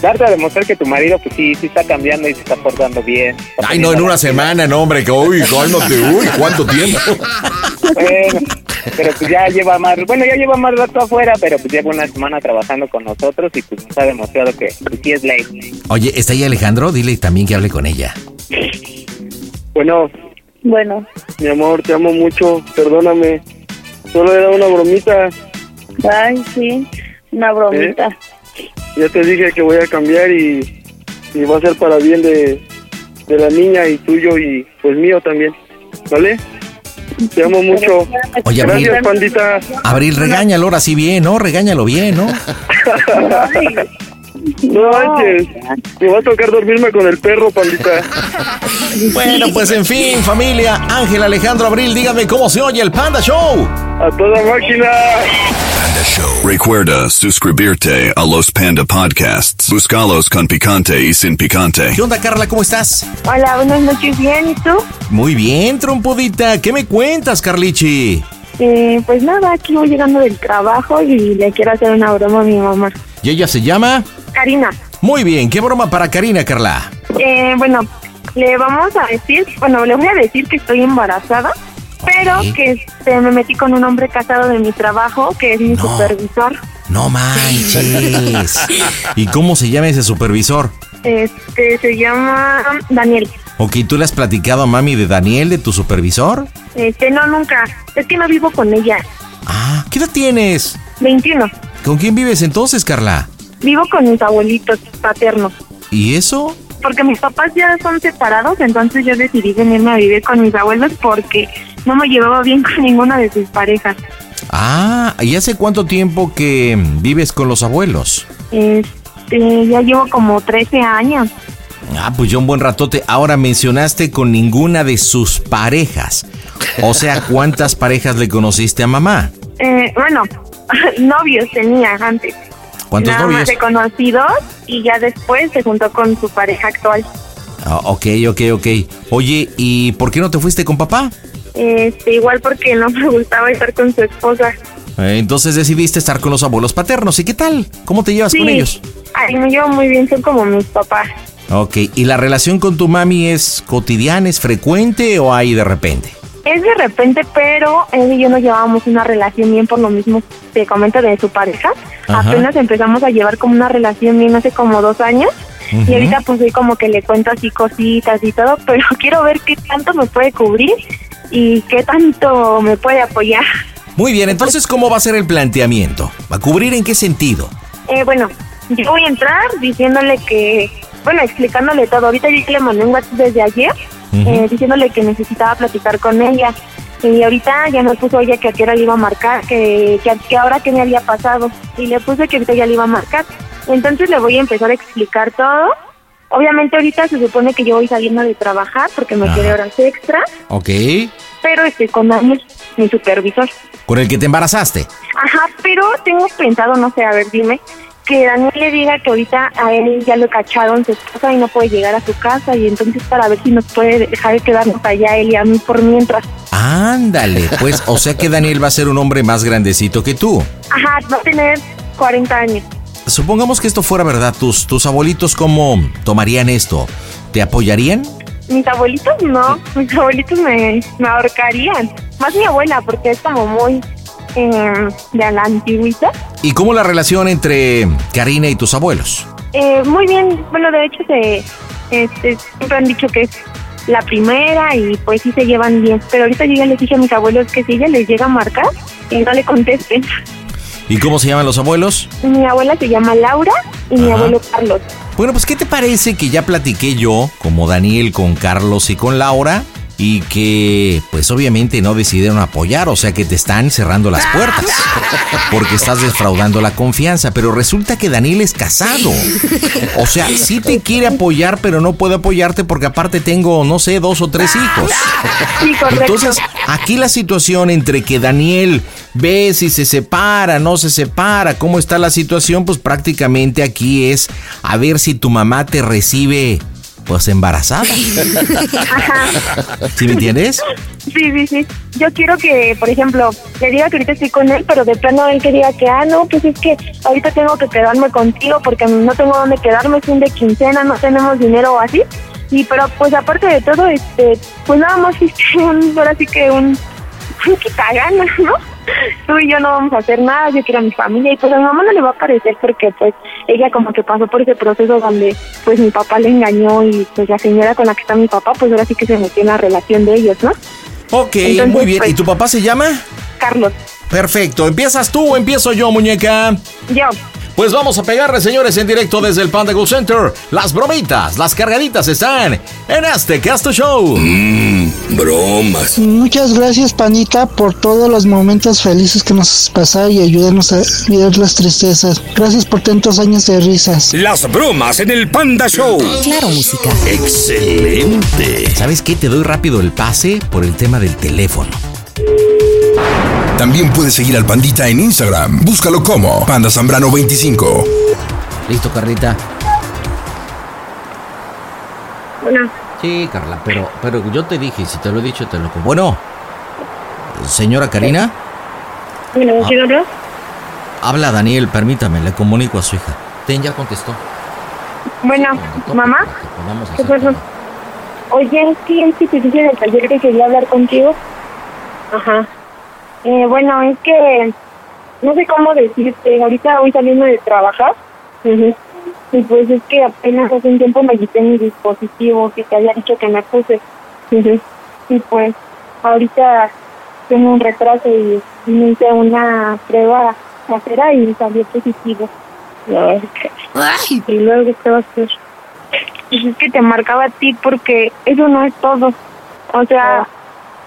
[0.00, 3.02] darte a demostrar que tu marido, pues sí, sí está cambiando y se está portando
[3.02, 3.36] bien.
[3.36, 6.98] Está Ay, no, en una semana, no, hombre, que uy, cálmate, uy, ¿cuánto tiempo?
[7.94, 8.40] Bueno,
[8.96, 12.06] pero pues ya lleva más, bueno, ya lleva más rato afuera, pero pues lleva una
[12.06, 15.44] semana trabajando con nosotros y pues nos ha demostrado que pues, sí es ley.
[15.88, 16.92] Oye, ¿está ahí Alejandro?
[16.92, 18.14] Dile también que hable con ella.
[19.74, 20.10] Bueno,
[20.62, 21.06] Bueno,
[21.40, 23.40] mi amor, te amo mucho, perdóname.
[24.12, 25.28] Solo era una bromita.
[26.12, 26.86] ay, sí,
[27.32, 28.08] una bromita.
[28.96, 30.82] Ya te dije que voy a cambiar y,
[31.34, 32.60] y va a ser para bien de,
[33.26, 35.54] de la niña y tuyo y pues mío también.
[36.10, 36.36] ¿Vale?
[37.34, 38.06] Te amo mucho.
[38.44, 38.84] Oye, Abril.
[38.86, 39.60] Gracias, pandita.
[39.84, 41.38] Abril, regáñalo ahora sí bien, ¿no?
[41.38, 42.26] Regáñalo bien, ¿no?
[44.62, 45.46] No manches.
[46.00, 47.90] Me va a tocar dormirme con el perro, pandita.
[49.12, 53.68] Bueno, pues en fin, familia, Ángel Alejandro Abril, dígame cómo se oye el Panda Show.
[54.00, 54.90] A toda máquina.
[56.44, 59.70] Recuerda suscribirte a los Panda Podcasts.
[59.70, 61.90] Buscalos con picante y sin picante.
[61.94, 62.46] ¿Qué onda, Carla?
[62.46, 63.06] ¿Cómo estás?
[63.26, 64.70] Hola, buenas noches, bien, ¿y tú?
[65.10, 66.60] Muy bien, trompudita.
[66.60, 68.22] ¿Qué me cuentas, Carlichi?
[68.58, 72.44] Eh, pues nada, aquí voy llegando del trabajo y le quiero hacer una broma a
[72.44, 72.90] mi mamá.
[73.22, 74.02] ¿Y ella se llama?
[74.32, 76.90] Karina, Muy bien, ¿qué broma para Karina, Carla?
[77.18, 77.80] eh, bueno,
[78.34, 81.50] le vamos a decir, bueno, le voy a decir que estoy embarazada,
[82.04, 85.76] pero que este, me metí con un hombre casado de mi trabajo, que es mi
[85.76, 86.56] supervisor.
[86.88, 88.58] No manches.
[89.16, 90.70] ¿Y cómo se llama ese supervisor?
[91.04, 93.28] Este, se llama Daniel.
[93.58, 96.48] Ok, ¿tú le has platicado a mami de Daniel, de tu supervisor?
[96.74, 97.64] Este, no, nunca.
[97.94, 98.98] Es que no vivo con ella.
[99.46, 100.78] Ah, ¿qué edad tienes?
[101.00, 101.50] 21.
[101.84, 103.28] ¿Con quién vives entonces, Carla?
[103.60, 105.52] Vivo con mis abuelitos paternos.
[105.90, 106.56] ¿Y eso?
[106.82, 110.92] Porque mis papás ya son separados, entonces yo decidí venirme a vivir con mis abuelos
[111.00, 111.48] porque
[111.84, 113.96] no me llevaba bien con ninguna de sus parejas.
[114.50, 118.26] Ah, ¿y hace cuánto tiempo que vives con los abuelos?
[118.50, 121.30] Este, ya llevo como 13 años.
[121.96, 123.02] Ah, pues ya un buen ratote.
[123.06, 126.26] Ahora mencionaste con ninguna de sus parejas.
[126.82, 129.30] O sea, ¿cuántas parejas le conociste a mamá?
[129.58, 130.22] Eh, bueno,
[130.98, 132.34] novios tenía antes.
[132.88, 133.40] ¿Cuántos Nada novios?
[133.40, 134.32] más de conocidos
[134.66, 137.04] y ya después se juntó con su pareja actual.
[137.64, 138.66] Ah, ok, ok, ok.
[139.10, 141.10] Oye, ¿y por qué no te fuiste con papá?
[141.54, 144.52] Este, igual porque no me gustaba estar con su esposa.
[144.98, 147.18] Eh, Entonces decidiste estar con los abuelos paternos.
[147.18, 147.66] ¿Y qué tal?
[147.84, 148.38] ¿Cómo te llevas Sí.
[148.38, 148.80] con ellos?
[149.14, 151.08] Ay, me llevo muy bien, son como mis papás.
[151.50, 156.10] Ok, ¿y la relación con tu mami es cotidiana, es frecuente o hay de repente?
[156.44, 160.22] Es de repente, pero él y yo nos llevábamos una relación bien por lo mismo
[160.52, 161.70] te comento de su pareja.
[162.08, 162.30] Ajá.
[162.30, 165.30] Apenas empezamos a llevar como una relación bien hace como dos años.
[165.86, 169.40] Y ahorita pues soy como que le cuento así cositas y todo, pero quiero ver
[169.40, 170.72] qué tanto me puede cubrir
[171.30, 173.44] y qué tanto me puede apoyar.
[173.96, 176.10] Muy bien, entonces, ¿cómo va a ser el planteamiento?
[176.30, 177.50] ¿Va a cubrir en qué sentido?
[177.88, 178.28] Eh, bueno,
[178.70, 180.70] yo voy a entrar diciéndole que,
[181.04, 182.06] bueno, explicándole todo.
[182.06, 183.72] Ahorita yo le mandé un WhatsApp desde ayer
[184.12, 186.54] eh, diciéndole que necesitaba platicar con ella.
[187.02, 189.98] Y ahorita ya me puso ella que a qué hora le iba a marcar, que,
[190.04, 191.50] que, que ahora qué me había pasado.
[191.78, 193.24] Y le puse que ahorita ya le iba a marcar.
[193.66, 195.70] Entonces le voy a empezar a explicar todo.
[196.30, 200.20] Obviamente ahorita se supone que yo voy saliendo de trabajar porque me quedé horas extra,
[200.48, 200.68] Ok.
[201.42, 202.40] pero estoy con Daniel,
[202.76, 203.48] mi supervisor.
[203.84, 204.86] ¿Con el que te embarazaste?
[205.16, 207.60] Ajá, pero tengo pensado, no sé, a ver, dime,
[208.06, 211.48] que Daniel le diga que ahorita a él ya lo cacharon su esposa y no
[211.48, 214.76] puede llegar a su casa y entonces para ver si nos puede dejar de quedarnos
[214.84, 216.24] allá él y a mí por mientras.
[216.52, 220.42] Ándale, pues, o sea que Daniel va a ser un hombre más grandecito que tú.
[220.70, 221.58] Ajá, va a tener
[221.96, 222.64] 40 años.
[223.06, 226.86] Supongamos que esto fuera verdad, tus, tus abuelitos, ¿cómo tomarían esto?
[227.32, 228.02] ¿Te apoyarían?
[228.48, 231.90] Mis abuelitos no, mis abuelitos me, me ahorcarían.
[232.18, 233.80] Más mi abuela, porque es como muy
[234.36, 236.12] eh, de la antigüita.
[236.42, 239.26] ¿Y cómo la relación entre Karina y tus abuelos?
[239.52, 241.44] Eh, muy bien, bueno, de hecho se,
[241.90, 243.30] este, siempre han dicho que es
[243.86, 246.00] la primera y pues sí se llevan bien.
[246.10, 248.28] Pero ahorita yo ya les dije a mis abuelos que si ella les llega a
[248.28, 248.66] marcar,
[249.08, 250.02] que no le contesten.
[250.90, 252.08] ¿Y cómo se llaman los abuelos?
[252.24, 253.52] Mi abuela se llama Laura
[253.90, 254.80] y mi abuelo Carlos.
[255.16, 259.16] Bueno, pues ¿qué te parece que ya platiqué yo, como Daniel, con Carlos y con
[259.16, 259.62] Laura?
[260.02, 264.64] Y que, pues obviamente no decidieron apoyar, o sea que te están cerrando las puertas.
[265.50, 267.32] Porque estás defraudando la confianza.
[267.32, 269.12] Pero resulta que Daniel es casado.
[269.98, 274.00] O sea, sí te quiere apoyar, pero no puede apoyarte porque aparte tengo, no sé,
[274.00, 274.90] dos o tres hijos.
[275.90, 278.82] Entonces, aquí la situación entre que Daniel
[279.12, 284.28] ve si se separa, no se separa, cómo está la situación, pues prácticamente aquí es
[284.62, 286.60] a ver si tu mamá te recibe,
[287.06, 287.84] pues embarazada.
[289.96, 290.62] ¿Sí me entiendes?
[291.04, 291.66] Sí, sí, sí.
[291.98, 295.28] Yo quiero que, por ejemplo, le diga que ahorita estoy con él, pero de plano
[295.28, 298.86] él que diga que, ah, no, pues es que ahorita tengo que quedarme contigo porque
[298.86, 302.02] no tengo dónde quedarme, es un de quincena, no tenemos dinero o así.
[302.50, 306.50] Y pero pues aparte de todo, este, pues nada más es un, ahora sí que
[306.50, 306.76] un,
[307.46, 308.54] un quitaganas, ¿no?
[309.26, 311.52] Tú y yo no vamos a hacer nada, yo quiero a mi familia y pues
[311.52, 313.14] a mi mamá no le va a parecer porque pues
[313.46, 317.28] ella como que pasó por ese proceso donde pues mi papá le engañó y pues
[317.28, 319.48] la señora con la que está mi papá pues ahora sí que se metió en
[319.48, 320.50] la relación de ellos, ¿no?
[321.12, 321.98] Ok, Entonces, muy bien.
[321.98, 322.86] pues- ¿Y tu papá se llama?
[323.38, 323.72] Carlos,
[324.10, 324.66] Perfecto.
[324.66, 326.56] ¿Empiezas tú o empiezo yo, muñeca?
[326.92, 327.06] yo.
[327.60, 330.32] Pues vamos a pegarle, señores, en directo desde el Panda Go Center.
[330.50, 334.16] Las bromitas, las cargaditas están en este Casto Show.
[334.16, 335.98] Mmm, bromas.
[335.98, 340.78] Muchas gracias, Panita, por todos los momentos felices que nos has pasado y ayudarnos a
[340.78, 342.22] olvidar las tristezas.
[342.34, 344.14] Gracias por tantos años de risas.
[344.14, 345.98] Las bromas en el Panda Show.
[346.22, 346.88] Claro, música.
[347.04, 348.74] Excelente.
[348.74, 349.16] ¿Sabes qué?
[349.16, 351.89] Te doy rápido el pase por el tema del teléfono.
[353.60, 355.60] También puedes seguir al Pandita en Instagram.
[355.62, 357.84] Búscalo como Panda Zambrano 25.
[358.70, 359.36] ¿Listo, Carlita?
[362.42, 362.70] Bueno,
[363.02, 365.70] Sí, Carla, pero, pero yo te dije, si te lo he dicho, te lo...
[365.84, 366.16] Bueno,
[367.46, 368.30] señora Karina,
[369.34, 369.66] bueno, Ah.
[369.68, 370.04] ¿quién habla?
[371.02, 373.14] habla Daniel, permítame, le comunico a su hija.
[373.46, 374.14] Ten, ya contestó.
[375.22, 375.48] Bueno,
[375.94, 376.20] mamá,
[376.66, 377.34] Vamos a ¿qué pasó?
[378.30, 381.14] Oye, es que es que te dije del taller que quería hablar contigo.
[382.16, 382.46] Ajá.
[383.24, 384.52] Eh, bueno, es que
[385.22, 386.42] no sé cómo decirte.
[386.42, 387.94] Ahorita voy saliendo de trabajar.
[389.32, 392.94] Y pues es que apenas hace un tiempo me quité mi dispositivo que te había
[392.94, 393.80] dicho que me puse.
[394.30, 395.54] Y pues
[396.02, 396.70] ahorita
[397.28, 400.34] tengo un retraso y, y me hice una prueba
[400.66, 402.28] casera y salió positivo.
[404.26, 405.28] Y luego, ¿qué va a hacer?
[406.28, 409.12] Pues es que te marcaba a ti porque eso no es todo.
[409.72, 410.26] O sea,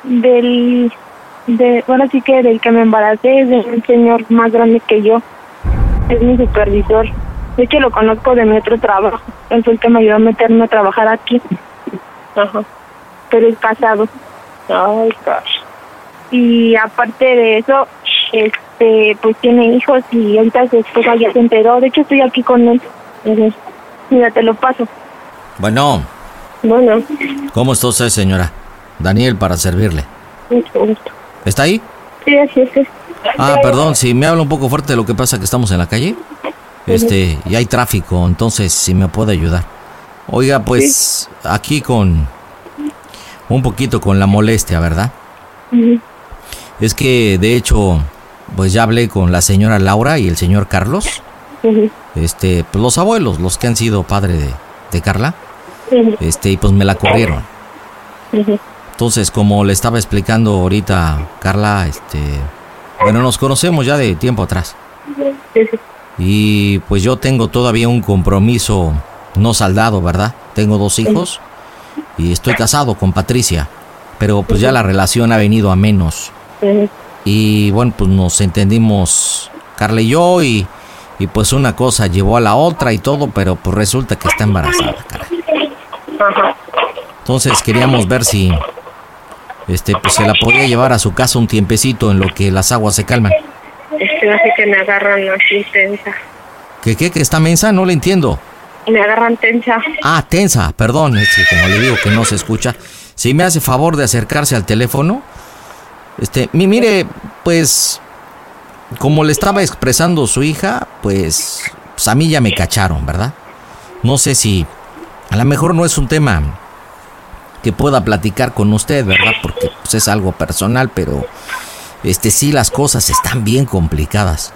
[0.04, 0.92] del,
[1.48, 5.02] de, bueno, sí que del que me embaracé es de un señor más grande que
[5.02, 5.22] yo.
[6.10, 7.08] Es mi supervisor.
[7.58, 9.20] De hecho, lo conozco de mi otro trabajo.
[9.50, 11.42] Él fue el que me ayudó a meterme a trabajar aquí.
[12.36, 12.64] Ajá.
[13.30, 14.08] Pero es casado.
[14.70, 15.62] Ay, gosh.
[16.32, 17.88] Y aparte de eso,
[18.32, 21.80] este, pues tiene hijos y ahorita su esposa ya se enteró.
[21.80, 22.82] De hecho, estoy aquí con él.
[24.10, 24.88] Mira, te lo paso.
[25.60, 26.02] Bueno,
[26.64, 27.02] Bueno,
[27.54, 28.52] ¿cómo está usted, señora?
[29.00, 30.04] Daniel, para servirle.
[30.50, 31.12] mucho gusto.
[31.46, 31.82] ¿Está ahí?
[32.26, 32.78] Sí, así es.
[32.78, 32.88] es.
[33.38, 35.78] Ah, perdón, si me habla un poco fuerte, lo que pasa es que estamos en
[35.78, 36.16] la calle.
[36.86, 39.64] Este, y hay tráfico, entonces si me puede ayudar.
[40.30, 42.28] Oiga, pues aquí con
[43.50, 45.12] un poquito con la molestia, ¿verdad?
[46.80, 48.00] Es que de hecho,
[48.56, 51.22] pues ya hablé con la señora Laura y el señor Carlos.
[51.64, 51.90] Ujú.
[52.16, 54.50] Este, pues los abuelos, los que han sido padre de,
[54.92, 55.34] de Carla.
[55.92, 56.18] Ujú.
[56.20, 57.44] Este, y pues me la corrieron.
[59.04, 62.20] Entonces, como le estaba explicando ahorita Carla, este,
[63.02, 64.78] bueno, nos conocemos ya de tiempo atrás.
[66.18, 68.94] Y pues yo tengo todavía un compromiso
[69.36, 70.34] no saldado, ¿verdad?
[70.56, 71.42] Tengo dos hijos
[72.18, 73.68] y estoy casado con Patricia,
[74.20, 76.32] pero pues ya la relación ha venido a menos.
[77.26, 80.66] Y bueno, pues nos entendimos Carla y yo y,
[81.20, 84.46] y pues una cosa llevó a la otra y todo, pero pues resulta que está
[84.46, 85.44] embarazada, caray.
[86.18, 86.56] Ajá.
[87.20, 88.50] Entonces queríamos ver si
[89.68, 92.72] este pues se la podía llevar a su casa un tiempecito en lo que las
[92.72, 93.32] aguas se calman.
[94.00, 96.14] Es que hace que me agarran así tensa.
[96.82, 97.72] ¿Qué qué que está mensa?
[97.72, 98.40] No le entiendo.
[98.88, 99.82] Me agarran tensa.
[100.04, 102.76] Ah, tensa, perdón, es que como le digo que no se escucha.
[103.16, 105.22] Si me hace favor de acercarse al teléfono.
[106.20, 107.06] Este, mi, mire,
[107.44, 108.02] pues
[109.00, 111.64] como le estaba expresando su hija, pues,
[111.96, 113.34] pues a mí ya me cacharon, ¿verdad?
[114.04, 114.66] No sé si
[115.30, 116.60] a lo mejor no es un tema
[117.64, 119.32] que pueda platicar con usted, ¿verdad?
[119.42, 121.26] Porque pues, es algo personal, pero
[122.04, 124.54] este sí las cosas están bien complicadas.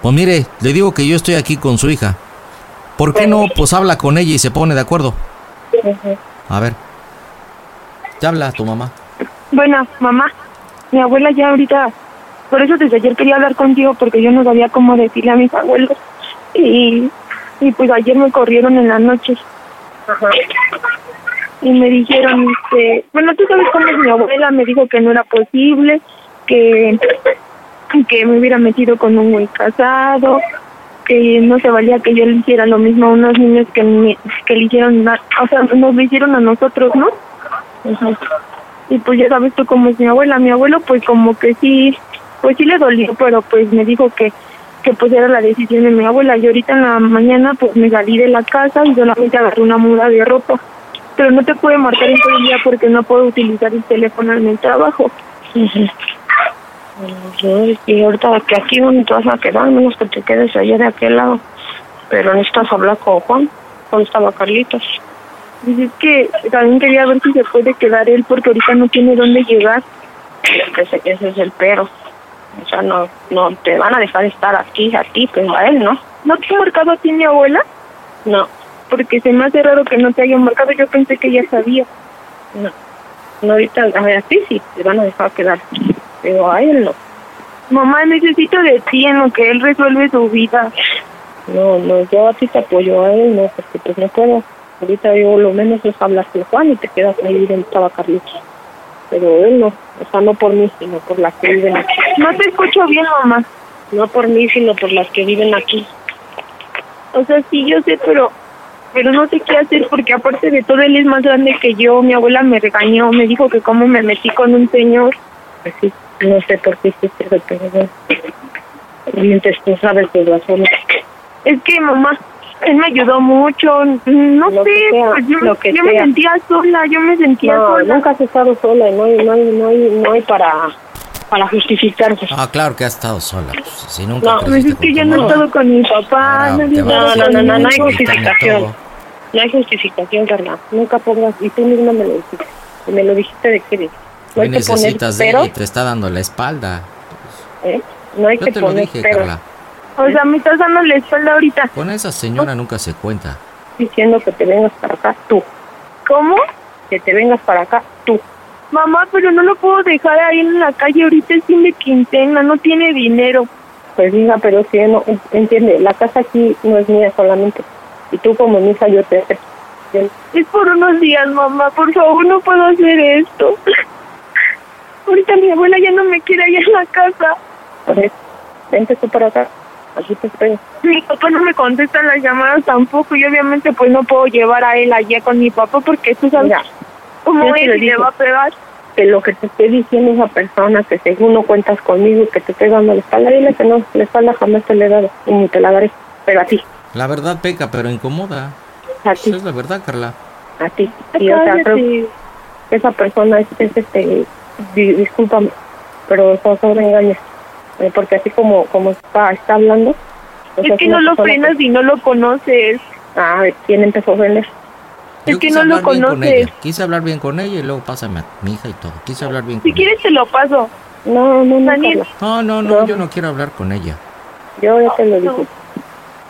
[0.00, 2.14] Pues mire, le digo que yo estoy aquí con su hija.
[2.96, 5.14] ¿Por qué no pues habla con ella y se pone de acuerdo?
[6.48, 6.74] A ver.
[8.20, 8.90] Ya habla tu mamá.
[9.50, 10.32] Bueno, mamá,
[10.92, 11.88] mi abuela ya ahorita,
[12.50, 15.52] por eso desde ayer quería hablar contigo porque yo no sabía cómo decirle a mis
[15.52, 15.96] abuelos
[16.54, 17.10] y,
[17.60, 19.36] y pues ayer me corrieron en la noche.
[20.06, 20.30] Ajá.
[21.64, 25.10] Y me dijeron, este, bueno, tú sabes cómo es mi abuela, me dijo que no
[25.10, 26.00] era posible,
[26.46, 26.98] que,
[28.08, 30.40] que me hubiera metido con un güey casado,
[31.06, 34.18] que no se valía que yo le hiciera lo mismo a unos niños que, me-
[34.46, 37.08] que le hicieron, o sea, nos lo hicieron a nosotros, ¿no?
[37.90, 38.10] Ajá.
[38.90, 40.38] Y pues ya sabes tú cómo es mi abuela.
[40.38, 41.96] Mi abuelo pues como que sí,
[42.42, 44.30] pues sí le dolió, pero pues me dijo que,
[44.82, 46.36] que pues era la decisión de mi abuela.
[46.36, 49.78] Y ahorita en la mañana pues me salí de la casa y solamente agarré una
[49.78, 50.60] muda de ropa.
[51.16, 54.32] Pero no te puede marcar en todo el día porque no puedo utilizar el teléfono
[54.32, 55.10] en el trabajo.
[57.86, 60.86] Y ahorita que aquí donde te vas a quedar, menos que te quedes allá de
[60.86, 61.40] aquel lado.
[62.08, 63.50] Pero necesitas hablar con Juan,
[63.90, 64.82] ¿dónde estaba Carlitos?
[65.64, 69.16] Pues es que también quería ver si se puede quedar él porque ahorita no tiene
[69.16, 69.82] dónde llegar.
[70.76, 71.88] Ese, ese es el pero.
[72.62, 75.82] O sea, no, no te van a dejar estar aquí a ti, pero a él
[75.82, 75.98] no.
[76.24, 77.64] ¿No te ha marcado a ti mi abuela?
[78.24, 78.46] No,
[78.90, 80.72] Porque se me hace raro que no te hayan marcado.
[80.72, 81.84] Yo pensé que ya sabía.
[82.54, 82.70] no.
[83.42, 85.58] No, ahorita a, ver, a ti sí, te van a dejar quedar,
[86.22, 86.94] pero a él no.
[87.70, 90.70] Mamá, necesito de ti en lo que él resuelve su vida.
[91.48, 94.42] No, no, yo a ti te apoyo, a él no, porque pues no puedo.
[94.80, 98.40] Ahorita yo lo menos es hablar con Juan y te quedas ahí donde estaba Carlitos.
[99.10, 101.94] Pero él no, o sea, no por mí, sino por las que viven aquí.
[102.18, 103.44] No te escucho bien, mamá.
[103.92, 105.86] No por mí, sino por las que viven aquí.
[107.12, 108.30] O sea, sí, yo sé, pero
[108.94, 112.00] pero no sé qué hacer porque aparte de todo él es más grande que yo.
[112.02, 115.14] Mi abuela me regañó, me dijo que cómo me metí con un señor.
[115.62, 117.88] Pues sí, no sé por qué hiciste eso, pero bueno.
[119.14, 120.68] Mientras tú sabes tus razones.
[121.44, 122.18] Es que mamá,
[122.62, 123.84] él me ayudó mucho.
[124.06, 127.16] No Lo sé, que sea, pues yo, lo que yo me sentía sola, yo me
[127.16, 127.94] sentía No, sola.
[127.94, 130.52] nunca has estado sola, no hay, no hay, no hay, no hay para,
[131.28, 132.26] para justificarse.
[132.30, 133.48] Ah, claro que has estado sola.
[133.52, 136.56] Pues, si nunca No, Pues es que yo no he estado con mi papá.
[136.56, 138.74] No No, no, no, no, no hay justificación.
[139.34, 140.56] No hay justificación, Carla.
[140.70, 142.46] Nunca pongas, y tú misma me lo dijiste.
[142.86, 143.90] Me lo dijiste de qué.
[144.36, 146.82] No hay que poner necesitas de pero, y te está dando la espalda.
[147.64, 147.80] ¿eh?
[148.16, 149.18] No hay Yo que te lo poner dije, pero.
[149.18, 149.40] Carla.
[149.96, 151.68] O sea, me estás dando la espalda ahorita.
[151.74, 153.36] Con esa señora nunca se cuenta.
[153.78, 155.42] Diciendo que te vengas para acá tú.
[156.06, 156.36] ¿Cómo?
[156.88, 158.20] Que te vengas para acá tú.
[158.70, 161.04] Mamá, pero no lo puedo dejar ahí en la calle.
[161.04, 163.48] Ahorita es fin de quincena, no tiene dinero.
[163.96, 167.62] Pues hija, pero si no, entiende, la casa aquí no es mía solamente.
[168.14, 169.24] Y tú como mi hija yo te.
[169.92, 171.70] Es por unos días, mamá.
[171.70, 173.56] Por favor, no puedo hacer esto.
[175.06, 177.34] Ahorita mi abuela ya no me quiere allá en la casa.
[177.86, 178.14] Por eso,
[178.70, 179.48] vente tú para acá.
[179.96, 180.58] Aquí te espero.
[180.82, 184.76] Mi papá no me contesta las llamadas tampoco y obviamente pues no puedo llevar a
[184.76, 186.62] él allá con mi papá porque tú sabes Mira,
[187.24, 187.96] cómo y le dije.
[187.96, 188.52] va a pegar.
[188.96, 192.52] que lo que te esté diciendo esa persona que según no cuentas conmigo, que te
[192.52, 195.32] esté dando la espalda, dile que no, la espalda jamás te la he dado y
[195.32, 195.90] ni te la daré,
[196.24, 196.60] pero a ti,
[196.94, 198.50] La verdad peca, pero incomoda.
[199.04, 200.14] a ti, Esa es la verdad, Carla.
[200.60, 200.90] a ti.
[201.18, 202.06] Y o sea, creo que
[202.70, 204.24] esa persona es, es, este,
[204.74, 205.48] di- discúlpame,
[206.08, 207.18] pero son sobre engaños,
[207.80, 209.90] Eh, porque así como como está, está hablando,
[210.56, 212.80] o sea, Es que no lo frenas y no lo conoces.
[213.16, 214.26] Ah, ¿quién empezó a?
[214.26, 214.46] Es
[215.26, 216.32] Yo que quise no lo hablar bien con conoces.
[216.42, 216.52] ella.
[216.62, 218.92] Quise hablar bien con ella y luego pásame a mi hija y todo.
[219.04, 220.68] Quise hablar bien con Si quieres te lo paso.
[221.04, 221.98] No, no, no, Daniel.
[221.98, 222.14] Carla.
[222.20, 223.96] No, no, no, yo no quiero hablar con ella.
[224.62, 225.46] Yo ya te lo dije.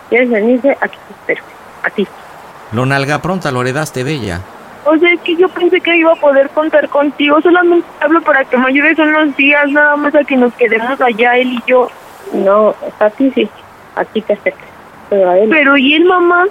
[0.09, 0.77] ¿Quieres venirse?
[0.81, 1.43] Aquí te espero,
[1.83, 2.07] a ti.
[2.73, 4.41] Lo nalga pronta, lo heredaste de ella.
[4.85, 7.41] O sea, es que yo pensé que iba a poder contar contigo.
[7.41, 11.37] Solamente hablo para que me ayudes unos días, nada más a que nos quedemos allá
[11.37, 11.89] él y yo.
[12.33, 13.49] No, a ti sí,
[13.97, 14.65] a ti te acepto,
[15.09, 15.49] pero a él.
[15.51, 16.45] Pero ¿y él, mamá?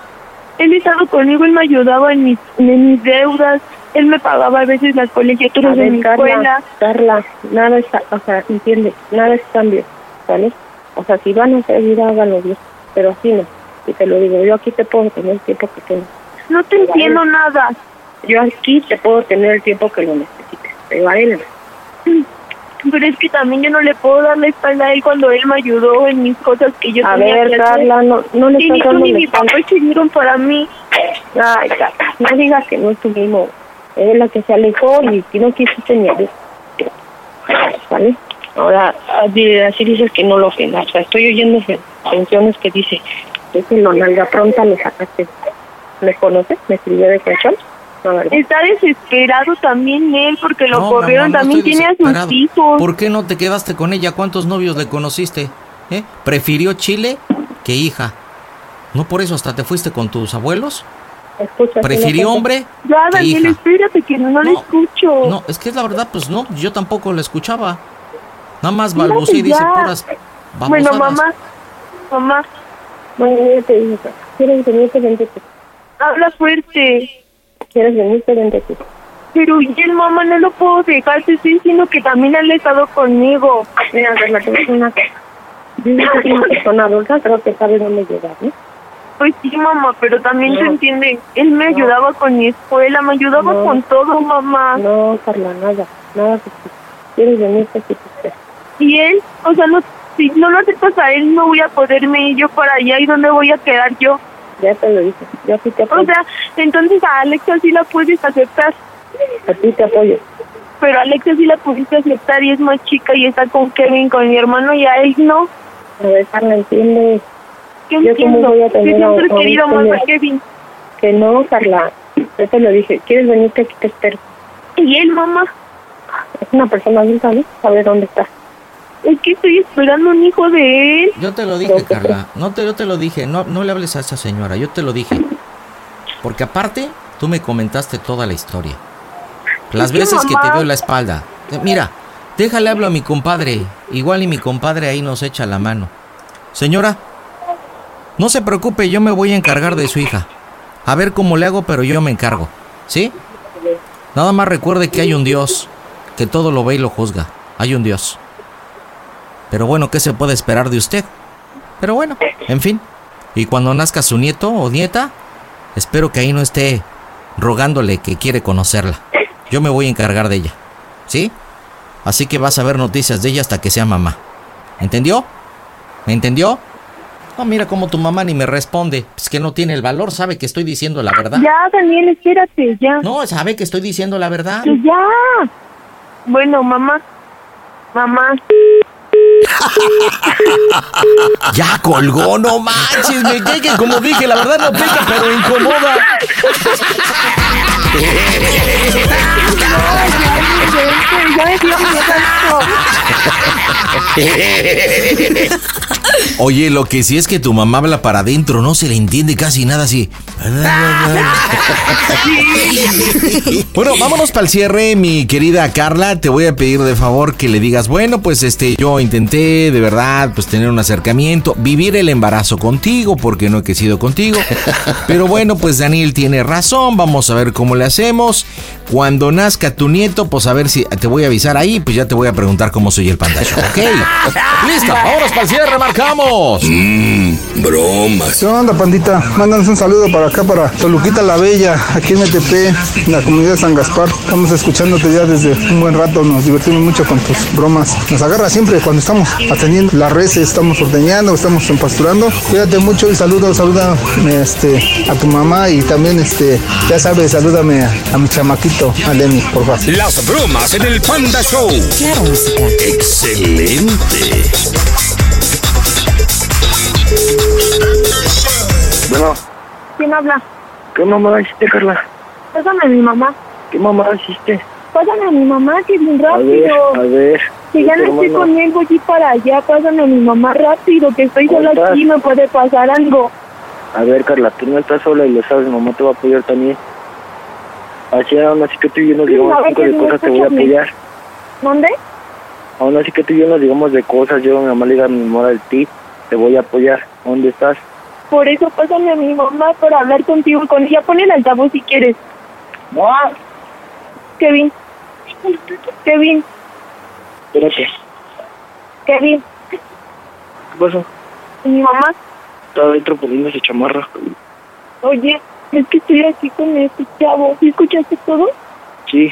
[0.58, 3.62] Él ha estado conmigo, él me ayudaba en mis, en mis deudas.
[3.94, 6.64] Él me pagaba a veces las colegiaturas de mi Carla, escuela.
[6.80, 9.84] Carla, nada está, o sea, entiende, nada es cambio,
[10.28, 10.52] ¿vale?
[10.96, 12.58] O sea, si van a seguir, háganlo bien,
[12.94, 13.46] pero así no.
[13.88, 16.06] Y te lo digo, yo aquí te puedo tener el tiempo que tengo.
[16.50, 17.70] No te entiendo nada.
[18.28, 21.40] Yo aquí te puedo tener el tiempo que lo necesites, pero a él
[22.06, 22.24] no.
[22.92, 25.42] Pero es que también yo no le puedo dar la espalda a él cuando él
[25.46, 27.66] me ayudó en mis cosas que yo A tenía ver, que hacer.
[27.66, 30.68] Carla, no, no le estás ni tú ni mi papá estuvieron para mí.
[31.42, 33.50] Ay, Carla, no digas que no estuvimos.
[33.96, 36.10] Es la que se alejó y que no quisiste ni.
[37.90, 38.16] ¿Vale?
[38.56, 40.88] Ahora, así dices que no lo ofendas.
[40.88, 41.60] O sea, estoy oyendo
[42.12, 43.02] menciones que dice,
[43.54, 45.28] es que lo nalga pronta le sacaste.
[46.02, 46.58] ¿Me conoces?
[46.68, 47.56] ¿Me escribió de colchón?
[48.04, 48.20] No.
[48.32, 51.32] Está desesperado también él porque lo No, corrieron.
[51.32, 52.78] no también tiene a sus hijos.
[52.78, 54.12] ¿Por qué no te quedaste con ella?
[54.12, 55.50] ¿Cuántos novios le conociste?
[55.90, 56.04] ¿Eh?
[56.26, 57.18] ¿Prefirió Chile
[57.64, 58.14] que hija?
[58.94, 60.84] ¿No por eso hasta te fuiste con tus abuelos?
[61.40, 63.50] Escucha, ¿Prefirió hombre Ya, que Daniel, hija?
[63.52, 65.30] espérate que no, le escucho.
[65.30, 67.80] No, es que es la verdad, pues no, yo tampoco la escuchaba.
[68.64, 70.06] Nada más balbucea y dice puras
[70.70, 71.00] Bueno, babosadas.
[71.00, 71.34] mamá,
[72.12, 72.44] mamá,
[73.18, 75.00] Bueno, ya te dije, ¿quieres venirte?
[75.02, 75.42] Vente tú.
[76.00, 77.10] habla fuerte.
[77.74, 78.34] ¿Quieres venirte?
[78.34, 78.76] Vente tú.
[79.34, 82.56] Pero y el mamá no lo puedo dejar, te estoy diciendo que también él ha
[82.56, 83.68] estado conmigo.
[83.92, 85.04] Mira, Carla, te voy a decir una cosa.
[85.84, 88.52] Que es una persona adulta, creo que sabe dónde llegar, ¿no?
[89.18, 90.72] Pues sí, mamá, pero también se No.
[90.72, 91.20] entiende.
[91.36, 91.76] Él me No.
[91.76, 93.64] ayudaba con mi escuela, me ayudaba No.
[93.66, 94.78] con todo, mamá.
[94.78, 95.86] No, Carla, nada,
[96.16, 96.70] nada que sí.
[97.16, 97.80] ¿Quieres venirte?
[97.88, 98.36] Sí, te espero.
[98.80, 99.80] Y él, o sea, no,
[100.18, 103.00] si no lo aceptas a él, no voy a poderme ir yo para allá.
[103.00, 104.20] ¿Y dónde voy a quedar yo?
[104.62, 105.26] Ya te lo dije.
[105.48, 106.02] Yo sí te apoyo.
[106.02, 106.26] O sea,
[106.58, 108.74] entonces a Alexa sí la puedes aceptar.
[109.48, 110.18] A ti te apoyo.
[110.80, 114.10] Pero a Alexa sí la pudiste aceptar y es más chica y está con Kevin,
[114.10, 115.48] con mi hermano y a él no.
[116.04, 117.22] A ver, Carla, entiende.
[117.90, 118.50] ¿Qué Yo entiendo?
[118.50, 120.42] voy a tener siempre he querido más a Kevin.
[121.00, 121.92] Que no, Carla.
[122.38, 123.00] Yo te lo dije.
[123.06, 123.76] ¿Quieres venirte aquí?
[123.80, 124.18] Te espero.
[124.78, 125.46] ¿Y él, mamá?
[126.42, 127.44] Es una persona adulta, ¿no?
[127.62, 128.28] Sabe dónde está.
[129.04, 131.12] Es que estoy esperando un hijo de él.
[131.20, 132.28] Yo te lo dije, Carla.
[132.36, 133.28] No te, yo te lo dije.
[133.28, 134.56] No, no le hables a esa señora.
[134.56, 135.20] Yo te lo dije.
[136.22, 136.90] Porque aparte,
[137.20, 138.76] tú me comentaste toda la historia.
[139.74, 141.24] Las Es que, veces que te veo la espalda.
[141.64, 141.92] Mira,
[142.38, 143.62] déjale hablo a mi compadre.
[143.92, 145.90] Igual y mi compadre ahí nos echa la mano.
[146.54, 146.98] Señora,
[148.18, 150.28] no se preocupe, yo me voy a encargar de su hija.
[150.86, 152.48] A ver cómo le hago, pero yo me encargo.
[152.88, 153.12] ¿Sí?
[154.16, 155.68] Nada más recuerde que hay un Dios,
[156.16, 157.28] que todo lo ve y lo juzga.
[157.58, 158.20] Hay un Dios.
[159.54, 161.06] Pero bueno, ¿qué se puede esperar de usted?
[161.80, 162.18] Pero bueno,
[162.48, 162.80] en fin.
[163.36, 165.12] Y cuando nazca su nieto o nieta,
[165.76, 166.82] espero que ahí no esté
[167.38, 169.00] rogándole que quiere conocerla.
[169.52, 170.54] Yo me voy a encargar de ella.
[171.06, 171.32] ¿Sí?
[172.04, 174.18] Así que vas a ver noticias de ella hasta que sea mamá.
[174.80, 175.24] ¿Entendió?
[176.08, 176.58] ¿Me entendió?
[177.38, 179.06] No, mira cómo tu mamá ni me responde.
[179.16, 181.40] Es que no tiene el valor, sabe que estoy diciendo la verdad.
[181.44, 183.02] Ya, Daniel, espérate, ya.
[183.04, 184.64] No, sabe que estoy diciendo la verdad.
[184.64, 184.98] Que ya.
[186.26, 187.00] Bueno, mamá.
[187.94, 188.32] Mamá.
[191.54, 195.98] Ya colgó, no manches, me que como dije, la verdad no pica, pero incomoda.
[206.38, 209.36] Oye, lo que sí es que tu mamá habla para adentro, no se le entiende
[209.36, 210.10] casi nada así.
[213.74, 216.20] Bueno, vámonos para el cierre, mi querida Carla.
[216.20, 219.80] Te voy a pedir de favor que le digas, bueno, pues este, yo intenté de
[219.80, 224.40] verdad, pues tener un acercamiento, vivir el embarazo contigo, porque no he crecido contigo.
[225.08, 228.46] Pero bueno, pues Daniel tiene razón, vamos a ver cómo le hacemos.
[228.92, 232.08] Cuando nazca tu nieto, pues a ver si te voy a avisar ahí, pues ya
[232.08, 233.78] te voy a preguntar cómo soy el panda show, ¿ok?
[234.68, 235.78] Listo, vámonos para el cierre,
[236.16, 236.64] marcamos.
[236.64, 238.38] Mmm, bromas.
[238.38, 239.20] ¿Qué onda, pandita?
[239.38, 242.54] Mándanos un saludo para acá, para Toluquita la Bella, aquí en MTP,
[243.06, 244.10] en la comunidad de San Gaspar.
[244.10, 247.96] Estamos escuchándote ya desde un buen rato, nos divertimos mucho con tus bromas.
[248.10, 252.30] Nos agarra siempre cuando estamos atendiendo las reses, estamos ordeñando, estamos empasturando.
[252.50, 253.96] Cuídate mucho y saludo, saluda
[254.30, 256.60] este, a tu mamá y también, este,
[256.90, 259.80] ya sabes, salúdame a, a mi chamaquito, a Lenny, por favor.
[259.96, 261.70] Las bromas en el Panda Show.
[261.98, 262.64] Claro, música.
[262.88, 263.94] Excelente.
[269.14, 269.34] Bueno,
[269.98, 270.42] ¿Quién habla?
[270.96, 272.04] ¿qué mamá hiciste, Carla?
[272.52, 273.32] Pásame a mi mamá.
[273.70, 274.60] ¿Qué mamá hiciste?
[274.92, 276.96] Pásame a mi mamá, que bien A ver, rápido.
[276.96, 277.42] a ver.
[277.72, 278.46] Que ya ¿Qué no estoy mamá?
[278.46, 279.62] con él, voy a ir para allá.
[279.62, 281.92] Pásame a mi mamá rápido, que estoy sola ¿Cómo estás?
[281.92, 283.30] aquí, me puede pasar algo.
[283.96, 286.42] A ver, Carla, tú no estás sola y lo sabes, mamá te va a apoyar
[286.42, 286.76] también.
[288.12, 290.30] Así, aún así que tú y yo nos Sí, digamos a cinco de cosas, te
[290.30, 290.90] voy a apoyar.
[291.62, 291.88] ¿Dónde?
[292.80, 294.94] Aún así que tú y yo nos digamos de cosas, yo a mi mamá le
[294.96, 295.88] diga a mi mamá de ti,
[296.30, 297.04] te voy a apoyar.
[297.24, 297.78] ¿Dónde estás?
[298.34, 301.04] Por eso pásame a mi mamá para hablar contigo con ella.
[301.04, 302.16] Pon el altavoz si quieres.
[304.40, 304.72] Kevin.
[306.04, 306.44] Kevin.
[307.54, 307.88] Espérate.
[309.06, 309.44] Kevin.
[309.70, 309.80] ¿Qué
[310.80, 311.06] pasó?
[311.64, 312.12] ¿Y mi mamá?
[312.70, 314.10] Está adentro poniéndose chamarra.
[315.04, 315.40] Oye,
[315.72, 317.56] es que estoy aquí con este chavo.
[317.60, 318.50] ¿Sí escuchaste todo?
[319.12, 319.32] Sí.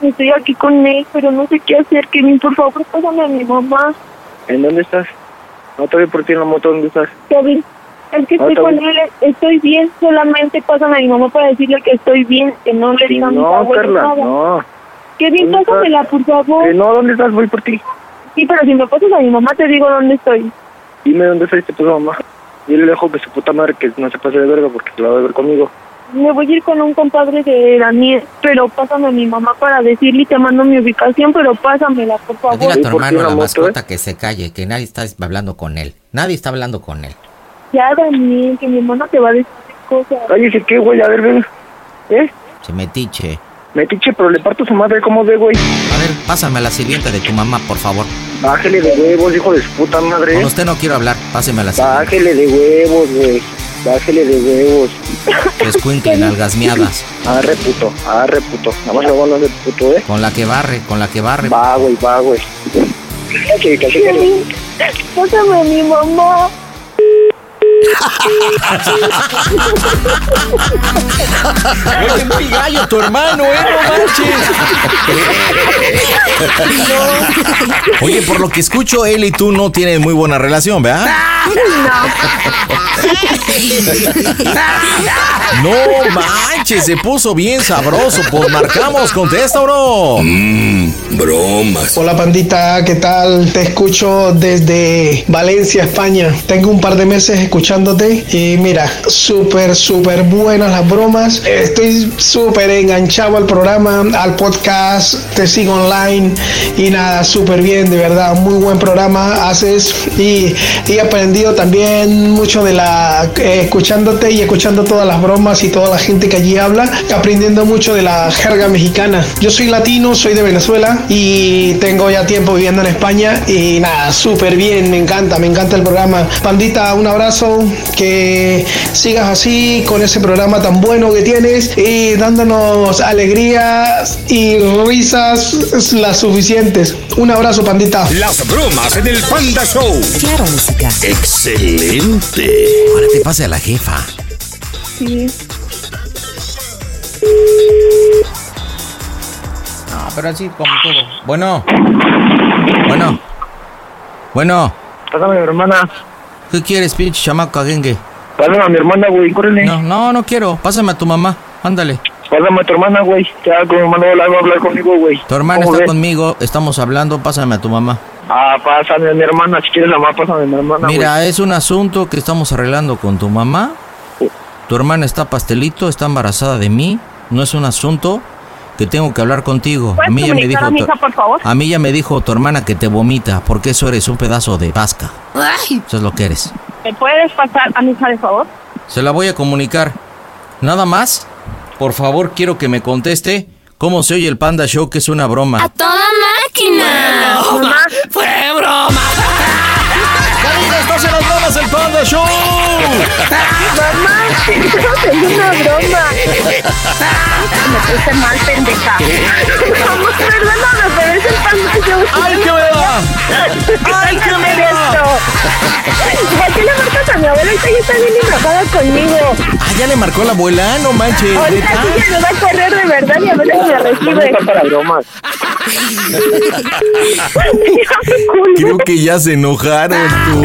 [0.00, 2.08] Estoy aquí con él, pero no sé qué hacer.
[2.08, 3.92] Kevin, por favor, pásame a mi mamá.
[4.46, 5.06] ¿En dónde estás?
[5.76, 7.10] No te voy por ti en la moto, ¿dónde estás?
[7.28, 7.62] Kevin,
[8.12, 8.98] es que estoy con él.
[9.20, 9.90] Estoy bien.
[10.00, 12.54] Solamente pásame a mi mamá para decirle que estoy bien.
[12.64, 14.24] Que no le digan a mis No, Carla, nada.
[14.24, 14.64] no.
[15.18, 16.64] Kevin, ¿Dónde pásamela, por favor.
[16.64, 17.32] Que no, ¿dónde estás?
[17.32, 17.80] Voy por ti.
[18.34, 20.50] Sí, pero si me pasas a mi mamá, te digo dónde estoy.
[21.04, 22.16] Dime dónde está este puto mamá.
[22.66, 25.08] Dile lejos que su puta madre que no se pase de verga porque se la
[25.08, 25.70] va a ver conmigo.
[26.12, 29.82] Me voy a ir con un compadre de Daniel, pero pásame a mi mamá para
[29.82, 32.58] decirle y te mando mi ubicación, pero pásamela, por favor.
[32.58, 35.56] Dile a tu ¿por qué hermano, la mascota, que se calle, que nadie está hablando
[35.56, 35.94] con él.
[36.12, 37.12] Nadie está hablando con él.
[37.72, 39.46] Ya, Daniel, que mi hermana te va a decir
[39.88, 40.18] cosas.
[40.28, 41.00] Cállese, ¿qué, güey?
[41.00, 41.44] A ver, ven.
[42.10, 42.30] ¿Eh?
[42.66, 43.38] Se metiche.
[43.74, 45.54] Metiche, pero le parto su madre, ¿cómo de, güey?
[45.56, 48.06] A ver, pásame a la sirvienta de tu mamá, por favor.
[48.40, 50.34] Bájele de huevos, hijo de su puta madre.
[50.34, 51.98] Con usted no quiero hablar, páseme a la sirvienta.
[52.00, 53.42] Bájele de huevos, güey.
[53.84, 54.90] Bájele de huevos.
[55.60, 57.04] Escuincle, nalgas miadas.
[57.26, 57.92] Arre, puto.
[58.08, 58.70] Arre, puto.
[58.86, 60.02] Nada más le voy a hablar de puto, ¿eh?
[60.06, 61.48] Con la que barre, con la que barre.
[61.48, 62.40] Va, güey, va, güey.
[65.14, 66.48] Pásame a mi mamá.
[72.14, 73.58] Oye, muy gallo tu hermano, ¿eh?
[73.70, 74.26] No manches.
[78.00, 81.06] Oye, por lo que escucho, él y tú no tienen muy buena relación, ¿verdad?
[85.62, 85.70] No
[86.10, 88.22] manches, se puso bien sabroso.
[88.30, 90.18] Pues marcamos, contesta, bro.
[90.22, 91.96] Mmm, bromas.
[91.96, 93.52] Hola pandita, ¿qué tal?
[93.52, 96.34] Te escucho desde Valencia, España.
[96.46, 98.24] Tengo un par de meses escuchándote.
[98.32, 101.42] Y mira, súper, súper buenas las bromas.
[101.44, 106.32] Estoy súper enganchado al programa, al podcast, te sigo online.
[106.78, 109.94] Y nada, súper bien, de verdad, muy buen programa haces.
[110.16, 110.54] Y
[110.88, 115.90] he aprendido también mucho de la, eh, escuchándote y escuchando todas las bromas y toda
[115.90, 119.26] la gente que allí habla, aprendiendo mucho de la jerga mexicana.
[119.40, 123.42] Yo soy latino, soy de Venezuela y tengo ya tiempo viviendo en España.
[123.46, 126.26] Y nada, súper bien, me encanta, me encanta el programa.
[126.42, 127.57] Pandita, un abrazo,
[127.96, 135.92] que sigas así con ese programa tan bueno que tienes y dándonos alegrías y risas
[135.92, 136.96] las suficientes.
[137.16, 138.08] Un abrazo, pandita.
[138.12, 140.00] Las bromas en el Panda Show.
[140.20, 140.88] Claro, música.
[141.02, 142.66] Excelente.
[142.94, 144.04] Ahora te pase a la jefa.
[144.98, 145.26] Sí.
[149.90, 151.24] No, pero así como todo.
[151.26, 151.64] Bueno.
[152.88, 153.18] Bueno.
[154.34, 154.72] Bueno.
[155.10, 155.88] Pásame hermana.
[156.50, 157.96] ¿Qué quieres, pinche chamaco agengue?
[158.36, 159.64] Pásame a mi hermana, güey, córrele.
[159.66, 160.56] No, no, no quiero.
[160.62, 161.36] Pásame a tu mamá.
[161.62, 161.98] Ándale.
[162.30, 163.26] Pásame a tu hermana, güey.
[163.44, 165.20] Ya con mi hermano va a hablar conmigo, güey.
[165.28, 165.88] Tu hermana ¿Cómo está ves?
[165.90, 166.36] conmigo.
[166.40, 167.18] Estamos hablando.
[167.18, 167.98] Pásame a tu mamá.
[168.28, 169.60] Ah, pásame a mi hermana.
[169.60, 172.96] Si quieres la mamá, pásame a mi hermana, Mira, es un asunto que estamos arreglando
[172.96, 173.72] con tu mamá.
[174.68, 176.98] Tu hermana está pastelito, está embarazada de mí.
[177.30, 178.20] No es un asunto
[178.78, 179.90] que tengo que hablar contigo.
[179.92, 181.40] A ¿Puedes mí ya me dijo a mi tu- hija, por favor?
[181.44, 184.56] a mí ya me dijo tu hermana que te vomita, porque eso eres un pedazo
[184.56, 185.10] de pasca.
[185.68, 186.52] Eso es lo que eres.
[186.84, 188.46] ¿Me puedes pasar a mi hija, de favor?
[188.86, 189.92] Se la voy a comunicar.
[190.60, 191.26] Nada más,
[191.78, 193.48] por favor, quiero que me conteste
[193.78, 195.62] cómo se oye el Panda Show, que es una broma.
[195.62, 195.90] ¡A toda
[196.46, 197.40] máquina!
[198.10, 198.26] ¡Fue
[198.56, 199.00] broma!
[199.16, 199.67] ¡Karina,
[201.48, 202.24] bromas del Panda Show!
[203.76, 206.04] Mamá, es una broma.
[207.68, 208.96] Me puse mal, pendeja.
[209.86, 212.00] Mamá, perdóname, pero es el panda show.
[212.22, 213.00] ¡Ay, qué me da!
[214.00, 214.68] ¡Ay, qué me da!
[216.38, 217.50] ¿Por qué le marcas a mi abuela?
[217.52, 219.36] Ella está bien enojada conmigo.
[219.60, 221.36] Ah, ya le marcó la abuela, no manches.
[221.36, 224.44] Ahorita sí ya me va a correr de verdad y a ver si me recibe.
[224.46, 225.04] para bromas.
[228.56, 230.44] Creo que ya se enojaron tú.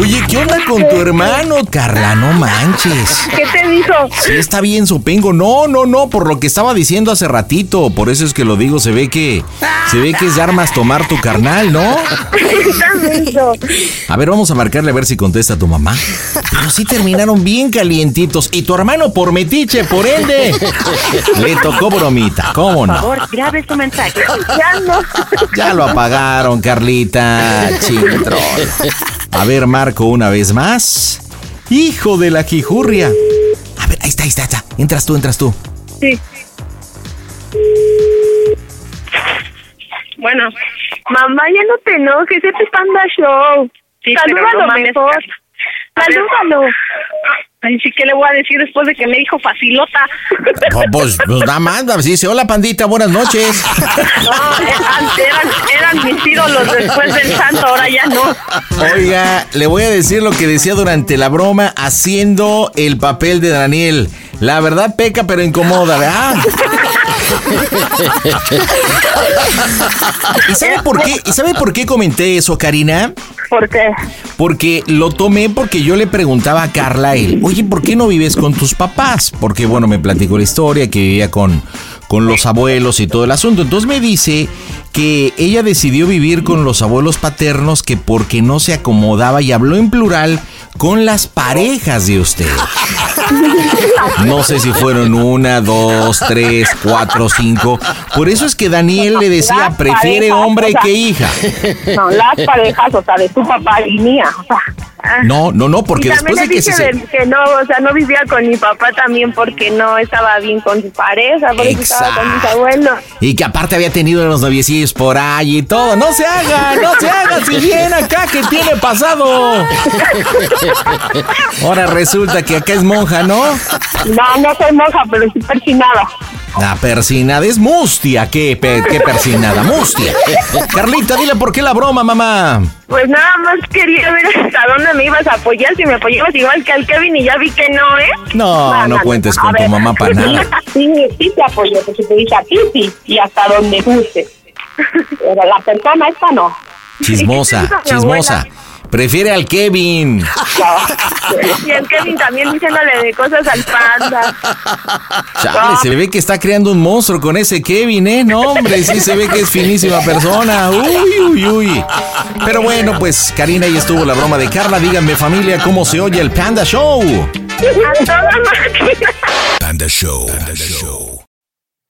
[0.00, 2.14] Oye, ¿qué onda con tu hermano, Carla?
[2.14, 3.28] No manches.
[3.34, 3.92] ¿Qué te dijo?
[4.22, 5.32] Sí, está bien, Sopengo.
[5.32, 7.90] No, no, no, por lo que estaba diciendo hace ratito.
[7.90, 9.42] Por eso es que lo digo, se ve que.
[9.90, 11.96] Se ve que es de armas tomar tu carnal, ¿no?
[14.08, 15.96] A ver, vamos a marcarle a ver si contesta tu mamá.
[16.50, 18.50] Pero sí terminaron bien calientitos.
[18.52, 20.54] Y tu hermano por metiche, por ende.
[21.40, 22.94] Le tocó bromita, ¿cómo Por no?
[22.94, 24.20] favor, grabe su mensaje.
[24.58, 25.00] Ya no.
[25.56, 27.70] Ya lo apagaron, Carlita.
[27.80, 28.38] Chintrón.
[29.38, 31.20] A ver, Marco, una vez más.
[31.70, 33.06] Hijo de la quijurria.
[33.06, 34.64] A ver, ahí está, ahí está, ahí está.
[34.82, 35.54] Entras tú, entras tú.
[36.00, 36.18] Sí.
[40.16, 40.48] Bueno.
[41.10, 43.70] Mamá, ya no te enojes, este es Panda Show.
[44.02, 45.24] Sí, Salúdalo no mejor.
[45.94, 46.68] Salúdalo.
[47.60, 49.98] Ay, sí, ¿qué le voy a decir después de que me dijo facilota?
[50.70, 53.64] Pues, pues, pues nada más, dice, hola pandita, buenas noches.
[54.22, 54.30] No,
[54.66, 58.22] eran, eran, eran mis ídolos después del santo, ahora ya no.
[58.94, 63.48] Oiga, le voy a decir lo que decía durante la broma haciendo el papel de
[63.48, 64.08] Daniel.
[64.40, 66.36] La verdad peca pero incomoda, ¿verdad?
[70.48, 71.16] ¿Y sabe por qué?
[71.24, 73.12] ¿Y sabe por qué comenté eso, Karina?
[73.48, 73.90] ¿Por qué?
[74.36, 78.36] Porque lo tomé porque yo le preguntaba a Carla él, oye, ¿por qué no vives
[78.36, 79.32] con tus papás?
[79.40, 81.62] Porque, bueno, me platicó la historia, que vivía con,
[82.08, 83.62] con los abuelos y todo el asunto.
[83.62, 84.48] Entonces me dice
[84.92, 89.76] que ella decidió vivir con los abuelos paternos que porque no se acomodaba y habló
[89.76, 90.40] en plural
[90.78, 92.48] con las parejas de usted.
[94.24, 97.78] No sé si fueron una, dos, tres, cuatro, cinco.
[98.14, 101.28] Por eso es que Daniel le decía, Las prefiere parejas, hombre o sea, que hija.
[101.96, 104.26] No, las parejas, o sea, de tu papá y mía.
[104.38, 104.58] O sea,
[105.02, 105.18] ah.
[105.24, 106.90] No, no, no, porque y después de le que se...
[107.10, 110.80] que no, o sea, no vivía con mi papá también porque no estaba bien con
[110.80, 111.76] su pareja, porque
[112.06, 112.98] estaba con mis abuelos.
[113.20, 115.96] Y que aparte había tenido unos noviecillos por ahí y todo.
[115.96, 119.64] No se haga, no se haga, si bien acá que tiene pasado.
[121.62, 123.42] Ahora resulta que acá es monja, ¿no?
[123.44, 126.08] No, no soy monja, pero sí persinada.
[126.58, 128.28] La persinada es mustia.
[128.30, 129.62] ¿Qué, pe- qué persinada?
[129.62, 130.12] Mustia.
[130.74, 132.62] Carlita, dile por qué la broma, mamá.
[132.88, 136.64] Pues nada más quería ver hasta dónde me ibas a apoyar, si me apoyabas igual
[136.64, 138.10] que al Kevin y ya vi que no, ¿eh?
[138.32, 140.46] No, no cuentes con tu mamá para nada.
[140.72, 144.26] Sí, sí te apoyo, porque te dije a ti, sí, y hasta donde guste.
[145.18, 146.56] Pero la persona esta no.
[147.02, 148.46] Chismosa, chismosa.
[148.90, 150.24] Prefiere al Kevin.
[151.66, 154.34] Y el Kevin también diciéndole de cosas al panda.
[155.42, 158.24] Chale, se ve que está creando un monstruo con ese Kevin, ¿eh?
[158.24, 160.70] No, hombre, sí se ve que es finísima persona.
[160.70, 161.84] Uy, uy, uy.
[162.46, 164.78] Pero bueno, pues, Karina, ahí estuvo la broma de Carla.
[164.78, 167.02] Díganme, familia, cómo se oye el Panda Show.
[167.02, 169.10] A toda máquina.
[169.60, 170.26] Panda Show.
[170.28, 171.22] Panda Show.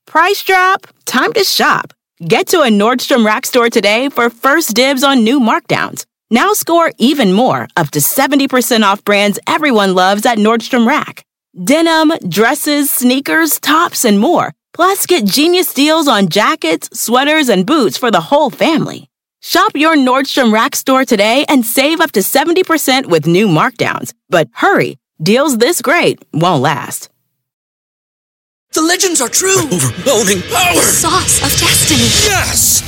[0.07, 0.87] Price drop?
[1.05, 1.93] Time to shop.
[2.27, 6.05] Get to a Nordstrom Rack store today for first dibs on new markdowns.
[6.31, 11.25] Now score even more, up to 70% off brands everyone loves at Nordstrom Rack.
[11.65, 14.53] Denim, dresses, sneakers, tops, and more.
[14.75, 19.09] Plus, get genius deals on jackets, sweaters, and boots for the whole family.
[19.41, 24.13] Shop your Nordstrom Rack store today and save up to 70% with new markdowns.
[24.29, 27.09] But hurry, deals this great won't last.
[28.75, 29.63] The legends are true.
[29.63, 30.83] overwhelming power!
[30.83, 32.03] Sauce of destiny.
[32.29, 32.88] Yes!